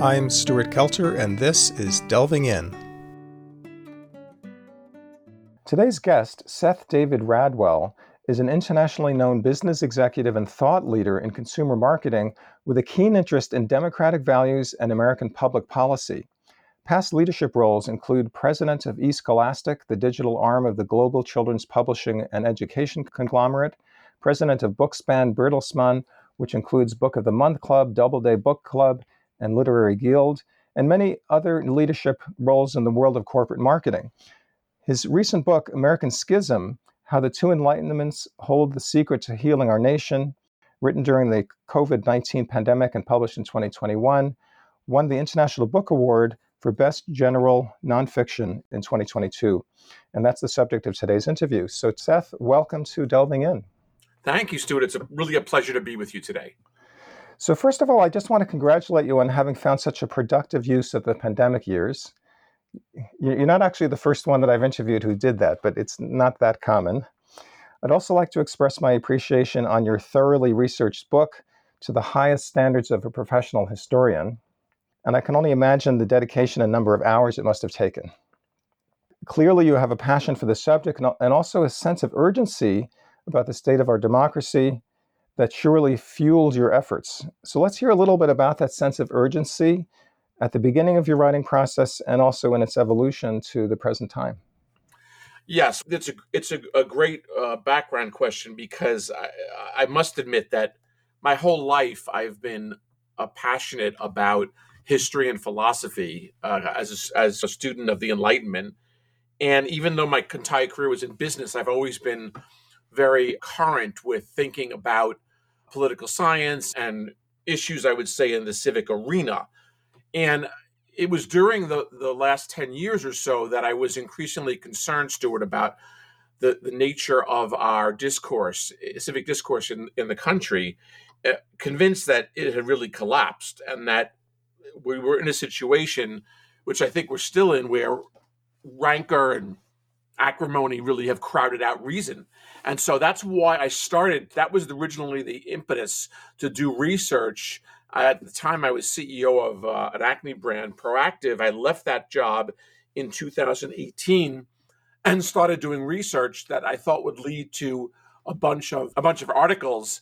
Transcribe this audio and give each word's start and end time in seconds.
I'm 0.00 0.28
Stuart 0.28 0.70
Kelter, 0.70 1.18
and 1.18 1.38
this 1.38 1.70
is 1.80 2.00
Delving 2.02 2.44
In. 2.44 2.70
Today's 5.64 5.98
guest, 5.98 6.42
Seth 6.46 6.86
David 6.88 7.22
Radwell, 7.22 7.94
is 8.28 8.38
an 8.38 8.50
internationally 8.50 9.14
known 9.14 9.40
business 9.40 9.82
executive 9.82 10.36
and 10.36 10.46
thought 10.46 10.86
leader 10.86 11.18
in 11.18 11.30
consumer 11.30 11.76
marketing 11.76 12.34
with 12.66 12.76
a 12.76 12.82
keen 12.82 13.16
interest 13.16 13.54
in 13.54 13.66
democratic 13.66 14.20
values 14.20 14.74
and 14.74 14.92
American 14.92 15.30
public 15.30 15.66
policy. 15.66 16.28
Past 16.84 17.14
leadership 17.14 17.56
roles 17.56 17.88
include 17.88 18.34
president 18.34 18.84
of 18.84 18.98
eScholastic, 18.98 19.78
the 19.88 19.96
digital 19.96 20.36
arm 20.36 20.66
of 20.66 20.76
the 20.76 20.84
global 20.84 21.24
children's 21.24 21.64
publishing 21.64 22.26
and 22.32 22.46
education 22.46 23.02
conglomerate, 23.02 23.76
president 24.20 24.62
of 24.62 24.72
Bookspan 24.72 25.34
Bertelsmann, 25.34 26.04
which 26.36 26.54
includes 26.54 26.92
Book 26.92 27.16
of 27.16 27.24
the 27.24 27.32
Month 27.32 27.62
Club, 27.62 27.94
Doubleday 27.94 28.36
Book 28.36 28.62
Club, 28.62 29.02
and 29.40 29.56
Literary 29.56 29.96
Guild, 29.96 30.42
and 30.74 30.88
many 30.88 31.16
other 31.30 31.62
leadership 31.64 32.22
roles 32.38 32.76
in 32.76 32.84
the 32.84 32.90
world 32.90 33.16
of 33.16 33.24
corporate 33.24 33.60
marketing. 33.60 34.10
His 34.84 35.06
recent 35.06 35.44
book, 35.44 35.70
American 35.72 36.10
Schism 36.10 36.78
How 37.04 37.20
the 37.20 37.30
Two 37.30 37.48
Enlightenments 37.48 38.28
Hold 38.40 38.74
the 38.74 38.80
Secret 38.80 39.22
to 39.22 39.34
Healing 39.34 39.68
Our 39.68 39.78
Nation, 39.78 40.34
written 40.80 41.02
during 41.02 41.30
the 41.30 41.46
COVID 41.68 42.06
19 42.06 42.46
pandemic 42.46 42.94
and 42.94 43.04
published 43.04 43.38
in 43.38 43.44
2021, 43.44 44.36
won 44.86 45.08
the 45.08 45.18
International 45.18 45.66
Book 45.66 45.90
Award 45.90 46.36
for 46.60 46.72
Best 46.72 47.04
General 47.10 47.70
Nonfiction 47.84 48.62
in 48.70 48.80
2022. 48.80 49.64
And 50.14 50.24
that's 50.24 50.40
the 50.40 50.48
subject 50.48 50.86
of 50.86 50.94
today's 50.94 51.28
interview. 51.28 51.68
So, 51.68 51.92
Seth, 51.96 52.32
welcome 52.38 52.84
to 52.84 53.06
Delving 53.06 53.42
In. 53.42 53.64
Thank 54.24 54.52
you, 54.52 54.58
Stuart. 54.58 54.82
It's 54.82 54.94
a, 54.94 55.06
really 55.10 55.36
a 55.36 55.40
pleasure 55.40 55.72
to 55.72 55.80
be 55.80 55.96
with 55.96 56.14
you 56.14 56.20
today. 56.20 56.56
So, 57.38 57.54
first 57.54 57.82
of 57.82 57.90
all, 57.90 58.00
I 58.00 58.08
just 58.08 58.30
want 58.30 58.40
to 58.40 58.46
congratulate 58.46 59.06
you 59.06 59.20
on 59.20 59.28
having 59.28 59.54
found 59.54 59.80
such 59.80 60.02
a 60.02 60.06
productive 60.06 60.66
use 60.66 60.94
of 60.94 61.04
the 61.04 61.14
pandemic 61.14 61.66
years. 61.66 62.12
You're 63.20 63.46
not 63.46 63.62
actually 63.62 63.88
the 63.88 63.96
first 63.96 64.26
one 64.26 64.40
that 64.40 64.50
I've 64.50 64.64
interviewed 64.64 65.02
who 65.02 65.14
did 65.14 65.38
that, 65.38 65.58
but 65.62 65.76
it's 65.76 65.98
not 66.00 66.38
that 66.40 66.60
common. 66.60 67.06
I'd 67.82 67.90
also 67.90 68.14
like 68.14 68.30
to 68.30 68.40
express 68.40 68.80
my 68.80 68.92
appreciation 68.92 69.66
on 69.66 69.84
your 69.84 69.98
thoroughly 69.98 70.52
researched 70.52 71.10
book 71.10 71.44
to 71.80 71.92
the 71.92 72.00
highest 72.00 72.46
standards 72.46 72.90
of 72.90 73.04
a 73.04 73.10
professional 73.10 73.66
historian 73.66 74.38
and 75.06 75.16
I 75.16 75.20
can 75.20 75.36
only 75.36 75.52
imagine 75.52 75.98
the 75.98 76.04
dedication 76.04 76.60
and 76.60 76.72
number 76.72 76.92
of 76.92 77.00
hours 77.02 77.38
it 77.38 77.44
must 77.44 77.62
have 77.62 77.70
taken. 77.70 78.10
Clearly, 79.24 79.64
you 79.64 79.74
have 79.74 79.92
a 79.92 79.96
passion 79.96 80.34
for 80.34 80.46
the 80.46 80.54
subject 80.54 81.00
and 81.00 81.32
also 81.32 81.62
a 81.62 81.70
sense 81.70 82.02
of 82.02 82.12
urgency 82.14 82.90
about 83.28 83.46
the 83.46 83.54
state 83.54 83.80
of 83.80 83.88
our 83.88 83.98
democracy 83.98 84.82
that 85.36 85.52
surely 85.52 85.96
fueled 85.96 86.54
your 86.54 86.72
efforts. 86.72 87.26
So 87.44 87.60
let's 87.60 87.76
hear 87.76 87.90
a 87.90 87.94
little 87.94 88.16
bit 88.16 88.30
about 88.30 88.58
that 88.58 88.72
sense 88.72 88.98
of 88.98 89.08
urgency 89.10 89.86
at 90.40 90.52
the 90.52 90.58
beginning 90.58 90.96
of 90.96 91.08
your 91.08 91.16
writing 91.16 91.44
process 91.44 92.00
and 92.06 92.20
also 92.20 92.54
in 92.54 92.62
its 92.62 92.76
evolution 92.76 93.40
to 93.40 93.68
the 93.68 93.76
present 93.76 94.10
time. 94.10 94.38
Yes, 95.46 95.82
it's 95.88 96.08
a 96.08 96.14
it's 96.32 96.50
a, 96.50 96.60
a 96.74 96.82
great 96.82 97.24
uh, 97.38 97.56
background 97.56 98.12
question 98.12 98.56
because 98.56 99.12
I, 99.16 99.82
I, 99.82 99.86
must 99.86 100.18
admit 100.18 100.50
that 100.50 100.74
my 101.22 101.36
whole 101.36 101.64
life 101.64 102.08
I've 102.12 102.42
been 102.42 102.74
uh, 103.16 103.28
passionate 103.28 103.94
about 104.00 104.48
history 104.82 105.30
and 105.30 105.40
philosophy 105.40 106.34
uh, 106.42 106.72
as 106.74 107.10
a, 107.14 107.18
as 107.18 107.44
a 107.44 107.48
student 107.48 107.90
of 107.90 108.00
the 108.00 108.10
Enlightenment. 108.10 108.74
And 109.40 109.68
even 109.68 109.94
though 109.94 110.06
my 110.06 110.24
entire 110.34 110.66
career 110.66 110.88
was 110.88 111.04
in 111.04 111.12
business, 111.12 111.54
I've 111.54 111.68
always 111.68 111.98
been 111.98 112.32
very 112.92 113.36
current 113.40 114.04
with 114.04 114.26
thinking 114.28 114.72
about 114.72 115.20
political 115.70 116.08
science 116.08 116.72
and 116.74 117.12
issues, 117.46 117.86
I 117.86 117.92
would 117.92 118.08
say, 118.08 118.34
in 118.34 118.44
the 118.44 118.52
civic 118.52 118.90
arena. 118.90 119.46
And 120.14 120.48
it 120.96 121.10
was 121.10 121.26
during 121.26 121.68
the, 121.68 121.86
the 121.92 122.12
last 122.12 122.50
10 122.50 122.72
years 122.72 123.04
or 123.04 123.12
so 123.12 123.48
that 123.48 123.64
I 123.64 123.74
was 123.74 123.96
increasingly 123.96 124.56
concerned, 124.56 125.12
Stuart, 125.12 125.42
about 125.42 125.76
the, 126.40 126.58
the 126.62 126.70
nature 126.70 127.22
of 127.24 127.54
our 127.54 127.92
discourse, 127.92 128.72
civic 128.98 129.26
discourse 129.26 129.70
in, 129.70 129.88
in 129.96 130.08
the 130.08 130.16
country, 130.16 130.78
uh, 131.24 131.32
convinced 131.58 132.06
that 132.06 132.30
it 132.34 132.54
had 132.54 132.66
really 132.66 132.88
collapsed 132.88 133.60
and 133.66 133.88
that 133.88 134.14
we 134.82 134.98
were 134.98 135.18
in 135.18 135.28
a 135.28 135.32
situation, 135.32 136.22
which 136.64 136.82
I 136.82 136.88
think 136.88 137.10
we're 137.10 137.18
still 137.18 137.52
in, 137.52 137.68
where 137.68 137.98
rancor 138.64 139.32
and 139.32 139.56
acrimony 140.18 140.80
really 140.80 141.08
have 141.08 141.20
crowded 141.20 141.62
out 141.62 141.84
reason. 141.84 142.26
And 142.64 142.80
so 142.80 142.98
that's 142.98 143.22
why 143.22 143.58
I 143.58 143.68
started. 143.68 144.30
That 144.34 144.52
was 144.52 144.70
originally 144.70 145.22
the 145.22 145.38
impetus 145.38 146.08
to 146.38 146.50
do 146.50 146.76
research. 146.76 147.62
At 147.92 148.24
the 148.24 148.30
time, 148.30 148.64
I 148.64 148.70
was 148.70 148.86
CEO 148.86 149.40
of 149.40 149.64
uh, 149.64 149.90
an 149.94 150.02
acne 150.02 150.34
brand, 150.34 150.76
Proactiv. 150.76 151.40
I 151.40 151.50
left 151.50 151.84
that 151.84 152.10
job 152.10 152.52
in 152.94 153.10
2018 153.10 154.46
and 155.04 155.24
started 155.24 155.60
doing 155.60 155.82
research 155.82 156.46
that 156.48 156.66
I 156.66 156.76
thought 156.76 157.04
would 157.04 157.20
lead 157.20 157.52
to 157.54 157.92
a 158.26 158.34
bunch 158.34 158.72
of 158.72 158.92
a 158.96 159.02
bunch 159.02 159.22
of 159.22 159.30
articles 159.30 160.00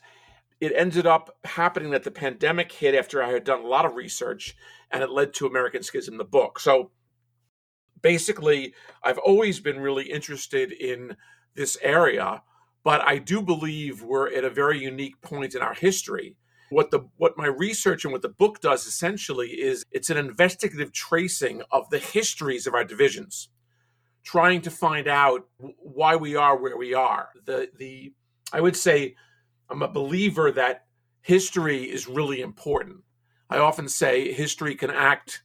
it 0.60 0.72
ended 0.74 1.06
up 1.06 1.36
happening 1.44 1.90
that 1.90 2.04
the 2.04 2.10
pandemic 2.10 2.72
hit 2.72 2.94
after 2.94 3.22
I 3.22 3.30
had 3.30 3.44
done 3.44 3.60
a 3.60 3.66
lot 3.66 3.84
of 3.84 3.96
research, 3.96 4.56
and 4.90 5.02
it 5.02 5.10
led 5.10 5.34
to 5.34 5.46
American 5.46 5.82
Schism, 5.82 6.16
the 6.16 6.24
book. 6.24 6.58
So 6.58 6.90
basically, 8.04 8.74
I've 9.02 9.18
always 9.18 9.58
been 9.58 9.80
really 9.80 10.04
interested 10.04 10.70
in 10.70 11.16
this 11.54 11.78
area, 11.82 12.42
but 12.84 13.00
I 13.00 13.16
do 13.16 13.40
believe 13.40 14.02
we're 14.02 14.32
at 14.32 14.44
a 14.44 14.50
very 14.50 14.78
unique 14.78 15.20
point 15.22 15.54
in 15.54 15.62
our 15.62 15.72
history. 15.72 16.36
What 16.68 16.90
the 16.90 17.08
what 17.16 17.38
my 17.38 17.46
research 17.46 18.04
and 18.04 18.12
what 18.12 18.22
the 18.22 18.28
book 18.28 18.60
does 18.60 18.86
essentially 18.86 19.48
is 19.48 19.84
it's 19.90 20.10
an 20.10 20.18
investigative 20.18 20.92
tracing 20.92 21.62
of 21.70 21.88
the 21.88 21.98
histories 21.98 22.66
of 22.66 22.74
our 22.74 22.84
divisions, 22.84 23.48
trying 24.22 24.60
to 24.62 24.70
find 24.70 25.08
out 25.08 25.46
why 25.78 26.14
we 26.16 26.36
are 26.36 26.56
where 26.58 26.76
we 26.76 26.92
are. 26.92 27.28
The 27.46 27.70
the 27.78 28.12
I 28.52 28.60
would 28.60 28.76
say 28.76 29.14
I'm 29.70 29.82
a 29.82 29.88
believer 29.88 30.52
that 30.52 30.84
history 31.22 31.84
is 31.84 32.06
really 32.06 32.42
important. 32.42 32.98
I 33.48 33.58
often 33.58 33.88
say 33.88 34.32
history 34.32 34.74
can 34.74 34.90
act 34.90 35.42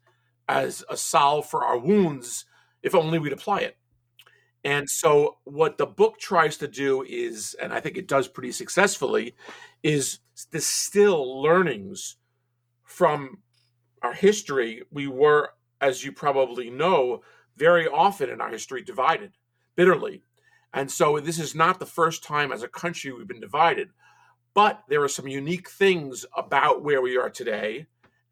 as 0.49 0.83
a 0.89 0.97
salve 0.97 1.45
for 1.45 1.63
our 1.63 1.77
wounds 1.77 2.45
if 2.83 2.95
only 2.95 3.19
we'd 3.19 3.33
apply 3.33 3.59
it. 3.59 3.77
And 4.63 4.89
so, 4.89 5.37
what 5.45 5.77
the 5.77 5.85
book 5.85 6.19
tries 6.19 6.57
to 6.57 6.67
do 6.67 7.03
is, 7.03 7.55
and 7.61 7.71
I 7.71 7.79
think 7.79 7.95
it 7.97 8.07
does 8.07 8.27
pretty 8.27 8.51
successfully, 8.51 9.35
is 9.83 10.19
distill 10.51 11.41
learnings 11.41 12.17
from 12.83 13.39
our 14.01 14.13
history. 14.13 14.83
We 14.91 15.07
were, 15.07 15.51
as 15.79 16.03
you 16.03 16.11
probably 16.11 16.69
know, 16.69 17.21
very 17.55 17.87
often 17.87 18.29
in 18.29 18.41
our 18.41 18.49
history 18.49 18.81
divided 18.81 19.31
bitterly. 19.75 20.23
And 20.73 20.91
so, 20.91 21.19
this 21.21 21.39
is 21.39 21.55
not 21.55 21.79
the 21.79 21.85
first 21.85 22.23
time 22.23 22.51
as 22.51 22.61
a 22.61 22.67
country 22.67 23.13
we've 23.13 23.27
been 23.27 23.39
divided. 23.39 23.89
But 24.53 24.83
there 24.89 25.03
are 25.03 25.07
some 25.09 25.27
unique 25.27 25.69
things 25.69 26.25
about 26.35 26.83
where 26.83 27.01
we 27.01 27.15
are 27.17 27.29
today. 27.29 27.85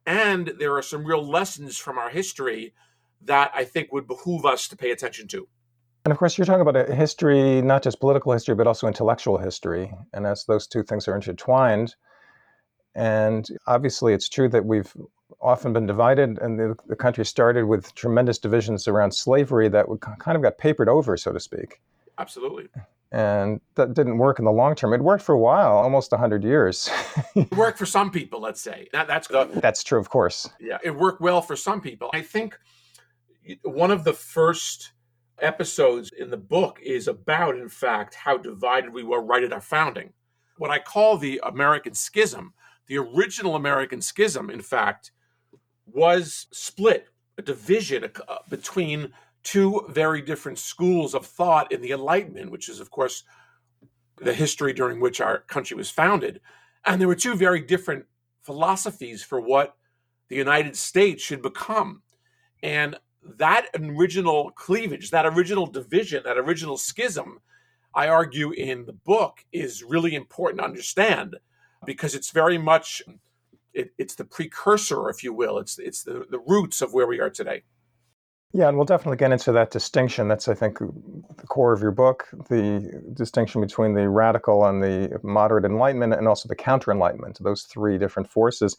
And 0.06 0.54
there 0.60 0.76
are 0.76 0.82
some 0.82 1.06
real 1.06 1.26
lessons 1.26 1.78
from 1.78 1.98
our 1.98 2.10
history 2.10 2.74
that 3.22 3.52
I 3.54 3.64
think 3.64 3.92
would 3.92 4.08
behoove 4.08 4.46
us 4.46 4.68
to 4.70 4.78
pay 4.78 4.92
attention 4.92 5.28
to. 5.30 5.48
And 6.06 6.12
of 6.12 6.18
course, 6.18 6.38
you're 6.38 6.46
talking 6.46 6.62
about 6.62 6.90
a 6.90 6.96
history, 6.96 7.62
not 7.62 7.84
just 7.84 8.00
political 8.00 8.32
history, 8.32 8.56
but 8.56 8.68
also 8.68 8.88
intellectual 8.88 9.38
history. 9.38 9.92
And 10.14 10.26
as 10.26 10.46
those 10.46 10.68
two 10.68 10.84
things 10.84 11.08
are 11.08 11.16
intertwined. 11.16 11.96
And 12.96 13.48
obviously, 13.68 14.14
it's 14.14 14.30
true 14.30 14.50
that 14.50 14.66
we've 14.66 14.92
often 15.42 15.74
been 15.74 15.86
divided, 15.86 16.40
and 16.40 16.58
the, 16.58 16.76
the 16.88 16.96
country 16.96 17.26
started 17.26 17.66
with 17.66 17.94
tremendous 17.94 18.40
divisions 18.40 18.88
around 18.88 19.12
slavery 19.12 19.68
that 19.70 19.86
kind 20.20 20.36
of 20.36 20.42
got 20.42 20.58
papered 20.58 20.90
over, 20.90 21.16
so 21.18 21.32
to 21.32 21.40
speak. 21.40 21.82
Absolutely 22.18 22.70
and 23.12 23.62
that 23.76 23.94
didn't 23.94 24.18
work 24.18 24.40
in 24.40 24.46
the 24.46 24.52
long 24.52 24.76
term. 24.76 24.94
It 24.94 25.02
worked 25.02 25.24
for 25.24 25.34
a 25.34 25.40
while, 25.40 25.78
almost 25.78 26.12
100 26.12 26.44
years. 26.44 26.90
it 27.36 27.52
worked 27.56 27.78
for 27.78 27.86
some 27.86 28.12
people, 28.12 28.42
let's 28.42 28.62
say. 28.62 28.90
That, 28.92 29.08
that's 29.08 29.28
the, 29.28 29.46
That's 29.56 29.84
true, 29.84 30.00
of 30.00 30.10
course. 30.10 30.50
Yeah, 30.60 30.78
it 30.84 30.96
worked 30.96 31.22
well 31.22 31.42
for 31.42 31.56
some 31.56 31.80
people. 31.80 32.10
I 32.14 32.22
think 32.22 32.60
one 33.64 33.92
of 33.92 34.04
the 34.04 34.14
first 34.14 34.94
episodes 35.40 36.12
in 36.18 36.30
the 36.30 36.38
book 36.38 36.80
is 36.84 37.08
about, 37.08 37.56
in 37.56 37.70
fact, 37.70 38.16
how 38.16 38.38
divided 38.38 38.92
we 38.92 39.04
were 39.04 39.22
right 39.22 39.44
at 39.44 39.54
our 39.54 39.62
founding. 39.62 40.14
What 40.58 40.72
I 40.72 40.80
call 40.80 41.18
the 41.18 41.40
American 41.44 41.94
Schism, 41.94 42.54
the 42.88 42.98
original 42.98 43.56
American 43.56 44.02
Schism, 44.02 44.50
in 44.50 44.62
fact, 44.62 45.12
was 45.86 46.48
split, 46.52 47.08
a 47.38 47.42
division 47.42 48.04
uh, 48.28 48.38
between 48.50 49.12
two 49.44 49.86
very 49.90 50.22
different 50.22 50.58
schools 50.58 51.14
of 51.14 51.26
thought 51.26 51.72
in 51.72 51.82
the 51.82 51.92
Enlightenment, 51.92 52.52
which 52.52 52.70
is, 52.70 52.80
of 52.80 52.90
course, 52.92 53.24
the 54.18 54.34
history 54.34 54.74
during 54.74 55.00
which 55.00 55.22
our 55.22 55.40
country 55.42 55.78
was 55.78 55.90
founded. 55.90 56.42
And 56.86 57.00
there 57.00 57.08
were 57.08 57.16
two 57.16 57.36
very 57.36 57.62
different 57.62 58.06
philosophies 58.42 59.24
for 59.24 59.40
what 59.40 59.76
the 60.30 60.36
United 60.36 60.76
States 60.76 61.24
should 61.24 61.42
become. 61.42 62.02
And 62.64 62.98
that 63.38 63.68
original 63.76 64.52
cleavage, 64.52 65.12
that 65.12 65.26
original 65.26 65.68
division, 65.68 66.24
that 66.24 66.38
original 66.38 66.78
schism, 66.78 67.40
I 67.94 68.08
argue 68.08 68.52
in 68.52 68.86
the 68.86 68.94
book 68.94 69.44
is 69.52 69.84
really 69.84 70.16
important 70.16 70.60
to 70.60 70.66
understand 70.66 71.36
because 71.86 72.16
it's 72.16 72.32
very 72.32 72.58
much 72.58 73.02
it, 73.74 73.92
it's 73.98 74.16
the 74.16 74.26
precursor, 74.26 75.10
if 75.10 75.24
you 75.24 75.34
will. 75.34 75.60
It's 75.60 75.78
it's 75.78 76.04
the, 76.04 76.26
the 76.30 76.40
roots 76.40 76.82
of 76.82 76.94
where 76.94 77.08
we 77.08 77.20
are 77.20 77.30
today. 77.30 77.64
Yeah, 78.58 78.70
and 78.70 78.76
we'll 78.76 78.88
definitely 78.88 79.18
get 79.18 79.32
into 79.32 79.52
that 79.52 79.70
distinction. 79.70 80.28
That's, 80.28 80.48
I 80.48 80.56
think, 80.56 80.80
the 80.80 81.46
core 81.46 81.74
of 81.74 81.82
your 81.84 81.92
book 81.92 82.28
the 82.50 83.04
distinction 83.14 83.62
between 83.62 83.94
the 83.94 84.10
radical 84.10 84.66
and 84.66 84.82
the 84.82 85.20
moderate 85.22 85.64
Enlightenment, 85.64 86.16
and 86.16 86.28
also 86.28 86.50
the 86.50 86.56
counter 86.56 86.92
Enlightenment, 86.92 87.38
those 87.40 87.62
three 87.62 88.00
different 88.00 88.28
forces. 88.28 88.76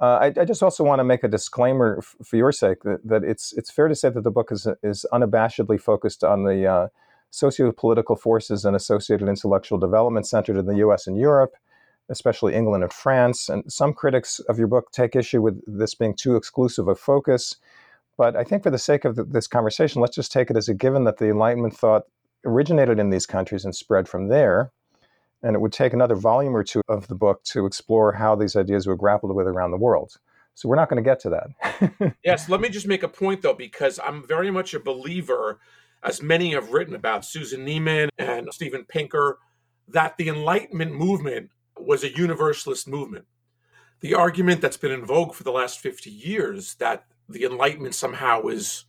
Uh, 0.00 0.16
I, 0.22 0.26
I, 0.40 0.44
just 0.46 0.62
also 0.62 0.82
want 0.82 1.00
to 1.00 1.04
make 1.04 1.24
a 1.24 1.28
disclaimer 1.28 1.98
f- 1.98 2.16
for 2.26 2.36
your 2.36 2.52
sake 2.52 2.84
that, 2.84 3.06
that, 3.06 3.22
it's, 3.22 3.52
it's 3.52 3.70
fair 3.70 3.86
to 3.86 3.94
say 3.94 4.08
that 4.08 4.24
the 4.24 4.30
book 4.30 4.50
is, 4.50 4.66
is 4.82 5.04
unabashedly 5.12 5.78
focused 5.78 6.24
on 6.24 6.44
the 6.44 6.66
uh, 6.66 6.88
socio 7.28 7.70
political 7.70 8.16
forces 8.16 8.64
and 8.64 8.74
associated 8.74 9.28
intellectual 9.28 9.76
development 9.76 10.26
centered 10.26 10.56
in 10.56 10.64
the 10.64 10.76
US 10.76 11.06
and 11.06 11.18
Europe, 11.18 11.54
especially 12.08 12.54
England 12.54 12.82
and 12.82 12.94
France. 12.94 13.50
And 13.50 13.70
some 13.70 13.92
critics 13.92 14.38
of 14.48 14.58
your 14.58 14.68
book 14.68 14.90
take 14.90 15.14
issue 15.14 15.42
with 15.42 15.60
this 15.66 15.94
being 15.94 16.14
too 16.14 16.34
exclusive 16.34 16.88
a 16.88 16.94
focus. 16.94 17.56
But 18.18 18.36
I 18.36 18.42
think 18.42 18.64
for 18.64 18.70
the 18.70 18.78
sake 18.78 19.04
of 19.04 19.14
the, 19.14 19.24
this 19.24 19.46
conversation, 19.46 20.02
let's 20.02 20.16
just 20.16 20.32
take 20.32 20.50
it 20.50 20.56
as 20.56 20.68
a 20.68 20.74
given 20.74 21.04
that 21.04 21.18
the 21.18 21.30
Enlightenment 21.30 21.74
thought 21.74 22.02
originated 22.44 22.98
in 22.98 23.10
these 23.10 23.26
countries 23.26 23.64
and 23.64 23.74
spread 23.74 24.08
from 24.08 24.28
there. 24.28 24.72
And 25.42 25.54
it 25.54 25.60
would 25.60 25.72
take 25.72 25.92
another 25.92 26.16
volume 26.16 26.54
or 26.54 26.64
two 26.64 26.82
of 26.88 27.06
the 27.06 27.14
book 27.14 27.44
to 27.44 27.64
explore 27.64 28.12
how 28.12 28.34
these 28.34 28.56
ideas 28.56 28.88
were 28.88 28.96
grappled 28.96 29.34
with 29.36 29.46
around 29.46 29.70
the 29.70 29.76
world. 29.76 30.16
So 30.54 30.68
we're 30.68 30.74
not 30.74 30.90
going 30.90 31.02
to 31.02 31.08
get 31.08 31.20
to 31.20 31.30
that. 31.30 32.16
yes, 32.24 32.48
let 32.48 32.60
me 32.60 32.68
just 32.68 32.88
make 32.88 33.04
a 33.04 33.08
point 33.08 33.42
though, 33.42 33.54
because 33.54 34.00
I'm 34.04 34.26
very 34.26 34.50
much 34.50 34.74
a 34.74 34.80
believer, 34.80 35.60
as 36.02 36.20
many 36.20 36.54
have 36.54 36.72
written 36.72 36.96
about 36.96 37.24
Susan 37.24 37.64
Neiman 37.64 38.08
and 38.18 38.52
Steven 38.52 38.84
Pinker, 38.84 39.38
that 39.86 40.16
the 40.16 40.28
Enlightenment 40.28 40.92
movement 40.92 41.50
was 41.78 42.02
a 42.02 42.12
universalist 42.12 42.88
movement. 42.88 43.26
The 44.00 44.14
argument 44.14 44.60
that's 44.60 44.76
been 44.76 44.90
in 44.90 45.06
vogue 45.06 45.34
for 45.34 45.44
the 45.44 45.52
last 45.52 45.78
50 45.78 46.10
years 46.10 46.74
that 46.76 47.04
the 47.28 47.44
Enlightenment 47.44 47.94
somehow 47.94 48.46
is 48.46 48.84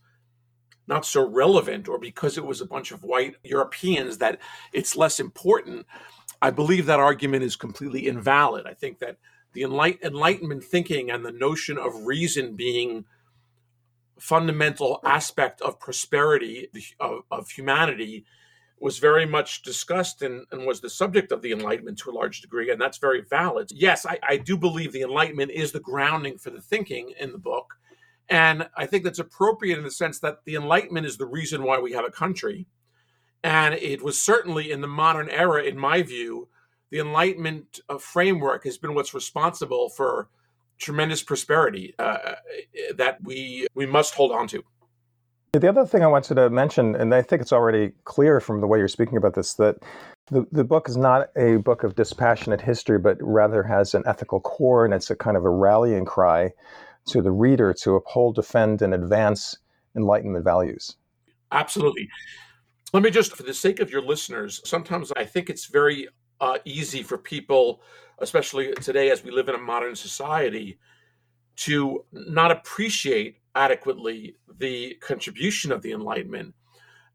not 0.86 1.06
so 1.06 1.26
relevant, 1.26 1.88
or 1.88 1.98
because 1.98 2.36
it 2.36 2.44
was 2.44 2.60
a 2.60 2.66
bunch 2.66 2.90
of 2.90 3.04
white 3.04 3.36
Europeans 3.44 4.18
that 4.18 4.40
it's 4.72 4.96
less 4.96 5.20
important, 5.20 5.86
I 6.42 6.50
believe 6.50 6.86
that 6.86 6.98
argument 6.98 7.44
is 7.44 7.54
completely 7.54 8.06
invalid. 8.06 8.66
I 8.66 8.74
think 8.74 8.98
that 8.98 9.16
the 9.52 9.62
Enlightenment 9.62 10.64
thinking 10.64 11.10
and 11.10 11.24
the 11.24 11.32
notion 11.32 11.78
of 11.78 12.06
reason 12.06 12.56
being 12.56 13.04
fundamental 14.18 15.00
aspect 15.04 15.60
of 15.62 15.80
prosperity 15.80 16.68
of, 16.98 17.22
of 17.30 17.50
humanity 17.50 18.24
was 18.78 18.98
very 18.98 19.26
much 19.26 19.62
discussed 19.62 20.22
and, 20.22 20.46
and, 20.50 20.66
was 20.66 20.80
the 20.80 20.88
subject 20.88 21.32
of 21.32 21.42
the 21.42 21.52
Enlightenment 21.52 21.98
to 21.98 22.10
a 22.10 22.12
large 22.12 22.40
degree, 22.40 22.70
and 22.70 22.80
that's 22.80 22.96
very 22.96 23.20
valid. 23.20 23.70
Yes, 23.72 24.06
I, 24.06 24.18
I 24.26 24.36
do 24.38 24.56
believe 24.56 24.92
the 24.92 25.02
Enlightenment 25.02 25.50
is 25.50 25.72
the 25.72 25.80
grounding 25.80 26.38
for 26.38 26.50
the 26.50 26.62
thinking 26.62 27.12
in 27.20 27.32
the 27.32 27.38
book. 27.38 27.74
And 28.30 28.68
I 28.76 28.86
think 28.86 29.02
that's 29.02 29.18
appropriate 29.18 29.76
in 29.76 29.84
the 29.84 29.90
sense 29.90 30.20
that 30.20 30.44
the 30.44 30.54
Enlightenment 30.54 31.04
is 31.04 31.16
the 31.16 31.26
reason 31.26 31.64
why 31.64 31.80
we 31.80 31.92
have 31.92 32.04
a 32.04 32.10
country. 32.10 32.66
And 33.42 33.74
it 33.74 34.02
was 34.02 34.20
certainly 34.20 34.70
in 34.70 34.80
the 34.80 34.86
modern 34.86 35.28
era, 35.28 35.64
in 35.64 35.76
my 35.76 36.02
view, 36.02 36.48
the 36.90 37.00
Enlightenment 37.00 37.80
uh, 37.88 37.98
framework 37.98 38.64
has 38.64 38.78
been 38.78 38.94
what's 38.94 39.14
responsible 39.14 39.88
for 39.88 40.28
tremendous 40.78 41.22
prosperity 41.22 41.94
uh, 41.98 42.02
uh, 42.02 42.34
that 42.96 43.18
we 43.22 43.66
we 43.74 43.86
must 43.86 44.14
hold 44.14 44.32
on 44.32 44.46
to. 44.48 44.62
The 45.52 45.68
other 45.68 45.84
thing 45.84 46.04
I 46.04 46.06
wanted 46.06 46.36
to 46.36 46.48
mention, 46.48 46.94
and 46.94 47.12
I 47.12 47.22
think 47.22 47.42
it's 47.42 47.52
already 47.52 47.92
clear 48.04 48.40
from 48.40 48.60
the 48.60 48.68
way 48.68 48.78
you're 48.78 48.88
speaking 48.88 49.16
about 49.16 49.34
this, 49.34 49.54
that 49.54 49.76
the, 50.30 50.46
the 50.52 50.62
book 50.62 50.88
is 50.88 50.96
not 50.96 51.30
a 51.36 51.56
book 51.56 51.82
of 51.82 51.96
dispassionate 51.96 52.60
history, 52.60 52.98
but 52.98 53.16
rather 53.20 53.64
has 53.64 53.94
an 53.94 54.04
ethical 54.06 54.40
core, 54.40 54.84
and 54.84 54.94
it's 54.94 55.10
a 55.10 55.16
kind 55.16 55.36
of 55.36 55.44
a 55.44 55.50
rallying 55.50 56.04
cry 56.04 56.52
to 57.10 57.22
the 57.22 57.30
reader 57.30 57.72
to 57.82 57.96
uphold, 57.96 58.36
defend, 58.36 58.82
and 58.82 58.94
advance 58.94 59.56
Enlightenment 59.96 60.44
values. 60.44 60.96
Absolutely. 61.52 62.08
Let 62.92 63.02
me 63.02 63.10
just, 63.10 63.36
for 63.36 63.42
the 63.42 63.54
sake 63.54 63.80
of 63.80 63.90
your 63.90 64.02
listeners, 64.02 64.60
sometimes 64.64 65.12
I 65.16 65.24
think 65.24 65.50
it's 65.50 65.66
very 65.66 66.08
uh, 66.40 66.58
easy 66.64 67.02
for 67.02 67.18
people, 67.18 67.82
especially 68.18 68.72
today 68.74 69.10
as 69.10 69.22
we 69.22 69.30
live 69.30 69.48
in 69.48 69.54
a 69.54 69.58
modern 69.58 69.94
society, 69.94 70.78
to 71.56 72.04
not 72.12 72.50
appreciate 72.50 73.36
adequately 73.54 74.36
the 74.58 74.94
contribution 75.00 75.72
of 75.72 75.82
the 75.82 75.92
Enlightenment. 75.92 76.54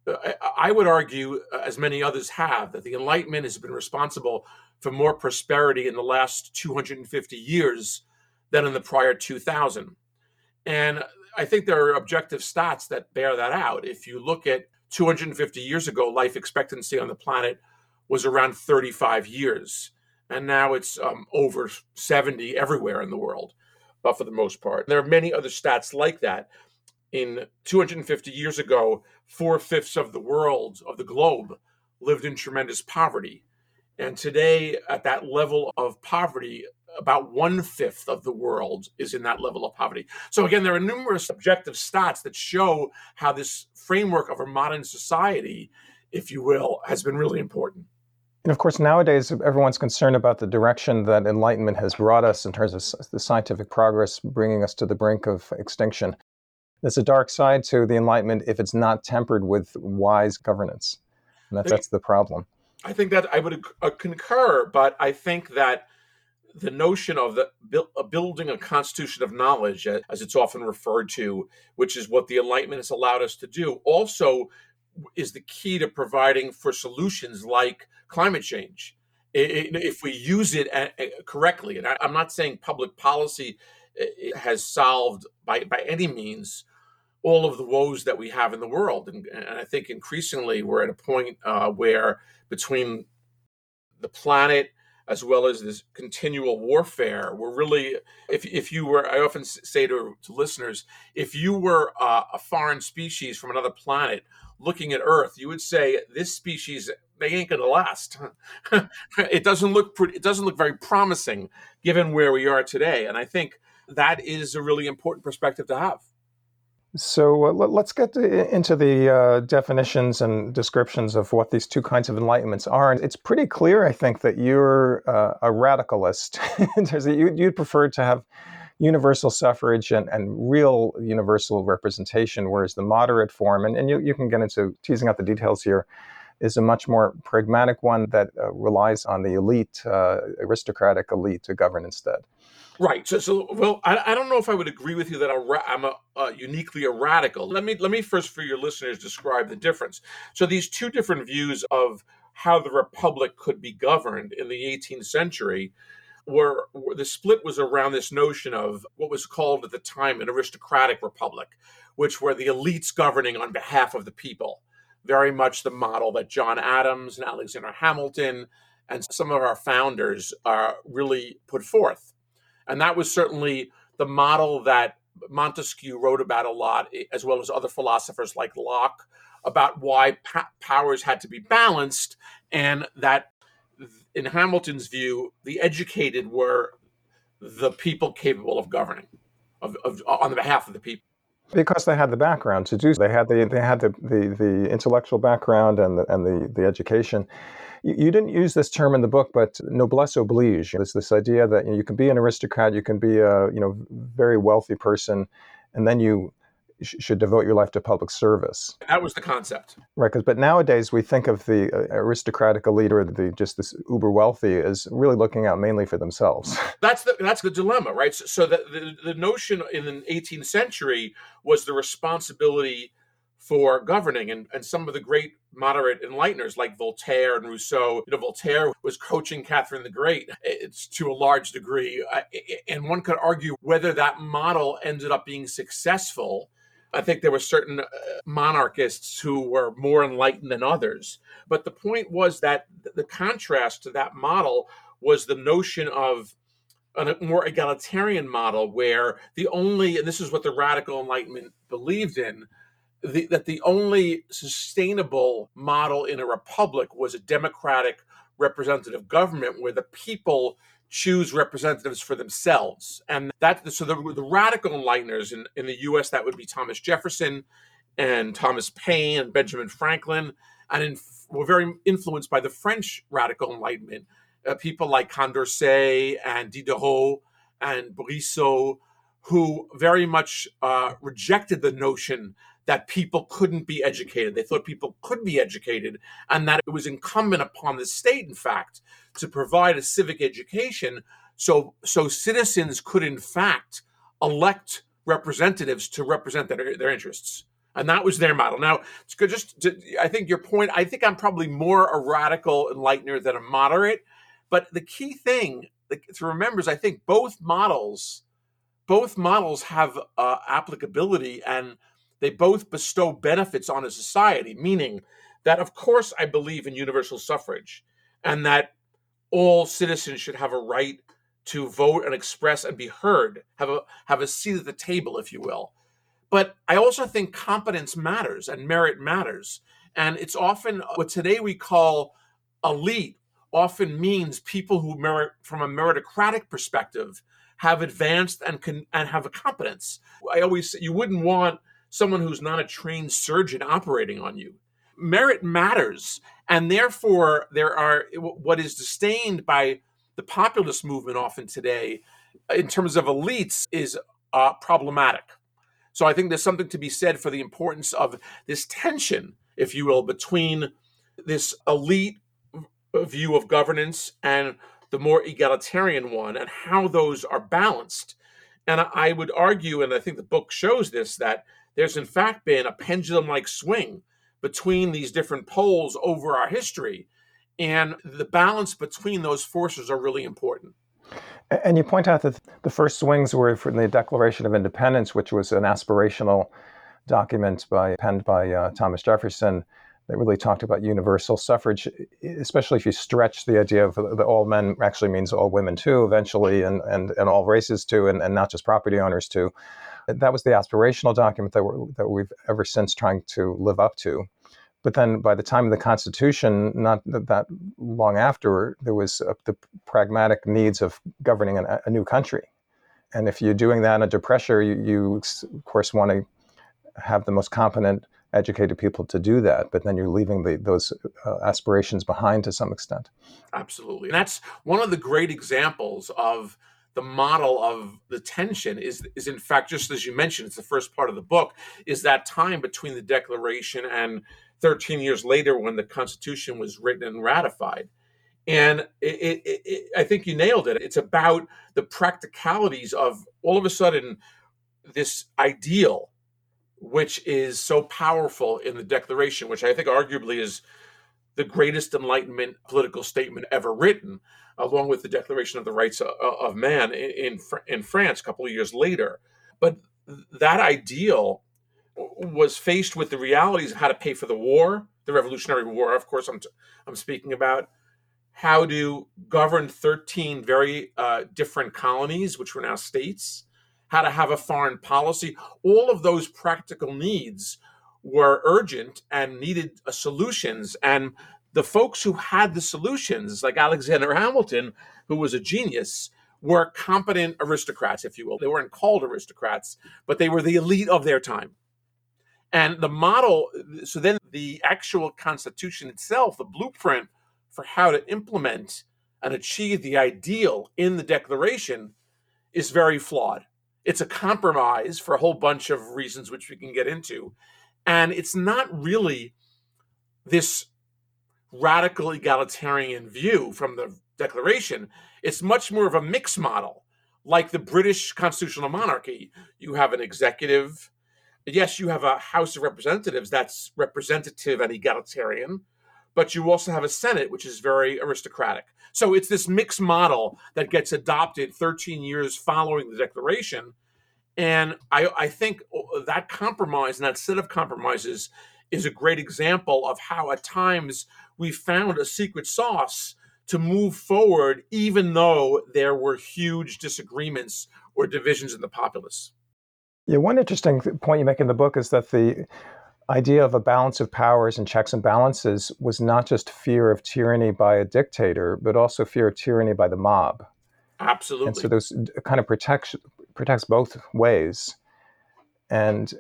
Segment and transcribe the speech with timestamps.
[0.08, 4.46] Uh, I would argue, uh, as many others have, that the Enlightenment has been responsible
[4.80, 8.04] for more prosperity in the last 250 years
[8.52, 9.96] than in the prior 2000.
[10.66, 11.04] And
[11.38, 13.86] I think there are objective stats that bear that out.
[13.86, 17.60] If you look at 250 years ago, life expectancy on the planet
[18.08, 19.92] was around 35 years.
[20.30, 23.54] And now it's um, over 70 everywhere in the world,
[24.02, 24.88] but for the most part.
[24.88, 26.50] There are many other stats like that.
[27.12, 31.58] In 250 years ago, four fifths of the world, of the globe,
[32.02, 33.44] lived in tremendous poverty.
[33.98, 36.66] And today, at that level of poverty,
[36.98, 40.08] about one fifth of the world is in that level of poverty.
[40.30, 44.84] So, again, there are numerous objective stats that show how this framework of our modern
[44.84, 45.72] society,
[46.12, 47.86] if you will, has been really important.
[48.46, 52.52] And of course, nowadays, everyone's concerned about the direction that enlightenment has brought us in
[52.52, 56.16] terms of the scientific progress bringing us to the brink of extinction.
[56.82, 61.00] There's a dark side to the enlightenment if it's not tempered with wise governance.
[61.50, 62.46] And that's, that's the problem.
[62.84, 65.88] I think that I would uh, concur, but I think that
[66.56, 67.50] the notion of the
[67.98, 72.38] uh, building a constitution of knowledge, as it's often referred to, which is what the
[72.38, 74.50] Enlightenment has allowed us to do, also
[75.16, 78.98] is the key to providing for solutions like climate change.
[79.34, 83.58] If we use it uh, uh, correctly, and I'm not saying public policy
[84.36, 86.64] has solved by, by any means
[87.22, 89.10] all of the woes that we have in the world.
[89.10, 93.06] And, and I think increasingly we're at a point uh, where between
[94.00, 94.70] the planet
[95.08, 97.34] as well as this continual warfare.
[97.36, 97.96] We're really,
[98.30, 102.40] if, if you were, I often say to, to listeners, if you were uh, a
[102.40, 104.24] foreign species from another planet
[104.60, 108.18] looking at Earth, you would say this species they ain't to last.
[109.18, 111.50] it doesn't look pretty, it doesn't look very promising
[111.84, 115.80] given where we are today, and I think that is a really important perspective to
[115.80, 116.00] have.
[116.96, 121.82] So uh, let's get to, into the uh, definitions and descriptions of what these two
[121.82, 122.92] kinds of enlightenments are.
[122.92, 126.40] And it's pretty clear, I think, that you're uh, a radicalist.
[127.38, 128.24] you, would prefer to have
[128.80, 134.14] universal suffrage and, and real universal representation, whereas the moderate form, and, and you, you
[134.14, 135.86] can get into teasing out the details here,
[136.40, 141.44] is a much more pragmatic one that uh, relies on the elite, uh, aristocratic elite
[141.44, 142.20] to govern instead.
[142.80, 143.08] Right.
[143.08, 145.30] So, so well, I, I don't know if I would agree with you that
[145.68, 147.48] I'm a, uniquely a radical.
[147.48, 150.02] Let me let me first, for your listeners, describe the difference.
[150.34, 152.04] So, these two different views of
[152.34, 155.72] how the republic could be governed in the 18th century
[156.28, 160.20] were, were, the split was around this notion of what was called at the time
[160.20, 161.50] an aristocratic republic,
[161.96, 164.62] which were the elites governing on behalf of the people.
[165.06, 168.48] Very much the model that John Adams and Alexander Hamilton
[168.90, 172.14] and some of our founders uh, really put forth.
[172.68, 174.98] And that was certainly the model that
[175.30, 179.08] Montesquieu wrote about a lot, eh, as well as other philosophers like Locke,
[179.44, 182.18] about why pa- powers had to be balanced,
[182.52, 183.32] and that
[184.16, 186.74] in Hamilton's view, the educated were
[187.40, 189.08] the people capable of governing,
[189.62, 191.06] of, of on the behalf of the people
[191.54, 193.04] because they had the background to do so.
[193.04, 196.66] They had the they had the, the, the intellectual background and the and the, the
[196.66, 197.28] education.
[197.86, 200.74] You, you, didn't use this term in the book, but noblesse oblige.
[200.74, 203.52] It's this idea that you, know, you can be an aristocrat, you can be a
[203.54, 205.28] you know very wealthy person,
[205.76, 206.34] and then you
[206.82, 208.76] should devote your life to public service.
[208.88, 210.12] That was the concept, right?
[210.12, 214.12] Because but nowadays we think of the uh, aristocratic elite or the just this uber
[214.12, 216.58] wealthy as really looking out mainly for themselves.
[216.82, 218.14] That's the that's the dilemma, right?
[218.14, 222.92] So, so the, the the notion in the 18th century was the responsibility
[223.48, 228.04] for governing, and and some of the great moderate enlighteners like Voltaire and Rousseau.
[228.08, 230.30] You know, Voltaire was coaching Catherine the Great.
[230.42, 232.06] It's to a large degree,
[232.68, 236.50] and one could argue whether that model ended up being successful
[236.96, 237.84] I think there were certain uh,
[238.26, 241.20] monarchists who were more enlightened than others.
[241.48, 244.70] But the point was that the contrast to that model
[245.02, 246.34] was the notion of
[246.96, 252.18] a more egalitarian model where the only, and this is what the radical enlightenment believed
[252.18, 252.46] in,
[253.04, 258.02] the, that the only sustainable model in a republic was a democratic
[258.38, 260.58] representative government where the people
[260.90, 263.02] choose representatives for themselves.
[263.10, 266.80] And that so the, the radical enlighteners in, in the US, that would be Thomas
[266.80, 267.44] Jefferson
[267.98, 270.34] and Thomas Paine and Benjamin Franklin,
[270.70, 270.98] and in,
[271.30, 274.06] were very influenced by the French radical enlightenment.
[274.48, 277.20] Uh, people like Condorcet and Diderot
[277.62, 278.78] and Brissot,
[279.22, 282.36] who very much uh, rejected the notion
[282.66, 284.34] that people couldn't be educated.
[284.34, 288.34] They thought people could be educated, and that it was incumbent upon the state, in
[288.34, 288.82] fact,
[289.16, 291.04] to provide a civic education
[291.36, 293.82] so so citizens could in fact
[294.22, 297.46] elect representatives to represent their, their interests
[297.76, 300.84] and that was their model now it's good just to, i think your point i
[300.84, 304.02] think i'm probably more a radical enlightener than a moderate
[304.50, 305.68] but the key thing
[306.14, 308.24] to remember is i think both models
[308.88, 311.76] both models have uh, applicability and
[312.20, 315.02] they both bestow benefits on a society meaning
[315.44, 317.84] that of course i believe in universal suffrage
[318.24, 318.72] and that
[319.32, 321.00] all citizens should have a right
[321.46, 325.18] to vote and express and be heard, have a have a seat at the table,
[325.18, 325.74] if you will.
[326.30, 329.62] But I also think competence matters and merit matters.
[329.96, 332.16] And it's often uh, what today we call
[332.64, 333.18] elite
[333.54, 337.22] often means people who merit from a meritocratic perspective
[337.58, 340.00] have advanced and can and have a competence.
[340.34, 341.60] I always say you wouldn't want
[341.96, 344.54] someone who's not a trained surgeon operating on you
[344.98, 346.22] merit matters.
[346.48, 349.82] And therefore, there are what is disdained by
[350.16, 352.02] the populist movement often today
[352.54, 353.98] in terms of elites is
[354.34, 355.24] uh, problematic.
[355.94, 359.74] So I think there's something to be said for the importance of this tension, if
[359.74, 360.72] you will, between
[361.26, 362.20] this elite
[362.94, 364.56] view of governance and
[364.92, 368.16] the more egalitarian one, and how those are balanced.
[368.68, 371.46] And I would argue, and I think the book shows this, that
[371.76, 374.02] there's in fact been a pendulum like swing
[374.42, 377.08] between these different poles over our history.
[377.58, 380.74] And the balance between those forces are really important.
[381.64, 385.32] And you point out that the first swings were from the Declaration of Independence, which
[385.32, 386.50] was an aspirational
[387.08, 389.64] document by penned by uh, Thomas Jefferson
[390.08, 391.88] that really talked about universal suffrage,
[392.24, 396.04] especially if you stretch the idea of that all men actually means all women too,
[396.04, 399.52] eventually, and, and, and all races too, and, and not just property owners too.
[400.08, 403.96] That was the aspirational document that, we're, that we've ever since trying to live up
[403.98, 404.26] to.
[404.84, 407.48] But then by the time of the Constitution, not that
[407.78, 412.44] long after, there was uh, the pragmatic needs of governing an, a new country.
[413.14, 415.22] And if you're doing that under pressure, you, you
[415.54, 416.26] of course want to
[417.02, 419.72] have the most competent, educated people to do that.
[419.72, 420.94] But then you're leaving the, those
[421.26, 423.10] uh, aspirations behind to some extent.
[423.54, 424.10] Absolutely.
[424.10, 426.58] And that's one of the great examples of
[426.96, 430.64] the model of the tension is is in fact just as you mentioned it's the
[430.64, 431.54] first part of the book
[431.86, 434.22] is that time between the declaration and
[434.62, 437.90] 13 years later when the Constitution was written and ratified.
[438.48, 440.82] And it, it, it, I think you nailed it.
[440.82, 444.18] It's about the practicalities of all of a sudden
[444.94, 446.10] this ideal,
[446.78, 450.62] which is so powerful in the Declaration, which I think arguably is
[451.36, 454.20] the greatest Enlightenment political statement ever written,
[454.58, 458.52] along with the Declaration of the Rights of, Man in, in France a couple of
[458.52, 459.20] years later.
[459.60, 459.78] But
[460.40, 461.42] that ideal
[461.96, 465.96] was faced with the realities of how to pay for the war, the Revolutionary War,
[465.96, 466.50] of course, I'm, t-
[466.88, 467.70] I'm speaking about,
[468.32, 473.46] how to govern 13 very uh, different colonies, which were now states,
[473.88, 475.38] how to have a foreign policy.
[475.64, 477.60] All of those practical needs
[478.06, 480.78] were urgent and needed uh, solutions.
[480.84, 481.14] And
[481.54, 484.74] the folks who had the solutions, like Alexander Hamilton,
[485.08, 488.38] who was a genius, were competent aristocrats, if you will.
[488.38, 491.52] They weren't called aristocrats, but they were the elite of their time.
[492.54, 493.50] And the model,
[493.84, 497.10] so then the actual Constitution itself, the blueprint
[497.50, 498.84] for how to implement
[499.24, 501.94] and achieve the ideal in the Declaration
[502.54, 503.46] is very flawed.
[503.84, 507.34] It's a compromise for a whole bunch of reasons, which we can get into.
[507.86, 509.34] And it's not really
[510.26, 510.66] this
[511.52, 514.88] radical egalitarian view from the Declaration.
[515.24, 516.86] It's much more of a mixed model,
[517.26, 519.32] like the British constitutional monarchy.
[519.60, 520.90] You have an executive.
[521.46, 525.62] Yes, you have a House of Representatives that's representative and egalitarian,
[526.16, 528.66] but you also have a Senate, which is very aristocratic.
[528.94, 533.74] So it's this mixed model that gets adopted 13 years following the Declaration.
[534.38, 538.30] And I, I think uh, that compromise and that set of compromises
[538.72, 541.06] is a great example of how at times
[541.38, 543.16] we found a secret sauce
[543.48, 549.32] to move forward, even though there were huge disagreements or divisions in the populace.
[550.08, 552.46] Yeah, one interesting point you make in the book is that the
[553.10, 557.04] idea of a balance of powers and checks and balances was not just fear of
[557.04, 560.44] tyranny by a dictator, but also fear of tyranny by the mob.
[561.00, 561.48] Absolutely.
[561.48, 563.02] And so there's uh, kind of protection
[563.36, 564.76] protects both ways.
[565.70, 566.14] And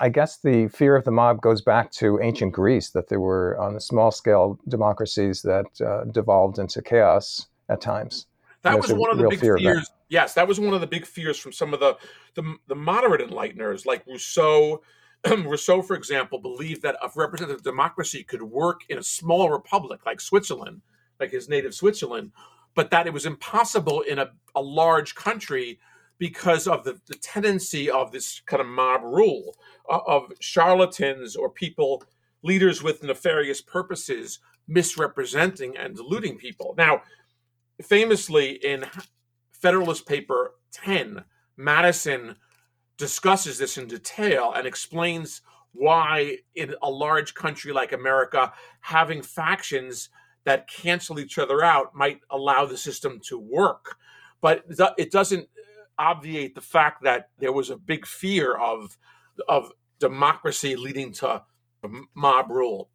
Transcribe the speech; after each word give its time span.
I 0.00 0.08
guess 0.08 0.38
the 0.38 0.68
fear 0.68 0.96
of 0.96 1.04
the 1.04 1.10
mob 1.10 1.40
goes 1.40 1.60
back 1.60 1.90
to 1.92 2.20
ancient 2.20 2.52
Greece, 2.52 2.90
that 2.90 3.08
there 3.08 3.20
were 3.20 3.58
on 3.58 3.76
a 3.76 3.80
small 3.80 4.10
scale 4.10 4.58
democracies 4.68 5.42
that 5.42 5.66
uh, 5.80 6.04
devolved 6.04 6.58
into 6.58 6.82
chaos 6.82 7.46
at 7.68 7.80
times. 7.80 8.26
That 8.62 8.80
was 8.80 8.92
one 8.92 9.10
of 9.10 9.18
the 9.18 9.28
big 9.28 9.40
fears. 9.40 9.90
Yes, 10.08 10.34
that 10.34 10.48
was 10.48 10.58
one 10.58 10.74
of 10.74 10.80
the 10.80 10.86
big 10.86 11.06
fears 11.06 11.38
from 11.38 11.52
some 11.52 11.74
of 11.74 11.80
the 11.80 11.96
the, 12.34 12.56
the 12.66 12.74
moderate 12.74 13.20
enlighteners 13.20 13.86
like 13.86 14.06
Rousseau 14.06 14.82
Rousseau, 15.26 15.82
for 15.82 15.96
example, 15.96 16.38
believed 16.38 16.82
that 16.82 16.96
a 17.02 17.10
representative 17.14 17.62
democracy 17.62 18.22
could 18.22 18.42
work 18.42 18.82
in 18.88 18.98
a 18.98 19.02
small 19.02 19.50
republic 19.50 20.00
like 20.06 20.20
Switzerland, 20.20 20.82
like 21.18 21.30
his 21.30 21.48
native 21.48 21.74
Switzerland, 21.74 22.32
but 22.74 22.90
that 22.90 23.06
it 23.06 23.12
was 23.12 23.26
impossible 23.26 24.02
in 24.02 24.18
a, 24.18 24.30
a 24.54 24.60
large 24.60 25.14
country 25.14 25.78
because 26.18 26.66
of 26.66 26.84
the, 26.84 27.00
the, 27.06 27.14
tendency 27.14 27.90
of 27.90 28.10
this 28.10 28.40
kind 28.46 28.60
of 28.60 28.66
mob 28.66 29.02
rule 29.02 29.56
uh, 29.88 30.00
of 30.06 30.32
charlatans 30.40 31.36
or 31.36 31.48
people, 31.48 32.02
leaders 32.42 32.82
with 32.82 33.02
nefarious 33.02 33.60
purposes, 33.60 34.40
misrepresenting 34.66 35.76
and 35.76 35.96
deluding 35.96 36.36
people. 36.36 36.74
Now, 36.76 37.02
famously 37.82 38.52
in 38.52 38.84
Federalist 39.52 40.06
Paper 40.06 40.52
10, 40.72 41.24
Madison 41.56 42.36
discusses 42.96 43.58
this 43.58 43.78
in 43.78 43.86
detail 43.86 44.52
and 44.54 44.66
explains 44.66 45.40
why 45.72 46.38
in 46.54 46.74
a 46.82 46.90
large 46.90 47.34
country 47.34 47.72
like 47.72 47.92
America, 47.92 48.52
having 48.80 49.22
factions 49.22 50.10
that 50.44 50.68
cancel 50.68 51.20
each 51.20 51.38
other 51.38 51.62
out 51.62 51.94
might 51.94 52.20
allow 52.30 52.64
the 52.66 52.76
system 52.76 53.20
to 53.22 53.38
work. 53.38 53.96
But 54.40 54.64
it 54.96 55.10
doesn't 55.10 55.48
obviate 55.98 56.54
the 56.54 56.60
fact 56.60 57.02
that 57.02 57.30
there 57.38 57.52
was 57.52 57.70
a 57.70 57.76
big 57.76 58.06
fear 58.06 58.54
of, 58.54 58.96
of 59.48 59.72
democracy 59.98 60.76
leading 60.76 61.12
to 61.12 61.42
mob 62.14 62.50
rule. 62.50 62.90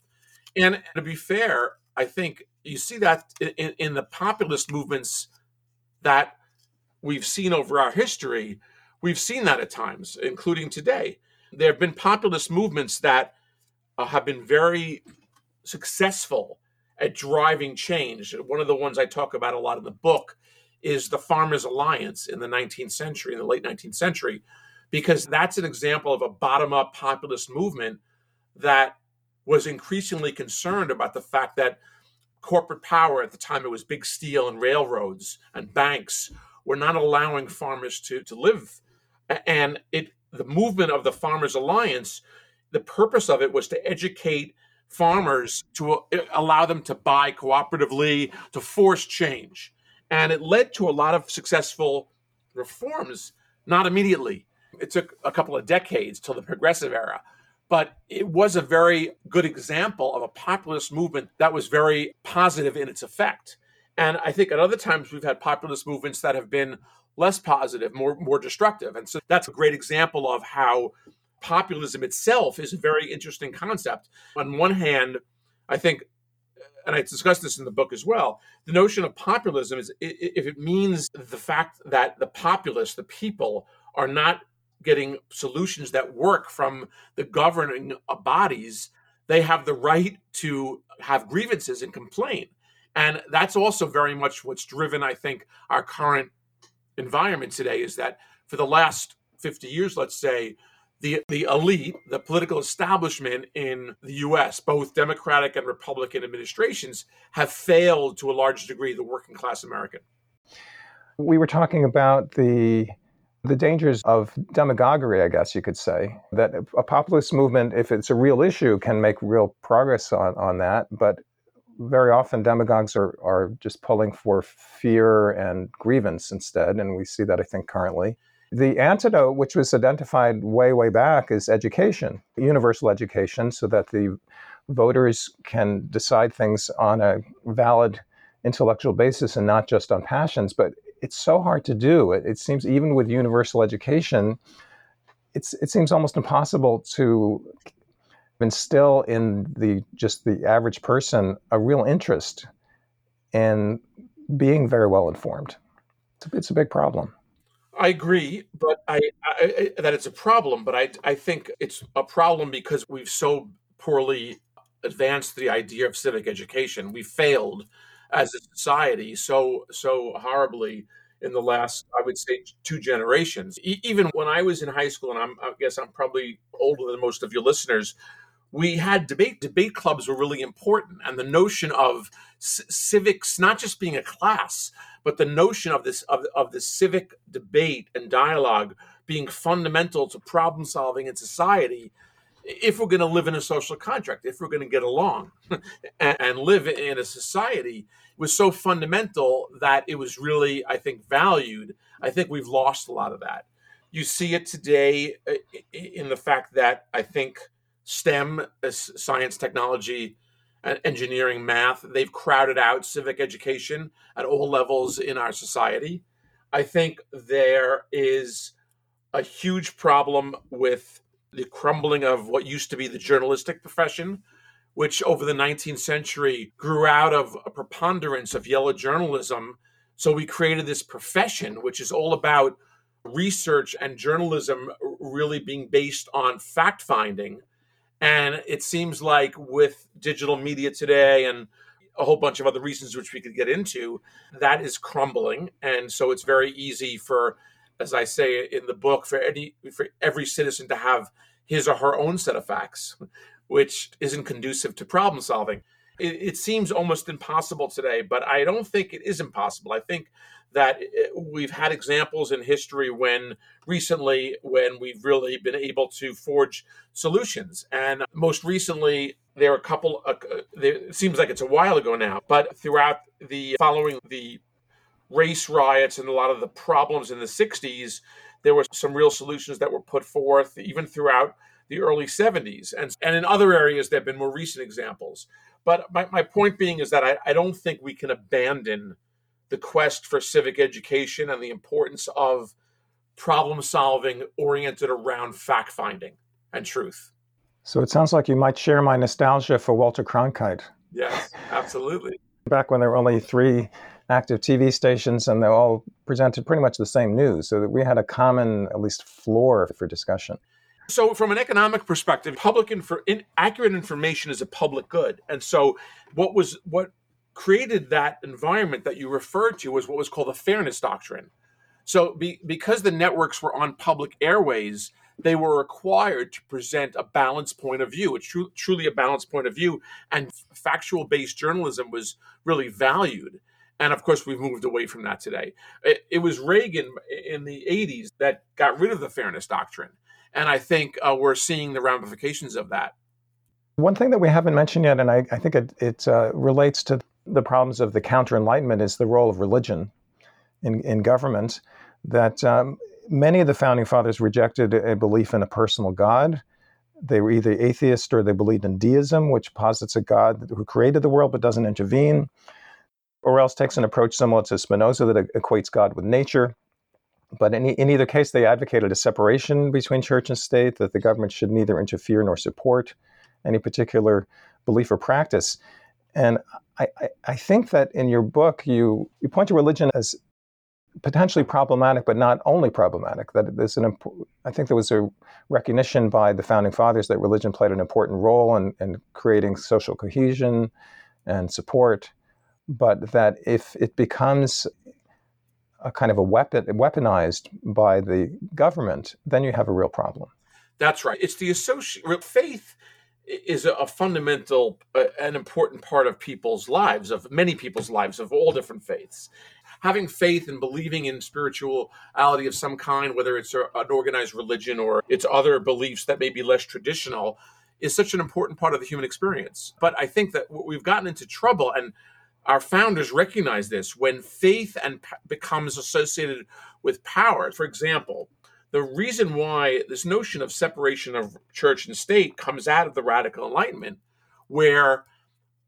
And 0.56 0.82
to 0.96 1.02
be 1.02 1.16
fair, 1.16 1.74
I 1.98 2.06
think 2.06 2.44
you 2.64 2.78
see 2.78 2.98
that 3.00 3.26
in, 3.40 3.74
in 3.78 3.94
the 3.94 4.04
populist 4.04 4.72
movements 4.72 5.28
that 6.02 6.38
we've 7.02 7.26
seen 7.26 7.54
over 7.54 7.80
our 7.80 7.92
history 7.92 8.60
We've 9.04 9.20
seen 9.20 9.44
that 9.44 9.60
at 9.60 9.70
times, 9.70 10.18
including 10.24 10.70
today. 10.70 11.20
There 11.52 11.68
have 11.68 11.80
been 11.80 11.92
populist 11.92 12.50
movements 12.50 13.02
that 13.02 13.34
uh, 13.98 14.06
have 14.06 14.24
been 14.24 14.46
very 14.46 15.04
successful 15.66 16.60
at 16.98 17.14
driving 17.14 17.76
change. 17.76 18.34
One 18.34 18.62
of 18.62 18.68
the 18.68 18.78
ones 18.78 18.98
I 18.98 19.06
talk 19.06 19.34
about 19.34 19.56
a 19.56 19.60
lot 19.60 19.78
in 19.78 19.84
the 19.84 19.92
book 19.92 20.38
is 20.84 21.10
the 21.10 21.18
Farmers 21.18 21.66
Alliance 21.66 22.28
in 22.28 22.40
the 22.40 22.48
19th 22.48 22.92
century, 22.92 23.34
in 23.34 23.40
the 23.40 23.46
late 23.46 23.64
19th 23.64 23.96
century, 23.96 24.42
because 24.92 25.26
that's 25.26 25.58
an 25.58 25.66
example 25.66 26.14
of 26.14 26.22
a 26.22 26.30
bottom 26.30 26.74
up 26.74 26.94
populist 26.94 27.50
movement 27.50 28.00
that 28.56 28.98
was 29.46 29.68
increasingly 29.68 30.32
concerned 30.32 30.92
about 30.92 31.14
the 31.14 31.22
fact 31.22 31.56
that 31.56 31.80
corporate 32.42 32.84
power 32.84 33.24
at 33.24 33.32
the 33.32 33.38
time 33.38 33.66
it 33.66 33.72
was 33.72 33.84
big 33.84 34.06
steel 34.06 34.50
and 34.50 34.62
railroads 34.62 35.40
and 35.54 35.74
banks 35.74 36.32
were 36.66 36.76
not 36.76 36.96
allowing 36.96 37.48
farmers 37.48 38.00
to, 38.02 38.22
to 38.22 38.36
live 38.36 38.82
and 39.48 39.80
it 39.92 40.12
the 40.32 40.44
movement 40.44 40.92
of 40.92 41.04
the 41.04 41.12
Farmers 41.12 41.56
Alliance, 41.56 42.22
the 42.72 42.80
purpose 42.80 43.30
of 43.30 43.42
it 43.42 43.54
was 43.54 43.68
to 43.68 43.88
educate 43.88 44.56
farmers 44.90 45.64
to 45.76 45.94
uh, 45.94 46.00
allow 46.34 46.66
them 46.66 46.82
to 46.84 46.96
buy 46.96 47.32
cooperatively, 47.32 48.34
to 48.52 48.60
force 48.60 49.06
change. 49.06 49.73
And 50.14 50.32
it 50.32 50.44
led 50.44 50.76
to 50.76 50.88
a 50.88 50.92
lot 50.92 51.16
of 51.16 51.32
successful 51.32 52.08
reforms, 52.54 53.34
not 53.66 53.88
immediately. 53.88 54.46
It 54.80 54.92
took 54.92 55.16
a 55.24 55.32
couple 55.32 55.56
of 55.56 55.66
decades 55.66 56.20
till 56.20 56.36
the 56.36 56.44
progressive 56.44 56.94
era, 56.94 57.22
but 57.68 57.98
it 58.10 58.28
was 58.28 58.56
a 58.56 58.62
very 58.62 59.14
good 59.28 59.44
example 59.44 60.14
of 60.14 60.22
a 60.22 60.28
populist 60.28 60.94
movement 60.94 61.30
that 61.40 61.52
was 61.52 61.68
very 61.68 62.14
positive 62.24 62.78
in 62.78 62.90
its 62.90 63.02
effect. 63.02 63.58
And 63.98 64.20
I 64.24 64.32
think 64.32 64.52
at 64.52 64.60
other 64.60 64.78
times 64.78 65.12
we've 65.12 65.24
had 65.24 65.40
populist 65.40 65.88
movements 65.88 66.22
that 66.22 66.36
have 66.36 66.48
been 66.48 66.78
less 67.18 67.40
positive, 67.40 67.96
more 67.96 68.16
more 68.20 68.38
destructive. 68.38 68.96
And 68.96 69.10
so 69.10 69.20
that's 69.28 69.48
a 69.48 69.52
great 69.52 69.74
example 69.74 70.32
of 70.32 70.44
how 70.44 70.92
populism 71.42 72.04
itself 72.04 72.60
is 72.60 72.72
a 72.72 72.78
very 72.78 73.12
interesting 73.12 73.52
concept. 73.52 74.10
On 74.38 74.60
one 74.60 74.76
hand, 74.76 75.18
I 75.68 75.78
think 75.78 76.04
and 76.86 76.96
I 76.96 77.02
discuss 77.02 77.40
this 77.40 77.60
in 77.60 77.66
the 77.66 77.72
book 77.72 77.94
as 77.94 78.06
well. 78.06 78.42
The 78.66 78.74
notion 78.74 79.04
of 79.04 79.16
populism 79.16 79.80
is 79.80 79.92
if 80.02 80.46
it 80.46 80.58
means 80.58 81.10
the 81.14 81.38
fact 81.38 81.82
that 81.86 82.20
the 82.20 82.28
populace, 82.28 82.94
the 82.94 83.04
people, 83.04 83.68
are 83.96 84.08
not 84.08 84.42
getting 84.84 85.18
solutions 85.30 85.92
that 85.92 86.14
work 86.14 86.50
from 86.50 86.88
the 87.16 87.24
governing 87.24 87.94
uh, 88.10 88.16
bodies, 88.16 88.90
they 89.28 89.42
have 89.42 89.66
the 89.66 89.74
right 89.74 90.18
to 90.34 90.82
have 91.00 91.30
grievances 91.30 91.82
and 91.82 91.94
complain. 91.94 92.48
And 92.96 93.22
that's 93.32 93.56
also 93.56 93.88
very 93.88 94.14
much 94.14 94.44
what's 94.44 94.66
driven, 94.66 95.02
I 95.02 95.14
think, 95.14 95.48
our 95.70 95.82
current 95.82 96.30
environment 96.98 97.52
today 97.52 97.82
is 97.82 97.96
that 97.96 98.20
for 98.48 98.58
the 98.58 98.66
last 98.66 99.16
50 99.40 99.68
years, 99.68 99.98
let's 99.98 100.16
say, 100.16 100.58
the, 101.04 101.22
the 101.28 101.44
elite, 101.44 101.96
the 102.10 102.18
political 102.18 102.58
establishment 102.58 103.46
in 103.56 103.94
the 104.02 104.14
US, 104.28 104.62
both 104.62 104.96
Democratic 104.96 105.58
and 105.58 105.68
Republican 105.68 106.24
administrations, 106.24 107.06
have 107.32 107.52
failed 107.52 108.18
to 108.20 108.32
a 108.32 108.34
large 108.34 108.68
degree 108.68 108.94
the 108.94 109.04
working 109.04 109.36
class 109.36 109.66
American. 109.66 110.00
We 111.18 111.38
were 111.38 111.46
talking 111.46 111.84
about 111.84 112.32
the 112.32 112.88
the 113.46 113.58
dangers 113.58 114.02
of 114.06 114.32
demagoguery, 114.54 115.22
I 115.22 115.28
guess 115.28 115.54
you 115.54 115.62
could 115.62 115.76
say, 115.76 116.16
that 116.32 116.52
a 116.78 116.82
populist 116.82 117.34
movement, 117.34 117.74
if 117.74 117.92
it's 117.92 118.10
a 118.10 118.16
real 118.16 118.42
issue, 118.42 118.80
can 118.80 119.02
make 119.02 119.18
real 119.22 119.54
progress 119.62 120.14
on, 120.14 120.34
on 120.36 120.60
that. 120.60 120.88
But 120.92 121.18
very 121.78 122.12
often 122.12 122.42
demagogues 122.42 122.96
are, 122.96 123.18
are 123.22 123.52
just 123.60 123.82
pulling 123.82 124.14
for 124.14 124.44
fear 124.44 125.32
and 125.32 125.70
grievance 125.74 126.32
instead. 126.32 126.78
And 126.78 126.96
we 126.96 127.04
see 127.04 127.26
that, 127.26 127.42
I 127.42 127.44
think, 127.44 127.68
currently. 127.68 128.16
The 128.54 128.78
antidote, 128.78 129.36
which 129.36 129.56
was 129.56 129.74
identified 129.74 130.44
way, 130.44 130.74
way 130.74 130.90
back, 130.90 131.32
is 131.32 131.50
education, 131.50 132.22
universal 132.38 132.92
education, 132.92 133.52
so 133.52 133.66
that 133.66 133.88
the 133.88 134.20
voters 134.70 135.32
can 135.44 135.88
decide 135.90 136.32
things 136.32 136.70
on 136.78 137.02
a 137.02 137.22
valid 137.48 138.00
intellectual 138.44 138.94
basis 138.94 139.36
and 139.36 139.48
not 139.48 139.68
just 139.68 139.92
on 139.92 140.04
passions. 140.04 140.54
But 140.54 140.74
it's 141.02 141.16
so 141.16 141.42
hard 141.42 141.66
to 141.66 141.74
do. 141.74 142.12
It, 142.12 142.28
it 142.28 142.38
seems 142.38 142.68
even 142.68 142.94
with 142.94 143.10
universal 143.10 143.64
education, 143.64 144.38
it's, 145.34 145.56
it 145.56 145.72
seems 145.72 145.92
almost 145.92 146.16
impossible 146.16 146.86
to 146.94 147.44
instill 148.40 149.02
in 149.08 149.52
the 149.58 149.84
just 149.96 150.26
the 150.26 150.46
average 150.46 150.84
person 150.84 151.38
a 151.50 151.58
real 151.58 151.86
interest 151.86 152.46
in 153.32 153.80
being 154.38 154.70
very 154.70 154.86
well 154.86 155.10
informed. 155.10 155.56
It's 156.18 156.32
a, 156.32 156.38
it's 156.38 156.50
a 156.52 156.54
big 156.54 156.70
problem. 156.70 157.16
I 157.80 157.88
agree, 157.88 158.44
but 158.60 158.84
I, 158.88 159.00
I, 159.24 159.72
that 159.78 159.94
it's 159.94 160.06
a 160.06 160.12
problem. 160.12 160.64
But 160.64 160.76
I 160.76 160.90
I 161.04 161.16
think 161.16 161.50
it's 161.60 161.84
a 161.96 162.04
problem 162.04 162.52
because 162.52 162.86
we've 162.88 163.10
so 163.10 163.50
poorly 163.80 164.38
advanced 164.84 165.36
the 165.36 165.50
idea 165.50 165.88
of 165.88 165.98
civic 165.98 166.28
education. 166.28 166.92
We 166.94 167.04
failed 167.04 167.66
as 168.12 168.34
a 168.36 168.40
society 168.56 169.16
so 169.16 169.66
so 169.72 170.14
horribly 170.18 170.86
in 171.22 171.32
the 171.34 171.42
last 171.42 171.86
I 171.98 172.04
would 172.06 172.18
say 172.18 172.44
two 172.64 172.80
generations. 172.80 173.58
E- 173.64 173.80
even 173.84 174.08
when 174.14 174.28
I 174.28 174.44
was 174.44 174.62
in 174.62 174.70
high 174.70 174.90
school, 174.90 175.12
and 175.12 175.20
I'm, 175.20 175.36
I 175.42 175.54
guess 175.60 175.78
I'm 175.80 175.88
probably 175.90 176.40
older 176.60 176.92
than 176.92 177.02
most 177.02 177.24
of 177.24 177.34
your 177.34 177.44
listeners 177.44 177.96
we 178.54 178.78
had 178.78 179.08
debate 179.08 179.42
debate 179.42 179.74
clubs 179.74 180.08
were 180.08 180.18
really 180.18 180.42
important 180.42 181.00
and 181.06 181.18
the 181.18 181.24
notion 181.24 181.72
of 181.72 182.10
c- 182.40 182.64
civics 182.70 183.40
not 183.40 183.60
just 183.60 183.80
being 183.80 183.98
a 183.98 184.04
class 184.04 184.72
but 185.04 185.18
the 185.18 185.26
notion 185.26 185.74
of 185.74 185.84
this 185.84 186.04
of, 186.04 186.26
of 186.36 186.52
the 186.52 186.62
civic 186.62 187.16
debate 187.32 187.90
and 187.96 188.10
dialogue 188.10 188.76
being 189.06 189.28
fundamental 189.28 190.08
to 190.08 190.20
problem 190.20 190.64
solving 190.64 191.08
in 191.08 191.16
society 191.16 191.92
if 192.46 192.80
we're 192.80 192.88
going 192.88 193.00
to 193.00 193.06
live 193.06 193.28
in 193.28 193.36
a 193.36 193.42
social 193.42 193.76
contract 193.76 194.26
if 194.26 194.40
we're 194.40 194.48
going 194.48 194.62
to 194.62 194.70
get 194.70 194.84
along 194.84 195.32
and, 196.00 196.18
and 196.20 196.40
live 196.40 196.68
in 196.68 197.00
a 197.00 197.04
society 197.04 197.86
was 198.18 198.36
so 198.38 198.52
fundamental 198.52 199.48
that 199.60 199.84
it 199.88 199.96
was 199.96 200.18
really 200.18 200.66
i 200.68 200.78
think 200.78 201.04
valued. 201.10 201.76
I 202.02 202.10
think 202.10 202.30
we've 202.30 202.48
lost 202.48 202.90
a 202.90 202.92
lot 202.92 203.14
of 203.14 203.22
that. 203.22 203.46
You 203.92 204.04
see 204.04 204.34
it 204.34 204.46
today 204.46 205.16
uh, 205.26 205.36
in 205.72 206.10
the 206.10 206.18
fact 206.18 206.54
that 206.54 206.86
i 206.94 207.02
think 207.02 207.40
STEM, 207.84 208.46
uh, 208.64 208.72
science, 208.72 209.38
technology, 209.38 210.18
engineering, 210.86 211.46
math, 211.46 211.86
they've 211.94 212.12
crowded 212.12 212.58
out 212.58 212.86
civic 212.86 213.20
education 213.20 213.92
at 214.16 214.26
all 214.26 214.50
levels 214.50 215.00
in 215.00 215.18
our 215.18 215.32
society. 215.34 216.04
I 216.54 216.64
think 216.64 217.02
there 217.12 217.86
is 217.92 218.54
a 219.14 219.22
huge 219.22 219.76
problem 219.76 220.36
with 220.50 221.02
the 221.34 221.46
crumbling 221.46 222.04
of 222.04 222.30
what 222.30 222.46
used 222.46 222.70
to 222.70 222.78
be 222.78 222.88
the 222.88 222.98
journalistic 222.98 223.62
profession, 223.62 224.24
which 224.76 225.04
over 225.04 225.26
the 225.26 225.34
19th 225.34 225.80
century 225.80 226.54
grew 226.58 226.86
out 226.86 227.14
of 227.14 227.36
a 227.46 227.50
preponderance 227.50 228.34
of 228.34 228.48
yellow 228.48 228.72
journalism. 228.72 229.58
So 229.98 230.12
we 230.12 230.26
created 230.26 230.66
this 230.66 230.84
profession, 230.84 231.56
which 231.62 231.80
is 231.80 231.92
all 231.92 232.14
about 232.14 232.58
research 233.04 233.76
and 233.82 233.98
journalism 233.98 234.72
really 235.00 235.40
being 235.40 235.68
based 235.70 236.08
on 236.14 236.40
fact 236.40 236.82
finding 236.82 237.42
and 238.04 238.44
it 238.46 238.62
seems 238.62 239.02
like 239.02 239.34
with 239.38 239.88
digital 239.98 240.36
media 240.36 240.70
today 240.70 241.24
and 241.24 241.48
a 241.98 242.04
whole 242.04 242.18
bunch 242.18 242.42
of 242.42 242.46
other 242.46 242.60
reasons 242.60 242.98
which 242.98 243.14
we 243.14 243.22
could 243.22 243.34
get 243.34 243.48
into, 243.48 244.02
that 244.42 244.62
is 244.62 244.78
crumbling. 244.78 245.50
And 245.62 245.90
so 245.90 246.12
it's 246.12 246.24
very 246.24 246.52
easy 246.52 246.98
for, 246.98 247.38
as 247.80 247.94
I 247.94 248.04
say 248.04 248.44
in 248.52 248.66
the 248.66 248.74
book, 248.74 249.06
for 249.06 249.20
any 249.20 249.56
for 249.72 249.88
every 250.02 250.26
citizen 250.26 250.68
to 250.68 250.76
have 250.76 251.12
his 251.46 251.66
or 251.66 251.76
her 251.76 251.98
own 251.98 252.18
set 252.18 252.36
of 252.36 252.46
facts, 252.46 252.98
which 253.48 253.92
isn't 254.02 254.26
conducive 254.26 254.76
to 254.76 254.86
problem 254.86 255.22
solving. 255.22 255.62
It, 255.98 256.18
it 256.22 256.38
seems 256.38 256.74
almost 256.74 257.08
impossible 257.08 257.70
today, 257.70 258.02
but 258.02 258.28
I 258.28 258.44
don't 258.44 258.68
think 258.68 258.92
it 258.92 259.04
is 259.06 259.22
impossible. 259.22 259.72
I 259.72 259.80
think 259.80 260.12
that 260.54 260.82
eh, 260.82 261.08
we've 261.16 261.52
had 261.52 261.72
examples 261.72 262.32
in 262.32 262.44
history 262.44 262.90
when 262.90 263.36
recently 263.68 264.38
when 264.42 264.80
we've 264.80 265.04
really 265.04 265.38
been 265.38 265.56
able 265.56 265.88
to 265.88 266.14
forge 266.14 266.66
solutions. 266.94 267.66
And 267.72 268.04
most 268.14 268.44
recently 268.44 269.16
there 269.36 269.52
are 269.52 269.58
a 269.58 269.62
couple 269.62 270.02
uh, 270.06 270.14
there, 270.54 270.74
it 270.74 270.96
seems 270.96 271.18
like 271.18 271.30
it's 271.30 271.42
a 271.42 271.46
while 271.46 271.78
ago 271.78 271.96
now 271.96 272.22
but 272.28 272.56
throughout 272.58 272.98
the 273.30 273.56
following 273.58 274.00
the 274.08 274.40
race 275.10 275.50
riots 275.50 275.98
and 275.98 276.08
a 276.08 276.12
lot 276.12 276.30
of 276.30 276.40
the 276.40 276.48
problems 276.48 277.12
in 277.12 277.20
the 277.20 277.26
60s 277.26 278.02
there 278.44 278.56
were 278.56 278.66
some 278.74 278.94
real 278.94 279.10
solutions 279.10 279.60
that 279.60 279.72
were 279.72 279.82
put 279.82 280.04
forth 280.04 280.58
even 280.58 280.86
throughout 280.86 281.36
the 281.70 281.80
early 281.80 282.06
70s 282.06 282.74
and, 282.78 282.96
and 283.02 283.16
in 283.16 283.26
other 283.26 283.54
areas 283.54 283.90
there 283.90 284.00
have 284.00 284.06
been 284.06 284.18
more 284.18 284.34
recent 284.34 284.64
examples. 284.64 285.28
But 285.66 285.92
my, 285.94 286.08
my 286.12 286.24
point 286.24 286.58
being 286.58 286.80
is 286.80 286.90
that 286.90 287.06
I, 287.06 287.18
I 287.26 287.32
don't 287.32 287.56
think 287.56 287.80
we 287.82 287.94
can 287.94 288.12
abandon 288.12 288.98
the 289.54 289.58
quest 289.60 290.08
for 290.08 290.20
civic 290.20 290.58
education 290.60 291.30
and 291.30 291.42
the 291.42 291.52
importance 291.52 292.10
of 292.16 292.56
problem 293.16 293.62
solving 293.62 294.24
oriented 294.36 294.90
around 294.90 295.36
fact 295.36 295.72
finding 295.72 296.14
and 296.54 296.66
truth. 296.66 297.12
So 297.62 297.80
it 297.82 297.92
sounds 297.92 298.14
like 298.14 298.28
you 298.28 298.36
might 298.36 298.58
share 298.58 298.82
my 298.82 298.98
nostalgia 298.98 299.60
for 299.60 299.76
Walter 299.76 300.04
Cronkite. 300.04 300.62
Yes, 300.92 301.30
absolutely. 301.52 302.20
Back 302.50 302.72
when 302.72 302.80
there 302.80 302.90
were 302.90 302.96
only 302.96 303.20
three 303.20 303.70
active 304.10 304.42
TV 304.42 304.74
stations 304.74 305.28
and 305.28 305.44
they 305.44 305.48
all 305.48 305.84
presented 306.08 306.48
pretty 306.48 306.64
much 306.64 306.78
the 306.78 306.88
same 306.88 307.16
news, 307.16 307.48
so 307.48 307.62
that 307.62 307.70
we 307.70 307.84
had 307.84 308.00
a 308.00 308.04
common, 308.04 308.66
at 308.72 308.82
least, 308.82 309.04
floor 309.04 309.70
for 309.78 309.86
discussion. 309.86 310.40
So, 310.90 311.14
from 311.14 311.32
an 311.32 311.38
economic 311.38 311.86
perspective, 311.86 312.36
public 312.38 312.72
info, 312.72 312.98
in, 313.06 313.24
accurate 313.38 313.76
information 313.76 314.32
is 314.32 314.42
a 314.42 314.48
public 314.48 314.90
good, 314.90 315.22
and 315.30 315.44
so 315.44 315.78
what 316.16 316.34
was 316.34 316.58
what 316.66 316.92
created 317.34 317.90
that 317.90 318.20
environment 318.24 318.84
that 318.84 318.98
you 318.98 319.10
referred 319.10 319.58
to 319.60 319.72
was 319.72 319.88
what 319.88 319.98
was 319.98 320.10
called 320.10 320.28
the 320.28 320.34
fairness 320.34 320.80
doctrine. 320.80 321.30
So, 321.86 322.14
be, 322.14 322.40
because 322.46 322.82
the 322.82 322.92
networks 322.92 323.42
were 323.42 323.56
on 323.56 323.76
public 323.76 324.16
airways, 324.22 324.92
they 325.20 325.36
were 325.36 325.58
required 325.58 326.34
to 326.34 326.42
present 326.44 326.96
a 326.96 327.04
balanced 327.04 327.60
point 327.60 327.82
of 327.82 327.92
view, 327.92 328.16
a 328.16 328.20
tru- 328.20 328.52
truly 328.56 328.88
a 328.88 328.92
balanced 328.92 329.32
point 329.32 329.48
of 329.48 329.56
view, 329.56 329.82
and 330.12 330.32
factual 330.54 331.06
based 331.06 331.38
journalism 331.38 331.92
was 331.92 332.16
really 332.46 332.70
valued. 332.70 333.40
And 333.80 333.92
of 333.92 334.04
course, 334.04 334.26
we've 334.26 334.40
moved 334.40 334.66
away 334.66 334.86
from 334.86 335.04
that 335.04 335.20
today. 335.20 335.54
It, 335.84 336.06
it, 336.10 336.20
was 336.20 336.40
Reagan 336.40 336.90
in 337.28 337.44
the 337.44 337.66
80s 337.70 338.10
that 338.20 338.44
got 338.56 338.80
rid 338.80 338.92
of 338.92 339.00
the 339.00 339.10
fairness 339.10 339.48
doctrine. 339.48 339.90
And 340.34 340.48
I 340.48 340.58
think 340.58 340.98
uh, 341.02 341.16
we're 341.20 341.36
seeing 341.36 341.74
the 341.74 341.82
ramifications 341.82 342.56
of 342.56 342.70
that. 342.70 342.96
One 343.76 343.96
thing 343.96 344.12
that 344.12 344.20
we 344.20 344.30
haven't 344.30 344.56
mentioned 344.56 344.86
yet, 344.86 345.00
and 345.00 345.10
I, 345.10 345.26
I 345.32 345.38
think 345.38 345.56
it, 345.56 345.74
it 345.80 346.08
uh, 346.08 346.32
relates 346.34 346.84
to 346.84 347.00
the 347.26 347.42
problems 347.42 347.80
of 347.80 347.94
the 347.94 348.02
counter 348.02 348.36
enlightenment 348.36 348.82
is 348.82 348.98
the 348.98 349.06
role 349.06 349.30
of 349.30 349.40
religion 349.40 349.92
in, 350.62 350.82
in 350.82 351.02
government. 351.02 351.62
That 352.06 352.44
um, 352.44 352.78
many 353.10 353.40
of 353.40 353.48
the 353.48 353.54
founding 353.54 353.86
fathers 353.86 354.20
rejected 354.20 354.74
a 354.74 354.96
belief 354.96 355.34
in 355.34 355.42
a 355.42 355.48
personal 355.48 355.92
God. 355.92 356.42
They 357.02 357.22
were 357.22 357.32
either 357.32 357.52
atheist 357.52 358.14
or 358.14 358.24
they 358.24 358.32
believed 358.32 358.66
in 358.66 358.78
deism, 358.78 359.30
which 359.32 359.54
posits 359.54 359.96
a 359.96 360.02
God 360.02 360.50
who 360.50 360.66
created 360.66 361.02
the 361.02 361.10
world 361.10 361.32
but 361.32 361.42
doesn't 361.42 361.66
intervene, 361.66 362.30
or 363.22 363.40
else 363.40 363.54
takes 363.54 363.78
an 363.78 363.84
approach 363.84 364.16
similar 364.16 364.44
to 364.44 364.58
Spinoza 364.58 365.06
that 365.06 365.34
equates 365.34 365.72
God 365.72 365.96
with 365.96 366.06
nature. 366.06 366.56
But 367.40 367.54
in, 367.54 367.66
in 367.66 367.90
either 367.90 368.06
case, 368.06 368.32
they 368.32 368.46
advocated 368.46 368.92
a 368.92 368.96
separation 368.96 369.72
between 369.72 370.02
church 370.02 370.30
and 370.30 370.38
state, 370.38 370.78
that 370.78 370.94
the 370.94 371.00
government 371.00 371.32
should 371.32 371.52
neither 371.52 371.80
interfere 371.80 372.22
nor 372.24 372.38
support 372.38 372.94
any 373.46 373.60
particular 373.60 374.28
belief 374.66 374.92
or 374.92 374.98
practice. 374.98 375.58
And 376.16 376.38
I, 376.80 376.88
I, 377.26 377.36
think 377.36 377.70
that 377.72 377.92
in 377.94 378.08
your 378.08 378.22
book, 378.22 378.66
you, 378.66 379.10
you 379.22 379.30
point 379.30 379.48
to 379.48 379.54
religion 379.54 379.90
as 379.94 380.16
potentially 381.02 381.44
problematic, 381.44 382.06
but 382.06 382.18
not 382.18 382.40
only 382.46 382.70
problematic. 382.70 383.34
That 383.34 383.56
there's 383.56 383.78
an 383.78 383.98
I 384.46 384.52
think 384.52 384.68
there 384.68 384.76
was 384.76 384.92
a 384.92 385.10
recognition 385.50 386.10
by 386.10 386.34
the 386.34 386.44
founding 386.44 386.72
fathers 386.72 387.08
that 387.08 387.18
religion 387.20 387.52
played 387.52 387.72
an 387.72 387.80
important 387.80 388.20
role 388.20 388.56
in, 388.56 388.74
in 388.80 389.02
creating 389.14 389.56
social 389.56 389.96
cohesion 389.96 390.72
and 391.26 391.52
support, 391.52 392.12
but 392.68 393.12
that 393.12 393.38
if 393.46 393.76
it 393.80 393.96
becomes 393.96 394.68
a 395.84 395.92
kind 395.92 396.12
of 396.12 396.18
a 396.18 396.24
weapon 396.24 396.66
weaponized 396.66 397.50
by 397.64 398.00
the 398.00 398.38
government, 398.56 399.16
then 399.26 399.44
you 399.44 399.52
have 399.52 399.68
a 399.68 399.72
real 399.72 399.90
problem. 399.90 400.30
That's 400.80 401.06
right. 401.06 401.18
It's 401.22 401.36
the 401.36 401.50
associate 401.50 402.24
faith 402.24 402.76
is 403.26 403.66
a, 403.66 403.88
fundamental 403.88 404.80
uh, 404.96 405.06
an 405.20 405.36
important 405.36 405.82
part 405.82 406.08
of 406.08 406.20
people's 406.20 406.68
lives 406.68 407.10
of 407.12 407.30
many 407.32 407.56
people's 407.56 407.90
lives 407.90 408.20
of 408.20 408.34
all 408.34 408.52
different 408.52 408.84
faiths 408.84 409.30
having 409.80 410.08
faith 410.08 410.50
and 410.50 410.60
believing 410.60 411.06
in 411.06 411.22
spirituality 411.22 412.48
of 412.48 412.56
some 412.56 412.76
kind 412.76 413.16
whether 413.16 413.38
it's 413.38 413.54
a, 413.54 413.64
an 413.76 413.88
organized 413.90 414.34
religion 414.34 414.80
or 414.80 415.04
it's 415.08 415.26
other 415.32 415.60
beliefs 415.60 416.06
that 416.06 416.20
may 416.20 416.30
be 416.30 416.44
less 416.44 416.64
traditional 416.64 417.38
is 417.84 417.94
such 417.94 418.14
an 418.14 418.22
important 418.22 418.58
part 418.58 418.74
of 418.74 418.80
the 418.80 418.86
human 418.86 419.04
experience. 419.04 419.74
But 419.82 419.94
I 420.00 420.08
think 420.08 420.32
that 420.32 420.46
we've 420.50 420.84
gotten 420.84 421.06
into 421.06 421.28
trouble, 421.28 421.74
and 421.74 421.92
our 422.46 422.62
founders 422.62 423.12
recognize 423.12 423.68
this 423.68 423.96
when 423.96 424.22
faith 424.22 424.78
and 424.82 425.02
becomes 425.28 425.78
associated 425.78 426.46
with 426.82 427.04
power. 427.04 427.52
For 427.52 427.66
example, 427.66 428.30
the 428.74 428.82
reason 428.82 429.36
why 429.36 429.84
this 429.88 430.04
notion 430.04 430.42
of 430.42 430.52
separation 430.52 431.16
of 431.16 431.38
church 431.54 431.86
and 431.86 431.96
state 431.96 432.36
comes 432.38 432.68
out 432.68 432.88
of 432.88 432.96
the 432.96 433.04
radical 433.04 433.48
enlightenment 433.48 434.00
where 434.48 435.06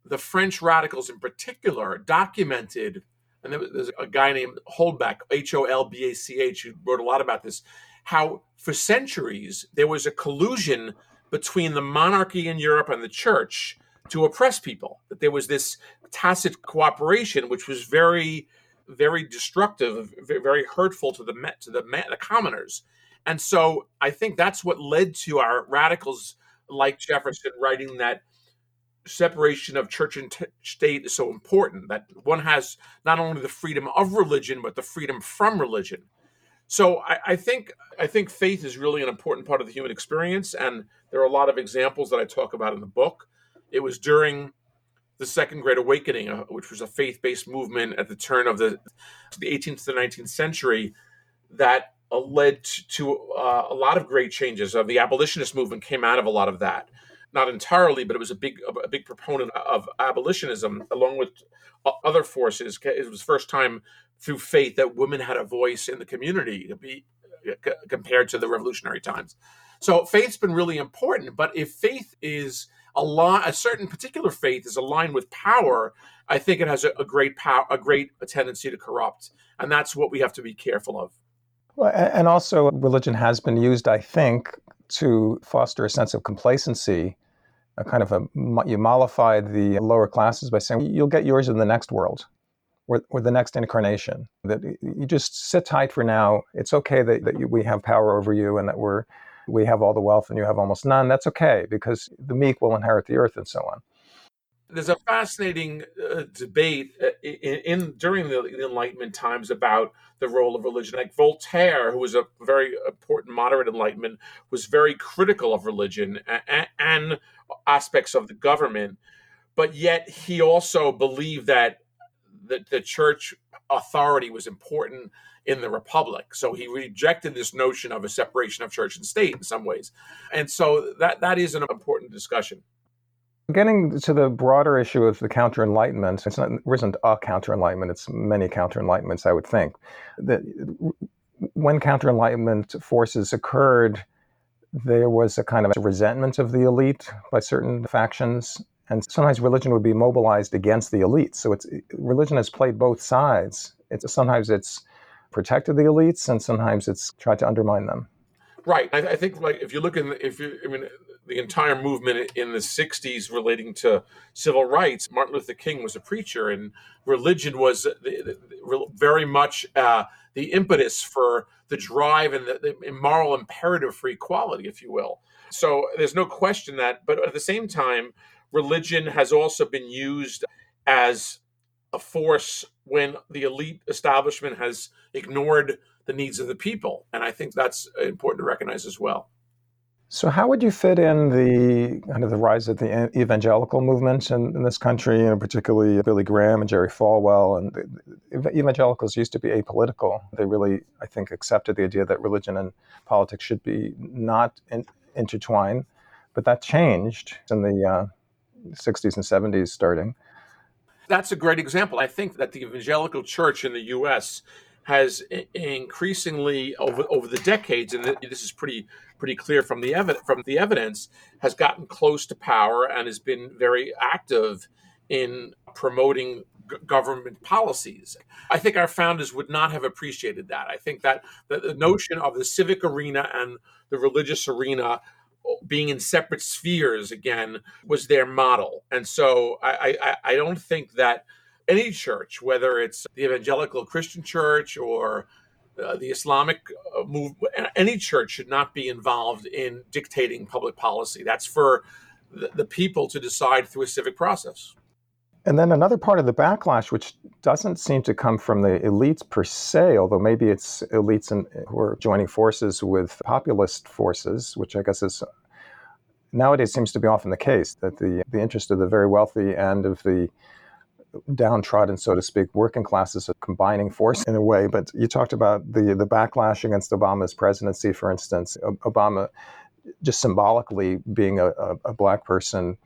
the 0.04 0.18
french 0.18 0.62
radicals 0.62 1.10
in 1.10 1.20
particular 1.20 1.98
documented 2.00 3.04
and 3.44 3.54
there's 3.54 3.91
a 4.00 4.08
guy 4.08 4.34
named 4.34 4.58
holbach 4.78 5.18
h-o-l-b-a-c-h 5.32 6.63
who 6.63 6.74
wrote 6.84 7.00
a 7.00 7.04
lot 7.04 7.22
about 7.22 7.44
this 7.44 7.62
how 8.04 8.41
for 8.58 8.74
centuries 8.74 9.68
there 9.74 9.88
was 9.88 10.06
a 10.06 10.12
collusion 10.12 10.94
between 11.32 11.74
the 11.74 11.82
monarchy 11.82 12.48
in 12.48 12.60
europe 12.60 12.89
and 12.89 13.04
the 13.04 13.10
church 13.10 13.78
to 14.10 14.26
oppress 14.26 14.60
people 14.60 15.00
that 15.10 15.20
there 15.20 15.32
was 15.32 15.48
this 15.48 15.78
tacit 16.12 16.62
cooperation 16.63 17.50
which 17.50 17.68
was 17.68 17.84
very 17.84 18.48
very 18.88 19.24
destructive, 19.24 20.13
very 20.22 20.63
hurtful 20.63 21.12
to 21.13 21.24
the 21.24 21.34
to 21.62 21.72
the, 21.72 21.82
the 21.82 22.18
commoners. 22.20 22.84
And 23.25 23.39
so 23.39 23.88
I 24.01 24.11
think 24.11 24.38
that's 24.38 24.63
what 24.63 24.79
led 24.79 25.15
to 25.15 25.39
our 25.39 25.65
radicals 25.67 26.35
like 26.69 26.99
Jefferson 26.99 27.51
writing 27.59 27.97
that 27.97 28.21
separation 29.07 29.77
of 29.77 29.89
church 29.89 30.17
and 30.17 30.31
t- 30.31 30.45
state 30.63 31.05
is 31.05 31.15
so 31.15 31.29
important 31.29 31.89
that 31.89 32.05
one 32.23 32.39
has 32.39 32.77
not 33.05 33.19
only 33.19 33.41
the 33.41 33.47
freedom 33.47 33.88
of 33.95 34.13
religion 34.13 34.61
but 34.63 34.75
the 34.75 34.81
freedom 34.81 35.21
from 35.21 35.59
religion. 35.59 36.03
So 36.67 36.99
I, 36.99 37.19
I, 37.27 37.35
think 37.35 37.73
I 37.99 38.07
think 38.07 38.29
faith 38.29 38.65
is 38.65 38.77
really 38.77 39.03
an 39.03 39.09
important 39.09 39.47
part 39.47 39.61
of 39.61 39.67
the 39.67 39.73
human 39.73 39.91
experience, 39.91 40.55
and 40.55 40.85
there 41.11 41.21
are 41.21 41.25
a 41.25 41.31
lot 41.31 41.49
of 41.49 41.57
examples 41.57 42.09
that 42.09 42.19
I 42.19 42.25
talk 42.25 42.53
about 42.53 42.73
in 42.73 42.79
the 42.79 42.88
book. 42.88 43.27
It 43.71 43.81
was 43.81 43.99
during 43.99 44.51
the 45.17 45.25
Second 45.25 45.61
Great 45.61 45.77
Awakening, 45.77 46.29
uh, 46.29 46.43
which 46.49 46.71
was 46.71 46.81
a 46.81 46.88
faith-based 46.88 47.47
movement 47.47 47.99
at 47.99 48.09
the 48.09 48.15
turn 48.15 48.47
of 48.47 48.57
the, 48.57 48.79
the 49.39 49.47
18th 49.47 49.85
to 49.85 49.93
the 49.93 49.93
19th 49.93 50.29
century, 50.29 50.93
that 51.51 51.93
uh, 52.15 52.19
led 52.19 52.63
to 52.63 53.17
uh, 53.38 53.67
a 53.69 53.73
lot 53.73 53.97
of 53.97 54.08
great 54.08 54.32
changes. 54.32 54.75
Uh, 54.75 54.84
the 54.84 54.99
abolitionist 54.99 55.56
movement 55.56 55.84
came 55.84 56.04
out 56.04 56.19
of 56.19 56.25
a 56.25 56.30
lot 56.30 56.47
of 56.47 56.60
that, 56.60 56.89
not 57.34 57.49
entirely, 57.49 58.04
but 58.04 58.15
it 58.15 58.19
was 58.19 58.32
a 58.32 58.36
big 58.36 58.60
a 58.84 58.88
big 58.88 59.06
proponent 59.06 59.51
of 59.51 59.89
abolitionism, 59.99 60.84
along 60.91 61.17
with 61.17 61.30
other 62.04 62.23
forces. 62.23 62.80
It 62.84 63.10
was 63.10 63.21
first 63.21 63.49
time 63.49 63.82
through 64.19 64.39
faith 64.39 64.75
that 64.78 64.95
women 64.95 65.19
had 65.19 65.38
a 65.38 65.43
voice 65.43 65.88
in 65.88 65.99
the 65.99 66.06
community 66.06 66.67
to 66.67 66.75
be 66.75 67.06
uh, 67.49 67.71
compared 67.89 68.30
to 68.30 68.38
the 68.38 68.47
revolutionary 68.47 69.01
times. 69.01 69.36
So 69.82 70.06
faith's 70.06 70.38
been 70.38 70.54
really 70.54 70.78
important, 70.78 71.36
but 71.36 71.56
if 71.56 71.71
faith 71.71 72.15
is 72.21 72.67
a 72.95 73.54
certain 73.54 73.88
particular 73.88 74.32
faith 74.32 74.65
is 74.65 74.78
aligned 74.78 75.13
with 75.13 75.30
power, 75.30 75.93
I 76.30 76.39
think 76.39 76.62
it 76.62 76.67
has 76.67 76.86
a, 76.86 76.91
a 76.97 77.04
great 77.04 77.36
power, 77.36 77.65
a 77.69 77.78
great 77.78 78.12
tendency 78.28 78.71
to 78.71 78.78
corrupt, 78.78 79.32
and 79.60 79.69
that's 79.69 79.95
what 79.95 80.12
we 80.12 80.19
have 80.19 80.34
to 80.34 80.41
be 80.41 80.54
careful 80.54 80.99
of. 80.99 81.12
Well, 81.75 81.91
and 81.93 82.27
also, 82.27 82.71
religion 82.71 83.13
has 83.13 83.39
been 83.39 83.57
used, 83.57 83.88
I 83.88 83.99
think, 83.99 84.49
to 84.89 85.39
foster 85.43 85.85
a 85.85 85.89
sense 85.89 86.13
of 86.13 86.23
complacency. 86.23 87.17
A 87.77 87.83
kind 87.83 88.01
of 88.01 88.13
a 88.13 88.21
you 88.65 88.77
mollify 88.77 89.41
the 89.41 89.79
lower 89.79 90.07
classes 90.07 90.49
by 90.49 90.59
saying 90.59 90.81
you'll 90.81 91.07
get 91.07 91.25
yours 91.25 91.49
in 91.49 91.57
the 91.57 91.65
next 91.65 91.91
world, 91.91 92.25
or, 92.88 93.03
or 93.09 93.19
the 93.19 93.31
next 93.31 93.57
incarnation. 93.57 94.29
That 94.45 94.61
you 94.81 95.05
just 95.05 95.49
sit 95.49 95.65
tight 95.65 95.91
for 95.91 96.01
now. 96.01 96.43
It's 96.53 96.73
okay 96.73 97.03
that, 97.03 97.25
that 97.25 97.38
you, 97.38 97.47
we 97.47 97.63
have 97.63 97.83
power 97.83 98.17
over 98.17 98.31
you, 98.31 98.57
and 98.57 98.69
that 98.69 98.77
we're 98.77 99.03
we 99.47 99.65
have 99.65 99.81
all 99.81 99.93
the 99.93 100.01
wealth 100.01 100.29
and 100.29 100.38
you 100.38 100.43
have 100.43 100.57
almost 100.57 100.85
none, 100.85 101.07
that's 101.07 101.27
okay 101.27 101.65
because 101.69 102.09
the 102.19 102.35
meek 102.35 102.61
will 102.61 102.75
inherit 102.75 103.05
the 103.07 103.17
earth 103.17 103.38
and 103.38 103.47
so 103.47 103.59
on. 103.71 103.81
There's 104.69 104.89
a 104.89 104.95
fascinating 104.95 105.84
uh, 106.04 106.23
debate 106.34 106.93
uh, 107.01 107.08
in, 107.21 107.60
in, 107.65 107.93
during 107.97 108.30
the 108.30 108.65
Enlightenment 108.65 109.13
times 109.13 109.51
about 109.51 109.93
the 110.19 110.28
role 110.28 110.56
of 110.56 110.63
religion. 110.63 110.97
Like 110.97 111.15
Voltaire, 111.15 111.91
who 111.91 111.99
was 111.99 112.15
a 112.15 112.23
very 112.41 112.73
important 112.88 113.36
moderate 113.36 113.67
Enlightenment, 113.67 114.19
was 114.49 114.65
very 114.65 114.95
critical 114.95 115.54
of 115.54 115.65
religion 115.65 116.19
and, 116.47 116.67
and 116.80 117.19
aspects 117.67 118.15
of 118.15 118.28
the 118.28 118.34
government, 118.34 118.97
but 119.56 119.75
yet 119.75 120.10
he 120.10 120.41
also 120.41 120.91
believed 120.91 121.47
that 121.47 121.78
the, 122.47 122.65
the 122.69 122.82
church 122.82 123.36
authority 123.69 124.30
was 124.30 124.47
important 124.47 125.12
in 125.45 125.62
the 125.62 125.69
republic. 125.69 126.34
So 126.34 126.54
he 126.54 126.67
rejected 126.67 127.36
this 127.36 127.54
notion 127.54 127.91
of 127.91 128.04
a 128.04 128.10
separation 128.10 128.63
of 128.63 128.71
church 128.71 128.97
and 128.97 129.06
state 129.06 129.36
in 129.36 129.43
some 129.43 129.63
ways. 129.63 129.91
And 130.34 130.49
so 130.49 130.93
that 130.99 131.21
that 131.21 131.38
is 131.38 131.56
an 131.56 131.63
important 131.69 132.12
discussion. 132.12 132.63
Getting 133.51 133.99
to 133.99 134.13
the 134.13 134.29
broader 134.29 134.77
issue 134.79 135.03
of 135.03 135.19
the 135.19 135.29
counter 135.29 135.63
enlightenment, 135.63 136.25
it's 136.25 136.38
not, 136.38 136.49
there 136.49 136.73
isn't 136.73 136.95
a 137.03 137.17
counter 137.17 137.53
enlightenment, 137.53 137.91
it's 137.91 138.10
many 138.10 138.47
counter 138.47 138.79
enlightenments, 138.79 139.25
I 139.25 139.34
would 139.34 139.45
think. 139.45 139.75
That 140.17 140.41
when 141.53 141.79
counter 141.79 142.10
enlightenment 142.10 142.75
forces 142.81 143.34
occurred, 143.34 144.03
there 144.73 145.10
was 145.10 145.38
a 145.38 145.43
kind 145.43 145.65
of 145.65 145.73
a 145.77 145.79
resentment 145.79 146.39
of 146.39 146.51
the 146.51 146.62
elite 146.62 147.10
by 147.31 147.39
certain 147.39 147.86
factions 147.86 148.62
and 148.89 149.10
sometimes 149.10 149.39
religion 149.39 149.71
would 149.71 149.84
be 149.84 149.93
mobilized 149.93 150.53
against 150.53 150.91
the 150.91 151.01
elite. 151.01 151.36
So 151.36 151.53
it's 151.53 151.65
religion 151.93 152.38
has 152.38 152.49
played 152.49 152.77
both 152.77 153.01
sides. 153.01 153.73
It's 153.89 154.12
sometimes 154.12 154.49
it's 154.49 154.81
protected 155.31 155.75
the 155.75 155.84
elites, 155.84 156.29
and 156.29 156.41
sometimes 156.41 156.88
it's 156.88 157.12
tried 157.13 157.39
to 157.39 157.47
undermine 157.47 157.88
them. 157.88 158.08
Right. 158.65 158.89
I, 158.93 158.99
I 158.99 159.15
think 159.15 159.39
like 159.39 159.62
if 159.62 159.73
you 159.73 159.80
look 159.80 159.97
in, 159.97 160.10
the, 160.10 160.25
if 160.25 160.39
you, 160.39 160.58
I 160.63 160.67
mean, 160.67 160.86
the 161.28 161.39
entire 161.39 161.80
movement 161.82 162.32
in 162.36 162.51
the 162.51 162.60
'60s 162.60 163.32
relating 163.32 163.73
to 163.75 164.04
civil 164.34 164.65
rights, 164.65 165.12
Martin 165.12 165.34
Luther 165.34 165.54
King 165.54 165.84
was 165.84 165.95
a 165.95 165.99
preacher, 165.99 166.49
and 166.49 166.71
religion 167.06 167.58
was 167.58 167.84
the, 167.84 167.93
the, 168.01 168.86
very 168.95 169.25
much 169.25 169.65
uh, 169.75 170.06
the 170.34 170.51
impetus 170.51 171.01
for 171.01 171.47
the 171.67 171.78
drive 171.78 172.34
and 172.34 172.45
the, 172.45 172.75
the 172.82 172.91
moral 172.91 173.36
imperative 173.36 173.95
for 173.95 174.10
equality, 174.10 174.67
if 174.67 174.82
you 174.82 174.91
will. 174.91 175.19
So 175.51 175.88
there's 175.97 176.15
no 176.15 176.25
question 176.25 176.78
that, 176.78 177.06
but 177.06 177.25
at 177.25 177.34
the 177.34 177.39
same 177.39 177.67
time, 177.67 178.13
religion 178.51 179.08
has 179.08 179.32
also 179.32 179.65
been 179.65 179.89
used 179.89 180.43
as 180.88 181.39
a 181.93 181.99
force 181.99 182.65
when 182.84 183.15
the 183.30 183.43
elite 183.43 183.82
establishment 183.88 184.58
has 184.58 184.89
ignored 185.13 185.78
the 186.06 186.13
needs 186.13 186.39
of 186.39 186.48
the 186.48 186.56
people. 186.56 187.06
And 187.13 187.24
I 187.24 187.32
think 187.32 187.54
that's 187.54 187.89
important 188.02 188.39
to 188.39 188.46
recognize 188.46 188.86
as 188.86 189.00
well. 189.00 189.30
So, 190.08 190.30
how 190.30 190.48
would 190.48 190.62
you 190.62 190.70
fit 190.70 191.00
in 191.00 191.30
the 191.30 192.00
kind 192.08 192.24
of 192.24 192.30
the 192.30 192.38
rise 192.38 192.68
of 192.68 192.78
the 192.78 193.10
evangelical 193.20 193.82
movement 193.82 194.30
in, 194.30 194.56
in 194.56 194.62
this 194.62 194.78
country, 194.78 195.18
you 195.18 195.26
know, 195.26 195.38
particularly 195.38 196.02
Billy 196.04 196.24
Graham 196.24 196.62
and 196.62 196.70
Jerry 196.70 196.89
Falwell? 196.89 197.58
And 197.58 197.74
the, 198.32 198.50
evangelicals 198.56 199.18
used 199.18 199.32
to 199.32 199.39
be 199.39 199.50
apolitical. 199.50 200.22
They 200.38 200.46
really, 200.46 200.82
I 201.02 201.08
think, 201.08 201.32
accepted 201.32 201.76
the 201.76 201.84
idea 201.84 202.06
that 202.06 202.22
religion 202.22 202.56
and 202.56 202.72
politics 203.06 203.44
should 203.44 203.63
be 203.63 203.96
not 203.98 204.62
in, 204.70 204.86
intertwined. 205.15 205.86
But 206.36 206.46
that 206.46 206.62
changed 206.62 207.38
in 207.50 207.63
the 207.63 207.84
uh, 207.86 208.06
60s 208.74 209.15
and 209.15 209.54
70s, 209.54 209.70
starting. 209.70 210.13
That's 211.08 211.32
a 211.32 211.36
great 211.36 211.60
example. 211.60 212.00
I 212.00 212.08
think 212.08 212.38
that 212.38 212.52
the 212.52 212.62
evangelical 212.62 213.24
church 213.24 213.65
in 213.65 213.74
the 213.74 213.82
U.S. 213.82 214.44
has 214.86 215.24
increasingly 215.54 216.76
over 216.78 217.06
over 217.10 217.28
the 217.28 217.38
decades, 217.38 217.93
and 217.93 218.04
this 218.21 218.43
is 218.43 218.52
pretty 218.52 218.88
pretty 219.17 219.36
clear 219.36 219.62
from 219.62 219.82
the 219.82 219.93
evidence 219.93 220.26
from 220.26 220.43
the 220.45 220.58
evidence, 220.60 221.10
has 221.39 221.54
gotten 221.54 221.88
close 221.88 222.26
to 222.28 222.36
power 222.36 222.86
and 222.86 223.08
has 223.08 223.19
been 223.19 223.52
very 223.58 223.93
active 224.00 224.67
in 225.10 225.54
promoting 225.74 226.43
government 226.86 227.41
policies. 227.41 228.17
I 228.50 228.58
think 228.60 228.78
our 228.78 228.88
founders 228.88 229.34
would 229.34 229.50
not 229.50 229.71
have 229.71 229.84
appreciated 229.84 230.48
that. 230.48 230.67
I 230.69 230.78
think 230.78 231.02
that 231.02 231.24
the 231.48 231.76
notion 231.78 232.19
of 232.19 232.36
the 232.36 232.45
civic 232.45 232.84
arena 232.84 233.30
and 233.34 233.58
the 233.89 233.98
religious 233.98 234.48
arena 234.48 235.02
being 235.67 235.89
in 235.89 236.00
separate 236.00 236.41
spheres 236.41 237.12
again 237.12 237.60
was 237.86 238.08
their 238.08 238.26
model. 238.26 238.84
And 238.91 239.08
so 239.08 239.60
I, 239.62 239.98
I, 240.02 240.15
I 240.24 240.36
don't 240.36 240.60
think 240.60 240.93
that 240.93 241.26
any 241.67 241.91
church, 241.91 242.41
whether 242.41 242.80
it's 242.80 243.06
the 243.15 243.25
evangelical 243.25 243.86
Christian 243.86 244.23
church 244.23 244.78
or 244.78 245.28
uh, 245.84 245.95
the 245.97 246.08
Islamic 246.08 246.60
uh, 246.97 247.04
movement, 247.04 247.54
any 247.75 247.97
church 247.97 248.32
should 248.32 248.49
not 248.49 248.73
be 248.73 248.88
involved 248.88 249.45
in 249.45 249.84
dictating 249.91 250.45
public 250.45 250.75
policy. 250.75 251.23
That's 251.23 251.45
for 251.45 251.84
the, 252.32 252.49
the 252.56 252.65
people 252.65 253.08
to 253.10 253.19
decide 253.19 253.67
through 253.67 253.84
a 253.84 253.88
civic 253.88 254.15
process. 254.15 254.75
And 255.47 255.60
then 255.60 255.71
another 255.71 255.97
part 255.97 256.17
of 256.17 256.25
the 256.25 256.34
backlash, 256.34 256.91
which 256.91 257.13
doesn't 257.43 257.78
seem 257.78 258.01
to 258.04 258.15
come 258.15 258.38
from 258.38 258.63
the 258.63 258.80
elites 258.80 259.28
per 259.30 259.43
se, 259.43 259.97
although 259.97 260.17
maybe 260.17 260.47
it's 260.47 260.82
elites 260.91 261.32
in, 261.32 261.45
who 261.67 261.80
are 261.80 261.97
joining 261.99 262.25
forces 262.25 262.82
with 262.82 263.21
populist 263.23 263.88
forces, 263.88 264.58
which 264.58 264.75
I 264.75 264.82
guess 264.82 265.04
is 265.04 265.23
nowadays 266.32 266.73
seems 266.73 266.91
to 266.93 266.99
be 266.99 267.08
often 267.08 267.30
the 267.30 267.38
case 267.38 267.75
that 267.75 267.97
the, 267.97 268.23
the 268.30 268.41
interest 268.41 268.71
of 268.71 268.80
the 268.80 268.88
very 268.88 269.08
wealthy 269.08 269.54
and 269.54 269.86
of 269.86 270.01
the 270.04 270.30
downtrodden, 271.34 271.97
so 271.97 272.15
to 272.15 272.21
speak, 272.21 272.54
working 272.54 272.84
classes 272.84 273.30
are 273.30 273.36
combining 273.41 273.89
force 273.89 274.23
in 274.23 274.36
a 274.36 274.41
way. 274.41 274.67
But 274.67 274.91
you 274.93 275.08
talked 275.08 275.34
about 275.34 275.71
the, 275.71 275.95
the 275.95 276.08
backlash 276.08 276.63
against 276.63 276.91
Obama's 276.91 277.34
presidency, 277.34 277.93
for 277.93 278.12
instance. 278.12 278.58
Obama 278.63 279.30
just 280.01 280.19
symbolically 280.19 280.97
being 281.13 281.39
a, 281.39 281.47
a, 281.47 281.75
a 281.86 281.93
black 281.93 282.25
person 282.25 282.78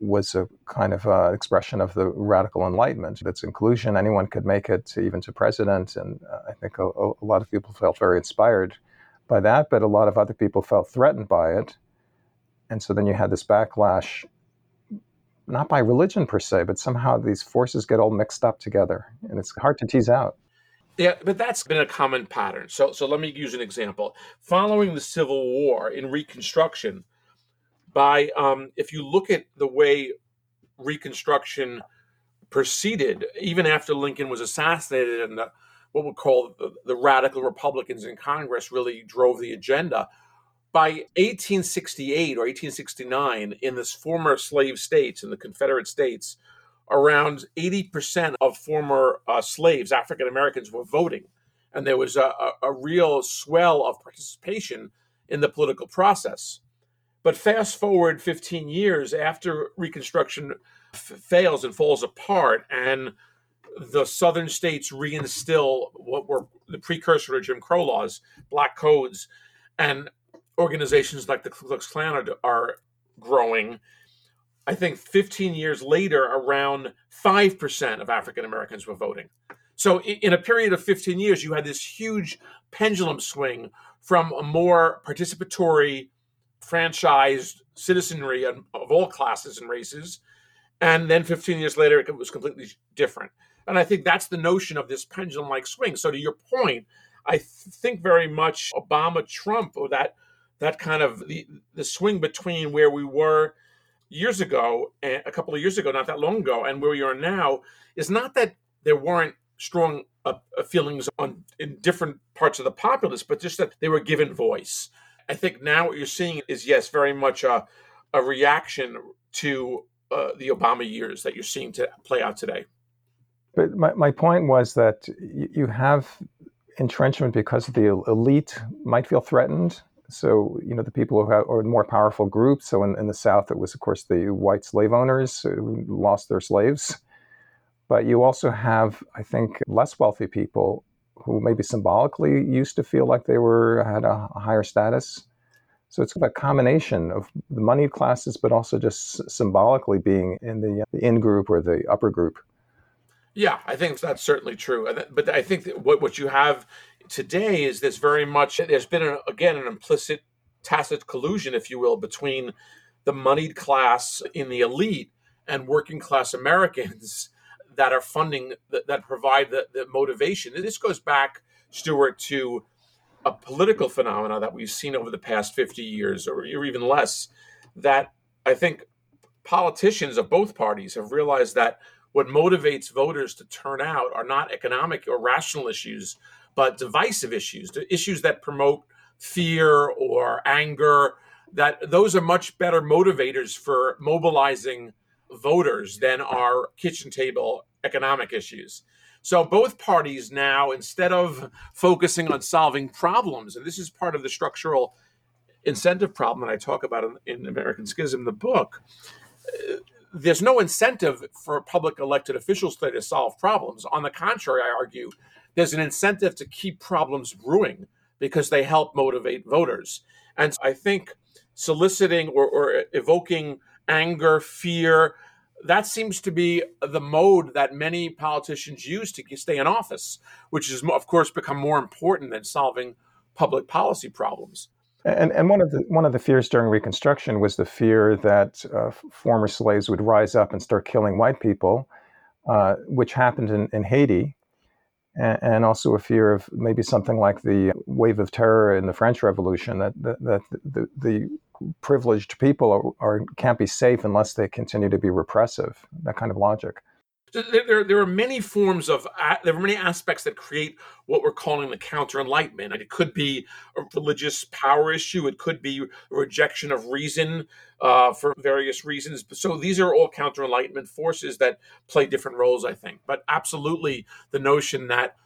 was 0.00 0.34
a 0.34 0.48
kind 0.66 0.92
of 0.92 1.06
uh, 1.06 1.32
expression 1.32 1.80
of 1.80 1.94
the 1.94 2.06
radical 2.06 2.66
enlightenment. 2.66 3.20
That's 3.22 3.42
inclusion. 3.42 3.96
Anyone 3.96 4.26
could 4.26 4.46
make 4.46 4.68
it, 4.68 4.94
even 4.96 5.20
to 5.22 5.32
president. 5.32 5.96
And 5.96 6.20
uh, 6.30 6.50
I 6.50 6.52
think 6.52 6.78
a, 6.78 6.86
a, 6.86 7.24
lot 7.24 7.42
of 7.42 7.50
people 7.50 7.72
felt 7.74 7.98
very 7.98 8.16
inspired 8.18 8.74
by 9.28 9.40
that, 9.40 9.70
but 9.70 9.82
a 9.82 9.86
lot 9.86 10.08
of 10.08 10.18
other 10.18 10.34
people 10.34 10.62
felt 10.62 10.90
threatened 10.90 11.28
by 11.28 11.52
it. 11.54 11.76
And 12.70 12.82
so 12.82 12.94
then 12.94 13.06
you 13.06 13.14
had 13.14 13.30
this 13.30 13.44
backlash, 13.44 14.24
not 15.46 15.68
by 15.68 15.78
religion 15.78 16.26
per 16.26 16.38
se, 16.38 16.64
but 16.64 16.78
somehow 16.78 17.18
these 17.18 17.42
forces 17.42 17.86
get 17.86 18.00
all 18.00 18.10
mixed 18.10 18.44
up 18.44 18.60
together, 18.60 19.06
and 19.28 19.38
it's 19.38 19.52
hard 19.56 19.78
to 19.78 19.86
tease 19.86 20.08
out. 20.08 20.36
Yeah, 20.98 21.14
but 21.24 21.38
that's 21.38 21.62
been 21.62 21.80
a 21.80 21.86
common 21.86 22.26
pattern. 22.26 22.68
So, 22.68 22.92
so 22.92 23.06
let 23.06 23.18
me 23.20 23.32
use 23.34 23.54
an 23.54 23.60
example. 23.60 24.14
Following 24.40 24.94
the 24.94 25.00
Civil 25.00 25.50
War 25.50 25.90
in 25.90 26.10
Reconstruction, 26.10 27.04
by 27.92 28.30
um, 28.36 28.70
if 28.76 28.92
you 28.92 29.06
look 29.06 29.30
at 29.30 29.44
the 29.56 29.66
way 29.66 30.12
Reconstruction 30.78 31.82
proceeded, 32.50 33.24
even 33.40 33.66
after 33.66 33.94
Lincoln 33.94 34.28
was 34.28 34.40
assassinated 34.40 35.22
and 35.22 35.38
the, 35.38 35.50
what 35.92 36.04
we 36.04 36.12
call 36.12 36.54
the, 36.58 36.70
the 36.84 36.96
radical 36.96 37.42
Republicans 37.42 38.04
in 38.04 38.16
Congress 38.16 38.72
really 38.72 39.02
drove 39.06 39.40
the 39.40 39.52
agenda. 39.52 40.08
By 40.72 41.04
1868 41.16 42.38
or 42.38 42.46
1869, 42.46 43.54
in 43.60 43.74
this 43.74 43.92
former 43.92 44.36
slave 44.38 44.78
states, 44.78 45.22
in 45.22 45.30
the 45.30 45.36
Confederate 45.36 45.86
States, 45.86 46.38
around 46.90 47.44
80% 47.56 48.34
of 48.40 48.56
former 48.56 49.20
uh, 49.28 49.42
slaves, 49.42 49.92
African 49.92 50.28
Americans, 50.28 50.72
were 50.72 50.84
voting. 50.84 51.24
And 51.74 51.86
there 51.86 51.96
was 51.96 52.16
a, 52.16 52.32
a, 52.40 52.52
a 52.62 52.72
real 52.72 53.22
swell 53.22 53.84
of 53.86 54.02
participation 54.02 54.90
in 55.28 55.40
the 55.40 55.48
political 55.48 55.86
process. 55.86 56.60
But 57.22 57.36
fast 57.36 57.78
forward 57.78 58.20
15 58.20 58.68
years 58.68 59.14
after 59.14 59.68
Reconstruction 59.76 60.54
f- 60.92 61.00
fails 61.00 61.64
and 61.64 61.74
falls 61.74 62.02
apart, 62.02 62.66
and 62.70 63.12
the 63.92 64.04
southern 64.04 64.48
states 64.48 64.92
reinstill 64.92 65.90
what 65.94 66.28
were 66.28 66.46
the 66.68 66.78
precursor 66.78 67.32
to 67.32 67.40
Jim 67.40 67.60
Crow 67.60 67.84
laws, 67.84 68.20
black 68.50 68.76
codes, 68.76 69.28
and 69.78 70.10
organizations 70.58 71.28
like 71.28 71.42
the 71.42 71.50
Ku 71.50 71.66
Klux 71.66 71.86
Klan 71.86 72.14
are, 72.14 72.24
are 72.44 72.76
growing. 73.20 73.78
I 74.66 74.74
think 74.74 74.96
15 74.96 75.54
years 75.54 75.82
later, 75.82 76.24
around 76.24 76.92
5% 77.24 78.00
of 78.00 78.10
African 78.10 78.44
Americans 78.44 78.86
were 78.86 78.94
voting. 78.94 79.28
So, 79.76 80.00
in 80.00 80.32
a 80.32 80.38
period 80.38 80.72
of 80.72 80.84
15 80.84 81.18
years, 81.18 81.42
you 81.42 81.54
had 81.54 81.64
this 81.64 81.84
huge 81.84 82.38
pendulum 82.70 83.18
swing 83.18 83.70
from 84.00 84.32
a 84.32 84.42
more 84.42 85.02
participatory 85.06 86.10
franchised 86.60 87.62
citizenry 87.74 88.44
of 88.44 88.62
all 88.74 89.08
classes 89.08 89.58
and 89.58 89.68
races. 89.68 90.20
And 90.80 91.10
then 91.10 91.24
15 91.24 91.58
years 91.58 91.76
later, 91.76 91.98
it 92.00 92.16
was 92.16 92.30
completely 92.30 92.68
different. 92.94 93.32
And 93.66 93.78
I 93.78 93.84
think 93.84 94.04
that's 94.04 94.28
the 94.28 94.36
notion 94.36 94.76
of 94.76 94.88
this 94.88 95.04
pendulum 95.04 95.48
like 95.48 95.66
swing. 95.66 95.96
So, 95.96 96.10
to 96.10 96.18
your 96.18 96.36
point, 96.50 96.86
I 97.26 97.38
th- 97.38 97.46
think 97.72 98.02
very 98.02 98.28
much 98.28 98.70
Obama 98.76 99.26
Trump 99.26 99.72
or 99.76 99.88
that 99.88 100.14
that 100.62 100.78
kind 100.78 101.02
of 101.02 101.26
the, 101.26 101.44
the 101.74 101.82
swing 101.82 102.20
between 102.20 102.70
where 102.70 102.88
we 102.88 103.02
were 103.04 103.54
years 104.08 104.40
ago, 104.40 104.92
and 105.02 105.20
a 105.26 105.32
couple 105.32 105.52
of 105.52 105.60
years 105.60 105.76
ago, 105.76 105.90
not 105.90 106.06
that 106.06 106.20
long 106.20 106.36
ago, 106.36 106.64
and 106.64 106.80
where 106.80 106.92
we 106.92 107.02
are 107.02 107.16
now 107.16 107.62
is 107.96 108.08
not 108.08 108.34
that 108.34 108.54
there 108.84 108.96
weren't 108.96 109.34
strong 109.56 110.04
uh, 110.24 110.34
feelings 110.68 111.08
on 111.18 111.42
in 111.58 111.76
different 111.80 112.16
parts 112.34 112.60
of 112.60 112.64
the 112.64 112.70
populace, 112.70 113.24
but 113.24 113.40
just 113.40 113.58
that 113.58 113.74
they 113.80 113.88
were 113.88 113.98
given 113.98 114.32
voice. 114.32 114.90
I 115.28 115.34
think 115.34 115.62
now 115.62 115.88
what 115.88 115.98
you're 115.98 116.06
seeing 116.06 116.42
is, 116.46 116.64
yes, 116.64 116.88
very 116.90 117.12
much 117.12 117.42
a, 117.42 117.66
a 118.14 118.22
reaction 118.22 118.96
to 119.32 119.84
uh, 120.12 120.28
the 120.38 120.48
Obama 120.48 120.88
years 120.88 121.24
that 121.24 121.34
you're 121.34 121.42
seeing 121.42 121.72
to 121.72 121.88
play 122.04 122.22
out 122.22 122.36
today. 122.36 122.66
But 123.56 123.74
my, 123.74 123.92
my 123.94 124.12
point 124.12 124.46
was 124.46 124.74
that 124.74 125.08
you 125.28 125.66
have 125.66 126.08
entrenchment 126.78 127.34
because 127.34 127.66
the 127.66 128.04
elite 128.06 128.56
might 128.84 129.08
feel 129.08 129.20
threatened. 129.20 129.82
So, 130.12 130.58
you 130.64 130.74
know, 130.74 130.82
the 130.82 130.90
people 130.90 131.24
who 131.24 131.30
have, 131.32 131.48
are 131.48 131.62
more 131.62 131.84
powerful 131.84 132.26
groups. 132.26 132.68
So, 132.68 132.82
in, 132.84 132.96
in 132.98 133.06
the 133.06 133.14
South, 133.14 133.50
it 133.50 133.58
was, 133.58 133.74
of 133.74 133.80
course, 133.80 134.04
the 134.04 134.30
white 134.30 134.64
slave 134.64 134.92
owners 134.92 135.40
who 135.40 135.84
lost 135.88 136.28
their 136.28 136.40
slaves. 136.40 136.98
But 137.88 138.06
you 138.06 138.22
also 138.22 138.50
have, 138.50 139.02
I 139.14 139.22
think, 139.22 139.58
less 139.66 139.98
wealthy 139.98 140.26
people 140.26 140.84
who 141.16 141.40
maybe 141.40 141.62
symbolically 141.62 142.42
used 142.44 142.76
to 142.76 142.82
feel 142.82 143.06
like 143.06 143.24
they 143.24 143.38
were 143.38 143.84
had 143.84 144.04
a, 144.04 144.28
higher 144.34 144.62
status. 144.62 145.24
So 145.88 146.02
it's 146.02 146.16
a 146.16 146.30
combination 146.30 147.10
of 147.10 147.28
the 147.50 147.60
moneyed 147.60 147.92
classes, 147.92 148.36
but 148.36 148.50
also 148.50 148.78
just 148.78 149.30
symbolically 149.30 149.98
being 149.98 150.38
in 150.40 150.60
the, 150.62 150.84
the 150.92 151.04
in 151.04 151.20
group 151.20 151.50
or 151.50 151.60
the 151.60 151.82
upper 151.90 152.10
group. 152.10 152.38
Yeah, 153.34 153.58
I 153.66 153.76
think 153.76 154.00
that's 154.00 154.22
certainly 154.22 154.56
true. 154.56 154.88
But 155.10 155.28
I 155.28 155.42
think 155.42 155.66
what, 155.68 156.02
what 156.02 156.18
you 156.18 156.28
have 156.28 156.66
today 157.08 157.64
is 157.64 157.80
this 157.80 157.98
very 157.98 158.26
much, 158.26 158.58
there's 158.58 158.86
been, 158.86 159.02
a, 159.02 159.18
again, 159.28 159.56
an 159.56 159.66
implicit 159.66 160.22
tacit 160.62 161.06
collusion, 161.06 161.54
if 161.54 161.70
you 161.70 161.78
will, 161.78 161.96
between 161.96 162.52
the 163.04 163.12
moneyed 163.12 163.56
class 163.56 164.22
in 164.34 164.48
the 164.48 164.60
elite 164.60 165.10
and 165.48 165.66
working 165.66 165.98
class 165.98 166.34
Americans 166.34 167.30
that 167.76 167.92
are 167.92 168.02
funding 168.02 168.52
that, 168.70 168.86
that 168.86 169.02
provide 169.02 169.50
the, 169.50 169.66
the 169.72 169.86
motivation. 169.92 170.54
And 170.54 170.62
this 170.62 170.76
goes 170.76 171.00
back, 171.00 171.42
Stuart, 171.70 172.18
to 172.20 172.64
a 173.24 173.32
political 173.32 173.88
phenomena 173.88 174.40
that 174.40 174.52
we've 174.52 174.70
seen 174.70 174.94
over 174.94 175.10
the 175.10 175.18
past 175.18 175.54
50 175.54 175.82
years 175.82 176.28
or, 176.28 176.40
or 176.40 176.64
even 176.64 176.82
less 176.86 177.28
that 177.76 178.12
I 178.44 178.54
think 178.54 178.84
politicians 179.44 180.18
of 180.18 180.28
both 180.28 180.54
parties 180.54 180.94
have 180.94 181.12
realized 181.12 181.54
that 181.54 181.78
what 182.12 182.26
motivates 182.26 182.92
voters 182.92 183.34
to 183.34 183.44
turn 183.46 183.80
out 183.80 184.10
are 184.14 184.24
not 184.24 184.52
economic 184.52 185.06
or 185.08 185.20
rational 185.20 185.68
issues, 185.68 186.16
but 186.54 186.76
divisive 186.76 187.32
issues, 187.32 187.70
issues 187.90 188.22
that 188.22 188.42
promote 188.42 188.82
fear 189.18 189.88
or 189.90 190.42
anger, 190.46 191.14
that 191.52 191.90
those 191.90 192.14
are 192.16 192.20
much 192.20 192.56
better 192.58 192.82
motivators 192.82 193.56
for 193.56 193.96
mobilizing 194.00 194.92
voters 195.30 195.98
than 195.98 196.20
our 196.20 196.68
kitchen 196.76 197.10
table 197.10 197.64
economic 197.84 198.32
issues. 198.32 198.82
So 199.22 199.44
both 199.44 199.78
parties 199.78 200.32
now, 200.32 200.72
instead 200.72 201.12
of 201.12 201.50
focusing 201.74 202.30
on 202.32 202.42
solving 202.42 202.88
problems, 202.88 203.56
and 203.56 203.64
this 203.64 203.78
is 203.78 203.88
part 203.88 204.14
of 204.14 204.22
the 204.22 204.28
structural 204.28 204.94
incentive 205.64 206.12
problem 206.12 206.46
that 206.46 206.52
I 206.52 206.56
talk 206.56 206.82
about 206.82 207.04
in, 207.04 207.16
in 207.26 207.46
American 207.46 207.86
Schism, 207.86 208.24
the 208.24 208.32
book, 208.32 208.82
there's 210.12 210.42
no 210.42 210.58
incentive 210.58 211.24
for 211.44 211.60
public 211.62 211.98
elected 211.98 212.36
officials 212.36 212.76
to 212.76 213.02
solve 213.02 213.38
problems. 213.38 213.84
On 213.86 214.02
the 214.02 214.10
contrary, 214.10 214.62
I 214.62 214.74
argue, 214.78 215.10
there's 215.54 215.74
an 215.74 215.80
incentive 215.80 216.34
to 216.36 216.46
keep 216.46 216.80
problems 216.80 217.32
brewing 217.32 217.86
because 218.18 218.50
they 218.50 218.62
help 218.62 218.94
motivate 218.94 219.46
voters. 219.46 220.02
And 220.36 220.56
I 220.62 220.72
think 220.72 221.14
soliciting 221.54 222.28
or, 222.28 222.46
or 222.46 222.84
evoking 222.92 223.58
anger, 223.88 224.40
fear, 224.40 225.14
that 225.64 225.86
seems 225.86 226.20
to 226.22 226.30
be 226.30 226.62
the 226.80 227.00
mode 227.00 227.54
that 227.54 227.74
many 227.74 228.10
politicians 228.10 228.86
use 228.86 229.12
to 229.12 229.36
stay 229.36 229.58
in 229.58 229.66
office, 229.66 230.18
which 230.50 230.70
has, 230.70 230.82
of 230.82 231.06
course, 231.06 231.30
become 231.30 231.56
more 231.56 231.78
important 231.78 232.30
than 232.30 232.44
solving 232.44 232.96
public 233.34 233.68
policy 233.68 234.08
problems. 234.08 234.68
And, 235.04 235.32
and 235.32 235.48
one 235.48 235.60
of 235.60 235.70
the 235.70 235.84
one 235.88 236.04
of 236.04 236.12
the 236.12 236.18
fears 236.18 236.48
during 236.48 236.68
Reconstruction 236.68 237.40
was 237.40 237.56
the 237.56 237.64
fear 237.64 238.16
that 238.18 238.64
uh, 238.72 238.90
former 239.10 239.48
slaves 239.48 239.88
would 239.88 240.00
rise 240.00 240.34
up 240.34 240.52
and 240.52 240.62
start 240.62 240.84
killing 240.84 241.18
white 241.18 241.40
people, 241.40 241.88
uh, 242.48 242.74
which 242.86 243.12
happened 243.12 243.50
in, 243.50 243.68
in 243.72 243.82
Haiti, 243.82 244.36
and, 245.16 245.38
and, 245.42 245.64
also 245.64 245.94
a 245.94 245.98
fear 245.98 246.32
of 246.32 246.48
maybe 246.52 246.82
something 246.82 247.18
like 247.18 247.42
the 247.42 247.72
wave 247.86 248.20
of 248.20 248.30
terror 248.30 248.76
in 248.76 248.86
the 248.86 248.92
French 248.92 249.22
Revolution 249.24 249.78
that 249.78 249.92
that, 250.00 250.20
that 250.20 250.40
the, 250.64 250.88
the 250.96 251.38
privileged 251.80 252.38
people 252.38 252.70
are, 252.72 252.92
are, 253.00 253.24
can't 253.36 253.58
be 253.58 253.66
safe 253.66 254.04
unless 254.04 254.34
they 254.34 254.48
continue 254.48 254.88
to 254.88 254.98
be 254.98 255.10
repressive. 255.10 255.84
That 256.04 256.16
kind 256.16 256.30
of 256.30 256.36
logic. 256.36 256.80
There, 257.32 257.82
there 257.82 257.98
are 257.98 258.06
many 258.06 258.40
forms 258.40 258.90
of 258.90 259.06
there 259.42 259.56
are 259.56 259.60
many 259.60 259.76
aspects 259.76 260.24
that 260.24 260.36
create 260.36 260.76
what 261.06 261.22
we're 261.22 261.32
calling 261.32 261.70
the 261.70 261.78
counter 261.78 262.20
enlightenment. 262.20 262.74
It 262.74 262.90
could 262.90 263.14
be 263.14 263.46
a 263.76 263.82
religious 263.94 264.44
power 264.50 264.92
issue. 264.92 265.26
It 265.26 265.38
could 265.38 265.62
be 265.62 265.86
rejection 266.10 266.70
of 266.70 266.86
reason 266.86 267.46
uh, 267.80 268.12
for 268.12 268.34
various 268.38 268.84
reasons. 268.84 269.24
So 269.32 269.56
these 269.56 269.80
are 269.80 269.94
all 269.94 270.08
counter 270.08 270.44
enlightenment 270.44 270.88
forces 270.88 271.38
that 271.38 271.58
play 271.88 272.06
different 272.06 272.36
roles, 272.36 272.66
I 272.66 272.74
think. 272.74 273.00
But 273.06 273.24
absolutely, 273.28 274.06
the 274.30 274.38
notion 274.38 274.88
that 274.88 275.16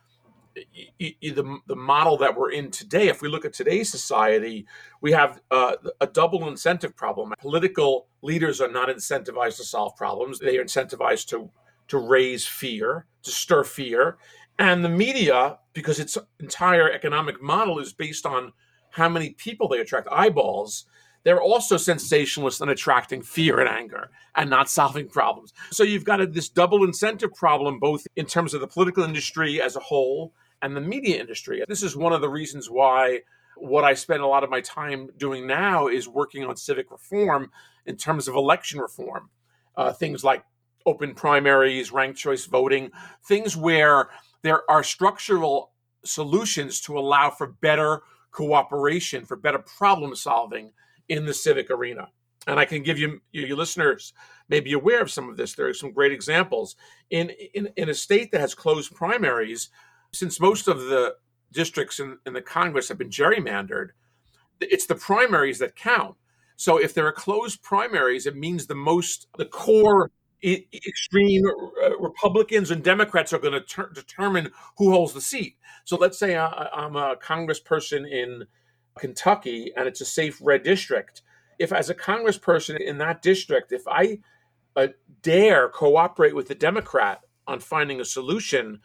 the, 0.54 1.60
the 1.66 1.76
model 1.76 2.16
that 2.18 2.36
we're 2.36 2.52
in 2.52 2.70
today, 2.70 3.08
if 3.08 3.20
we 3.20 3.28
look 3.28 3.44
at 3.44 3.52
today's 3.52 3.90
society, 3.90 4.66
we 5.00 5.12
have 5.12 5.40
uh, 5.50 5.76
a 6.00 6.06
double 6.06 6.48
incentive 6.48 6.96
problem. 6.96 7.34
Political 7.38 8.06
leaders 8.22 8.60
are 8.60 8.70
not 8.70 8.88
incentivized 8.88 9.56
to 9.56 9.64
solve 9.64 9.96
problems; 9.96 10.38
they 10.38 10.56
are 10.56 10.64
incentivized 10.64 11.26
to 11.28 11.50
to 11.88 11.98
raise 11.98 12.46
fear, 12.46 13.06
to 13.22 13.30
stir 13.30 13.64
fear, 13.64 14.18
and 14.58 14.84
the 14.84 14.88
media, 14.88 15.58
because 15.72 15.98
its 15.98 16.16
entire 16.40 16.90
economic 16.90 17.42
model 17.42 17.78
is 17.78 17.92
based 17.92 18.24
on 18.24 18.52
how 18.90 19.08
many 19.08 19.30
people 19.30 19.68
they 19.68 19.78
attract, 19.78 20.08
eyeballs. 20.10 20.86
they're 21.24 21.42
also 21.42 21.76
sensationalist 21.76 22.60
and 22.60 22.70
attracting 22.70 23.20
fear 23.20 23.58
and 23.58 23.68
anger 23.68 24.10
and 24.36 24.48
not 24.48 24.70
solving 24.70 25.08
problems. 25.08 25.52
So 25.70 25.82
you've 25.82 26.04
got 26.04 26.20
a, 26.20 26.26
this 26.26 26.48
double 26.48 26.84
incentive 26.84 27.34
problem, 27.34 27.78
both 27.80 28.06
in 28.14 28.26
terms 28.26 28.54
of 28.54 28.60
the 28.60 28.68
political 28.68 29.02
industry 29.02 29.60
as 29.60 29.76
a 29.76 29.80
whole 29.80 30.32
and 30.62 30.76
the 30.76 30.80
media 30.80 31.20
industry. 31.20 31.62
This 31.68 31.82
is 31.82 31.96
one 31.96 32.12
of 32.12 32.20
the 32.20 32.28
reasons 32.28 32.70
why 32.70 33.20
what 33.56 33.84
I 33.84 33.94
spend 33.94 34.22
a 34.22 34.26
lot 34.26 34.44
of 34.44 34.50
my 34.50 34.60
time 34.60 35.10
doing 35.16 35.46
now 35.46 35.88
is 35.88 36.08
working 36.08 36.44
on 36.44 36.56
civic 36.56 36.90
reform 36.90 37.50
in 37.86 37.96
terms 37.96 38.28
of 38.28 38.34
election 38.34 38.80
reform. 38.80 39.30
Uh, 39.76 39.92
things 39.92 40.24
like 40.24 40.42
open 40.86 41.14
primaries, 41.14 41.92
ranked 41.92 42.18
choice 42.18 42.46
voting, 42.46 42.90
things 43.24 43.56
where 43.56 44.08
there 44.42 44.68
are 44.70 44.82
structural 44.82 45.72
solutions 46.04 46.80
to 46.82 46.98
allow 46.98 47.30
for 47.30 47.48
better 47.48 48.02
cooperation, 48.30 49.24
for 49.24 49.36
better 49.36 49.58
problem 49.58 50.14
solving 50.14 50.72
in 51.08 51.26
the 51.26 51.34
civic 51.34 51.70
arena. 51.70 52.08
And 52.46 52.60
I 52.60 52.64
can 52.64 52.82
give 52.84 52.98
you, 52.98 53.20
your 53.32 53.56
listeners 53.56 54.12
may 54.48 54.60
be 54.60 54.74
aware 54.74 55.02
of 55.02 55.10
some 55.10 55.28
of 55.28 55.36
this. 55.36 55.54
There 55.54 55.68
are 55.68 55.74
some 55.74 55.90
great 55.90 56.12
examples. 56.12 56.76
In, 57.10 57.30
in, 57.54 57.68
in 57.76 57.88
a 57.88 57.94
state 57.94 58.30
that 58.30 58.40
has 58.40 58.54
closed 58.54 58.94
primaries, 58.94 59.70
since 60.12 60.38
most 60.38 60.68
of 60.68 60.82
the 60.82 61.16
districts 61.52 61.98
in, 61.98 62.18
in 62.24 62.34
the 62.34 62.42
Congress 62.42 62.88
have 62.88 62.98
been 62.98 63.10
gerrymandered, 63.10 63.88
it's 64.60 64.86
the 64.86 64.94
primaries 64.94 65.58
that 65.58 65.74
count. 65.74 66.14
So 66.56 66.78
if 66.78 66.94
there 66.94 67.06
are 67.06 67.12
closed 67.12 67.62
primaries, 67.62 68.26
it 68.26 68.36
means 68.36 68.66
the 68.66 68.74
most, 68.76 69.26
the 69.36 69.44
core 69.46 70.10
extreme 70.42 71.44
uh, 71.46 71.98
Republicans 71.98 72.70
and 72.70 72.82
Democrats 72.82 73.32
are 73.32 73.38
going 73.38 73.54
to 73.54 73.60
ter- 73.60 73.90
determine 73.90 74.50
who 74.76 74.90
holds 74.90 75.12
the 75.12 75.20
seat. 75.20 75.56
So 75.84 75.96
let's 75.96 76.18
say 76.18 76.36
I, 76.36 76.68
I'm 76.74 76.96
a 76.96 77.16
congressperson 77.16 78.10
in 78.10 78.44
Kentucky 78.98 79.72
and 79.76 79.86
it's 79.88 80.00
a 80.00 80.06
safe 80.06 80.38
red 80.42 80.62
district. 80.62 81.22
If, 81.58 81.72
as 81.72 81.88
a 81.88 81.94
congressperson 81.94 82.78
in 82.80 82.98
that 82.98 83.22
district, 83.22 83.72
if 83.72 83.82
I 83.88 84.18
uh, 84.76 84.88
dare 85.22 85.68
cooperate 85.68 86.34
with 86.34 86.48
the 86.48 86.54
Democrat 86.54 87.20
on 87.46 87.60
finding 87.60 88.00
a 88.00 88.04
solution, 88.04 88.80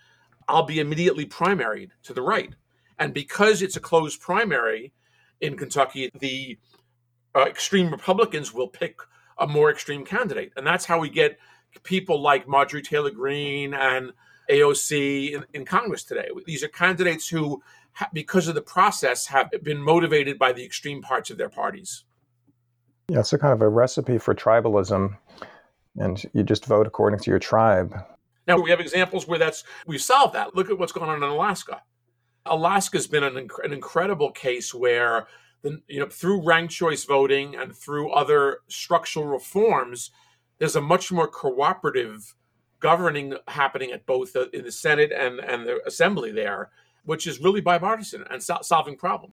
I'll 0.48 0.64
be 0.64 0.80
immediately 0.80 1.26
primaried 1.26 1.90
to 2.04 2.14
the 2.14 2.22
right. 2.22 2.54
And 2.98 3.14
because 3.14 3.62
it's 3.62 3.76
a 3.76 3.82
closed 3.82 4.22
primary 4.22 4.94
in 5.42 5.58
Kentucky, 5.58 6.12
the 6.20 6.58
uh, 7.36 7.46
extreme 7.46 7.92
Republicans 7.92 8.54
will 8.54 8.68
pick 8.68 9.00
a 9.42 9.48
more 9.48 9.72
extreme 9.72 10.06
candidate. 10.06 10.54
And 10.56 10.66
that's 10.66 10.86
how 10.86 11.00
we 11.00 11.10
get 11.10 11.38
people 11.84 12.22
like 12.22 12.48
Marjorie 12.48 12.82
Taylor 12.82 13.12
Greene 13.12 13.74
and 13.74 14.14
AOC 14.50 15.34
in, 15.34 15.46
in 15.54 15.66
Congress 15.66 16.04
today. 16.04 16.30
These 16.46 16.64
are 16.64 16.68
candidates 16.68 17.28
who, 17.28 17.62
because 18.14 18.48
of 18.48 18.56
the 18.56 18.62
process, 18.62 19.26
have 19.28 19.50
been 19.64 19.82
motivated 19.82 20.38
by 20.38 20.54
the 20.54 20.64
extreme 20.64 21.02
parts 21.02 21.32
of 21.32 21.38
their 21.38 21.50
parties. 21.50 22.04
Yeah, 23.10 23.20
it's 23.20 23.34
a 23.34 23.38
kind 23.38 23.52
of 23.52 23.62
a 23.62 23.68
recipe 23.68 24.20
for 24.20 24.34
tribalism, 24.34 25.18
and 25.98 26.24
you 26.34 26.44
just 26.44 26.66
vote 26.66 26.88
according 26.88 27.20
to 27.22 27.30
your 27.30 27.40
tribe. 27.40 27.94
Now 28.48 28.60
we 28.60 28.70
have 28.70 28.80
examples 28.80 29.28
where 29.28 29.40
that's 29.40 29.64
we've 29.86 30.02
solved 30.02 30.36
that. 30.36 30.56
Look 30.56 30.70
at 30.70 30.78
what's 30.78 30.92
going 30.92 31.10
on 31.10 31.18
in 31.18 31.24
Alaska. 31.24 31.82
Alaska's 32.46 33.08
been 33.08 33.24
an, 33.24 33.34
inc- 33.34 33.64
an 33.64 33.74
incredible 33.74 34.32
case 34.32 34.74
where 34.74 35.28
the, 35.62 35.82
you 35.88 36.00
know 36.00 36.08
through 36.08 36.44
ranked 36.44 36.74
choice 36.74 37.06
voting 37.06 37.56
and 37.56 37.76
through 37.76 38.12
other 38.12 38.60
structural 38.68 39.26
reforms, 39.26 40.12
there's 40.58 40.76
a 40.76 40.82
much 40.82 41.12
more 41.12 41.28
cooperative 41.28 42.36
governing 42.80 43.36
happening 43.48 43.92
at 43.92 44.06
both 44.06 44.34
the, 44.34 44.50
in 44.56 44.66
the 44.66 44.72
Senate 44.72 45.12
and, 45.12 45.40
and 45.40 45.68
the 45.68 45.80
Assembly 45.86 46.32
there, 46.32 46.70
which 47.06 47.28
is 47.28 47.40
really 47.40 47.62
bipartisan 47.62 48.26
and 48.30 48.42
so- 48.42 48.60
solving 48.62 48.98
problems. 48.98 49.36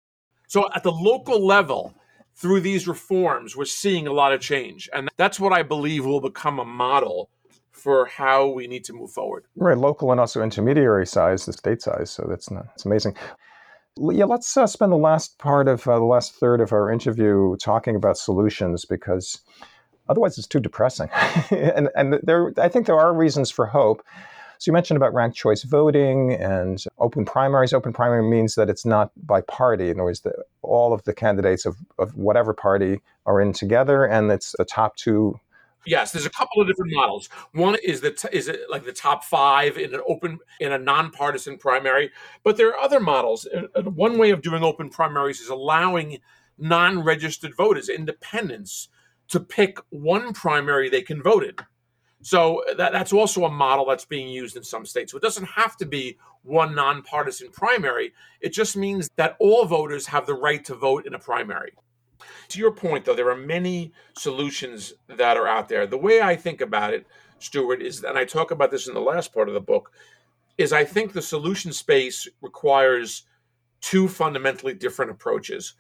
So 0.47 0.69
at 0.75 0.83
the 0.83 0.93
local 0.93 1.45
level, 1.45 1.95
through 2.35 2.61
these 2.61 2.89
reforms, 2.89 3.57
we're 3.57 3.65
seeing 3.65 4.07
a 4.07 4.13
lot 4.13 4.33
of 4.33 4.41
change. 4.41 4.89
And 4.93 5.09
that's 5.17 5.39
what 5.39 5.53
I 5.53 5.63
believe 5.63 6.07
will 6.07 6.21
become 6.21 6.59
a 6.59 6.65
model 6.65 7.31
for 7.71 8.07
how 8.07 8.49
we 8.49 8.67
need 8.67 8.85
to 8.85 8.93
move 8.93 9.11
forward. 9.11 9.45
Right, 9.57 9.77
local 9.77 10.11
and 10.13 10.21
also 10.21 10.43
intermediary 10.43 11.07
size, 11.07 11.47
the 11.47 11.53
state 11.53 11.83
size. 11.83 12.11
So 12.11 12.27
that's 12.29 12.51
not, 12.51 12.67
it's 12.75 12.85
amazing. 12.85 13.17
Yeah, 13.99 14.25
let's 14.25 14.57
uh, 14.57 14.67
spend 14.67 14.93
the 14.93 14.97
last 14.97 15.39
part 15.39 15.69
of 15.69 15.87
uh, 15.87 15.99
the 15.99 16.05
last 16.05 16.35
third 16.35 16.61
of 16.61 16.73
our 16.73 16.91
interview 16.91 17.57
talking 17.57 17.95
about 17.95 18.17
solutions 18.17 18.85
because 18.85 19.43
Otherwise, 20.09 20.37
it's 20.39 20.47
too 20.47 20.61
depressing. 20.61 21.09
and 21.51 21.89
and 21.95 22.21
there, 22.23 22.53
I 22.59 22.69
think 22.69 22.87
there 22.87 22.99
are 22.99 23.15
reasons 23.15 23.51
for 23.51 23.67
hope. 23.67 24.03
So 24.59 24.71
you 24.71 24.73
mentioned 24.73 24.97
about 24.97 25.13
ranked 25.15 25.37
choice 25.37 25.65
voting 25.65 26.35
and 26.35 26.85
open 26.99 27.25
primaries. 27.25 27.73
Open 27.73 27.93
primary 27.93 28.29
means 28.29 28.55
that 28.55 28.71
it's 28.71 28.87
not 28.87 29.11
by 29.27 29.41
party. 29.41 29.91
In 29.91 29.97
other 29.97 30.05
words, 30.05 30.21
that 30.21 30.37
all 30.63 30.93
of 30.93 31.03
the 31.05 31.15
candidates 31.15 31.67
of, 31.67 31.77
of 31.99 32.15
whatever 32.15 32.55
party 32.55 33.01
are 33.27 33.41
in 33.41 33.53
together, 33.53 34.05
and 34.05 34.31
it's 34.31 34.55
the 34.59 34.65
top 34.65 34.97
two. 34.97 35.39
Yes, 35.85 36.13
there's 36.13 36.27
a 36.27 36.31
couple 36.31 36.63
of 36.63 36.69
different 36.69 36.93
models. 36.95 37.29
One 37.53 37.77
is 37.83 38.01
that 38.03 38.25
is 38.33 38.49
it 38.49 38.61
like 38.71 38.85
the 38.85 38.93
top 38.93 39.25
five 39.25 39.77
in 39.77 39.93
an 39.95 40.01
open 40.07 40.39
in 40.61 40.73
a 40.73 40.79
nonpartisan 40.79 41.59
primary, 41.59 42.11
but 42.45 42.57
there 42.57 42.69
are 42.69 42.79
other 42.79 43.01
models. 43.01 43.49
One 43.83 44.19
way 44.19 44.31
of 44.31 44.43
doing 44.43 44.63
open 44.63 44.91
primaries 44.91 45.41
is 45.41 45.49
allowing 45.49 46.19
non-registered 46.59 47.57
voters, 47.57 47.89
independents, 47.89 48.89
to 49.29 49.41
pick 49.41 49.79
one 49.91 50.33
primary 50.33 50.89
they 50.89 51.03
can 51.03 51.23
vote 51.23 51.43
in. 51.43 51.55
So 52.23 52.63
uh, 52.71 52.75
that, 52.75 52.93
that's 52.93 53.13
also 53.13 53.45
a 53.45 53.51
model 53.51 53.87
that's 53.87 54.05
being 54.05 54.29
used 54.29 54.57
in 54.57 54.63
some 54.63 54.87
states. 54.87 55.11
So 55.11 55.19
it 55.19 55.23
doesn't 55.23 55.47
have 55.47 55.77
to 55.79 55.87
be 55.87 56.19
one 56.43 56.75
nonpartisan 56.75 57.51
primary. 57.51 58.13
It 58.41 58.53
just 58.53 58.77
means 58.77 59.09
that 59.17 59.37
all 59.41 59.65
voters 59.65 60.07
have 60.07 60.27
the 60.27 60.35
right 60.35 60.65
to 60.67 60.75
vote 60.75 61.07
in 61.07 61.15
a 61.15 61.19
primary. 61.19 61.73
To 62.49 62.59
your 62.59 62.73
point, 62.73 63.05
though, 63.05 63.15
there 63.15 63.31
are 63.31 63.37
many 63.37 63.93
solutions 64.17 64.95
that 65.09 65.37
are 65.37 65.49
out 65.49 65.69
there. 65.69 65.87
The 65.87 65.99
way 65.99 66.21
I 66.21 66.37
think 66.37 66.61
about 66.61 66.95
it, 66.95 67.07
Stuart, 67.39 67.83
is, 67.83 68.05
and 68.05 68.19
I 68.19 68.25
talk 68.25 68.51
about 68.51 68.71
this 68.71 68.89
in 68.89 68.95
the 68.95 69.01
last 69.01 69.33
part 69.33 69.49
of 69.49 69.55
the 69.55 69.61
book, 69.61 69.93
is 70.59 70.73
I 70.73 70.85
think 70.85 71.13
the 71.13 71.23
solution 71.23 71.73
space 71.73 72.29
requires 72.41 73.25
two 73.81 74.09
fundamentally 74.09 74.75
different 74.75 75.11
approaches 75.11 75.75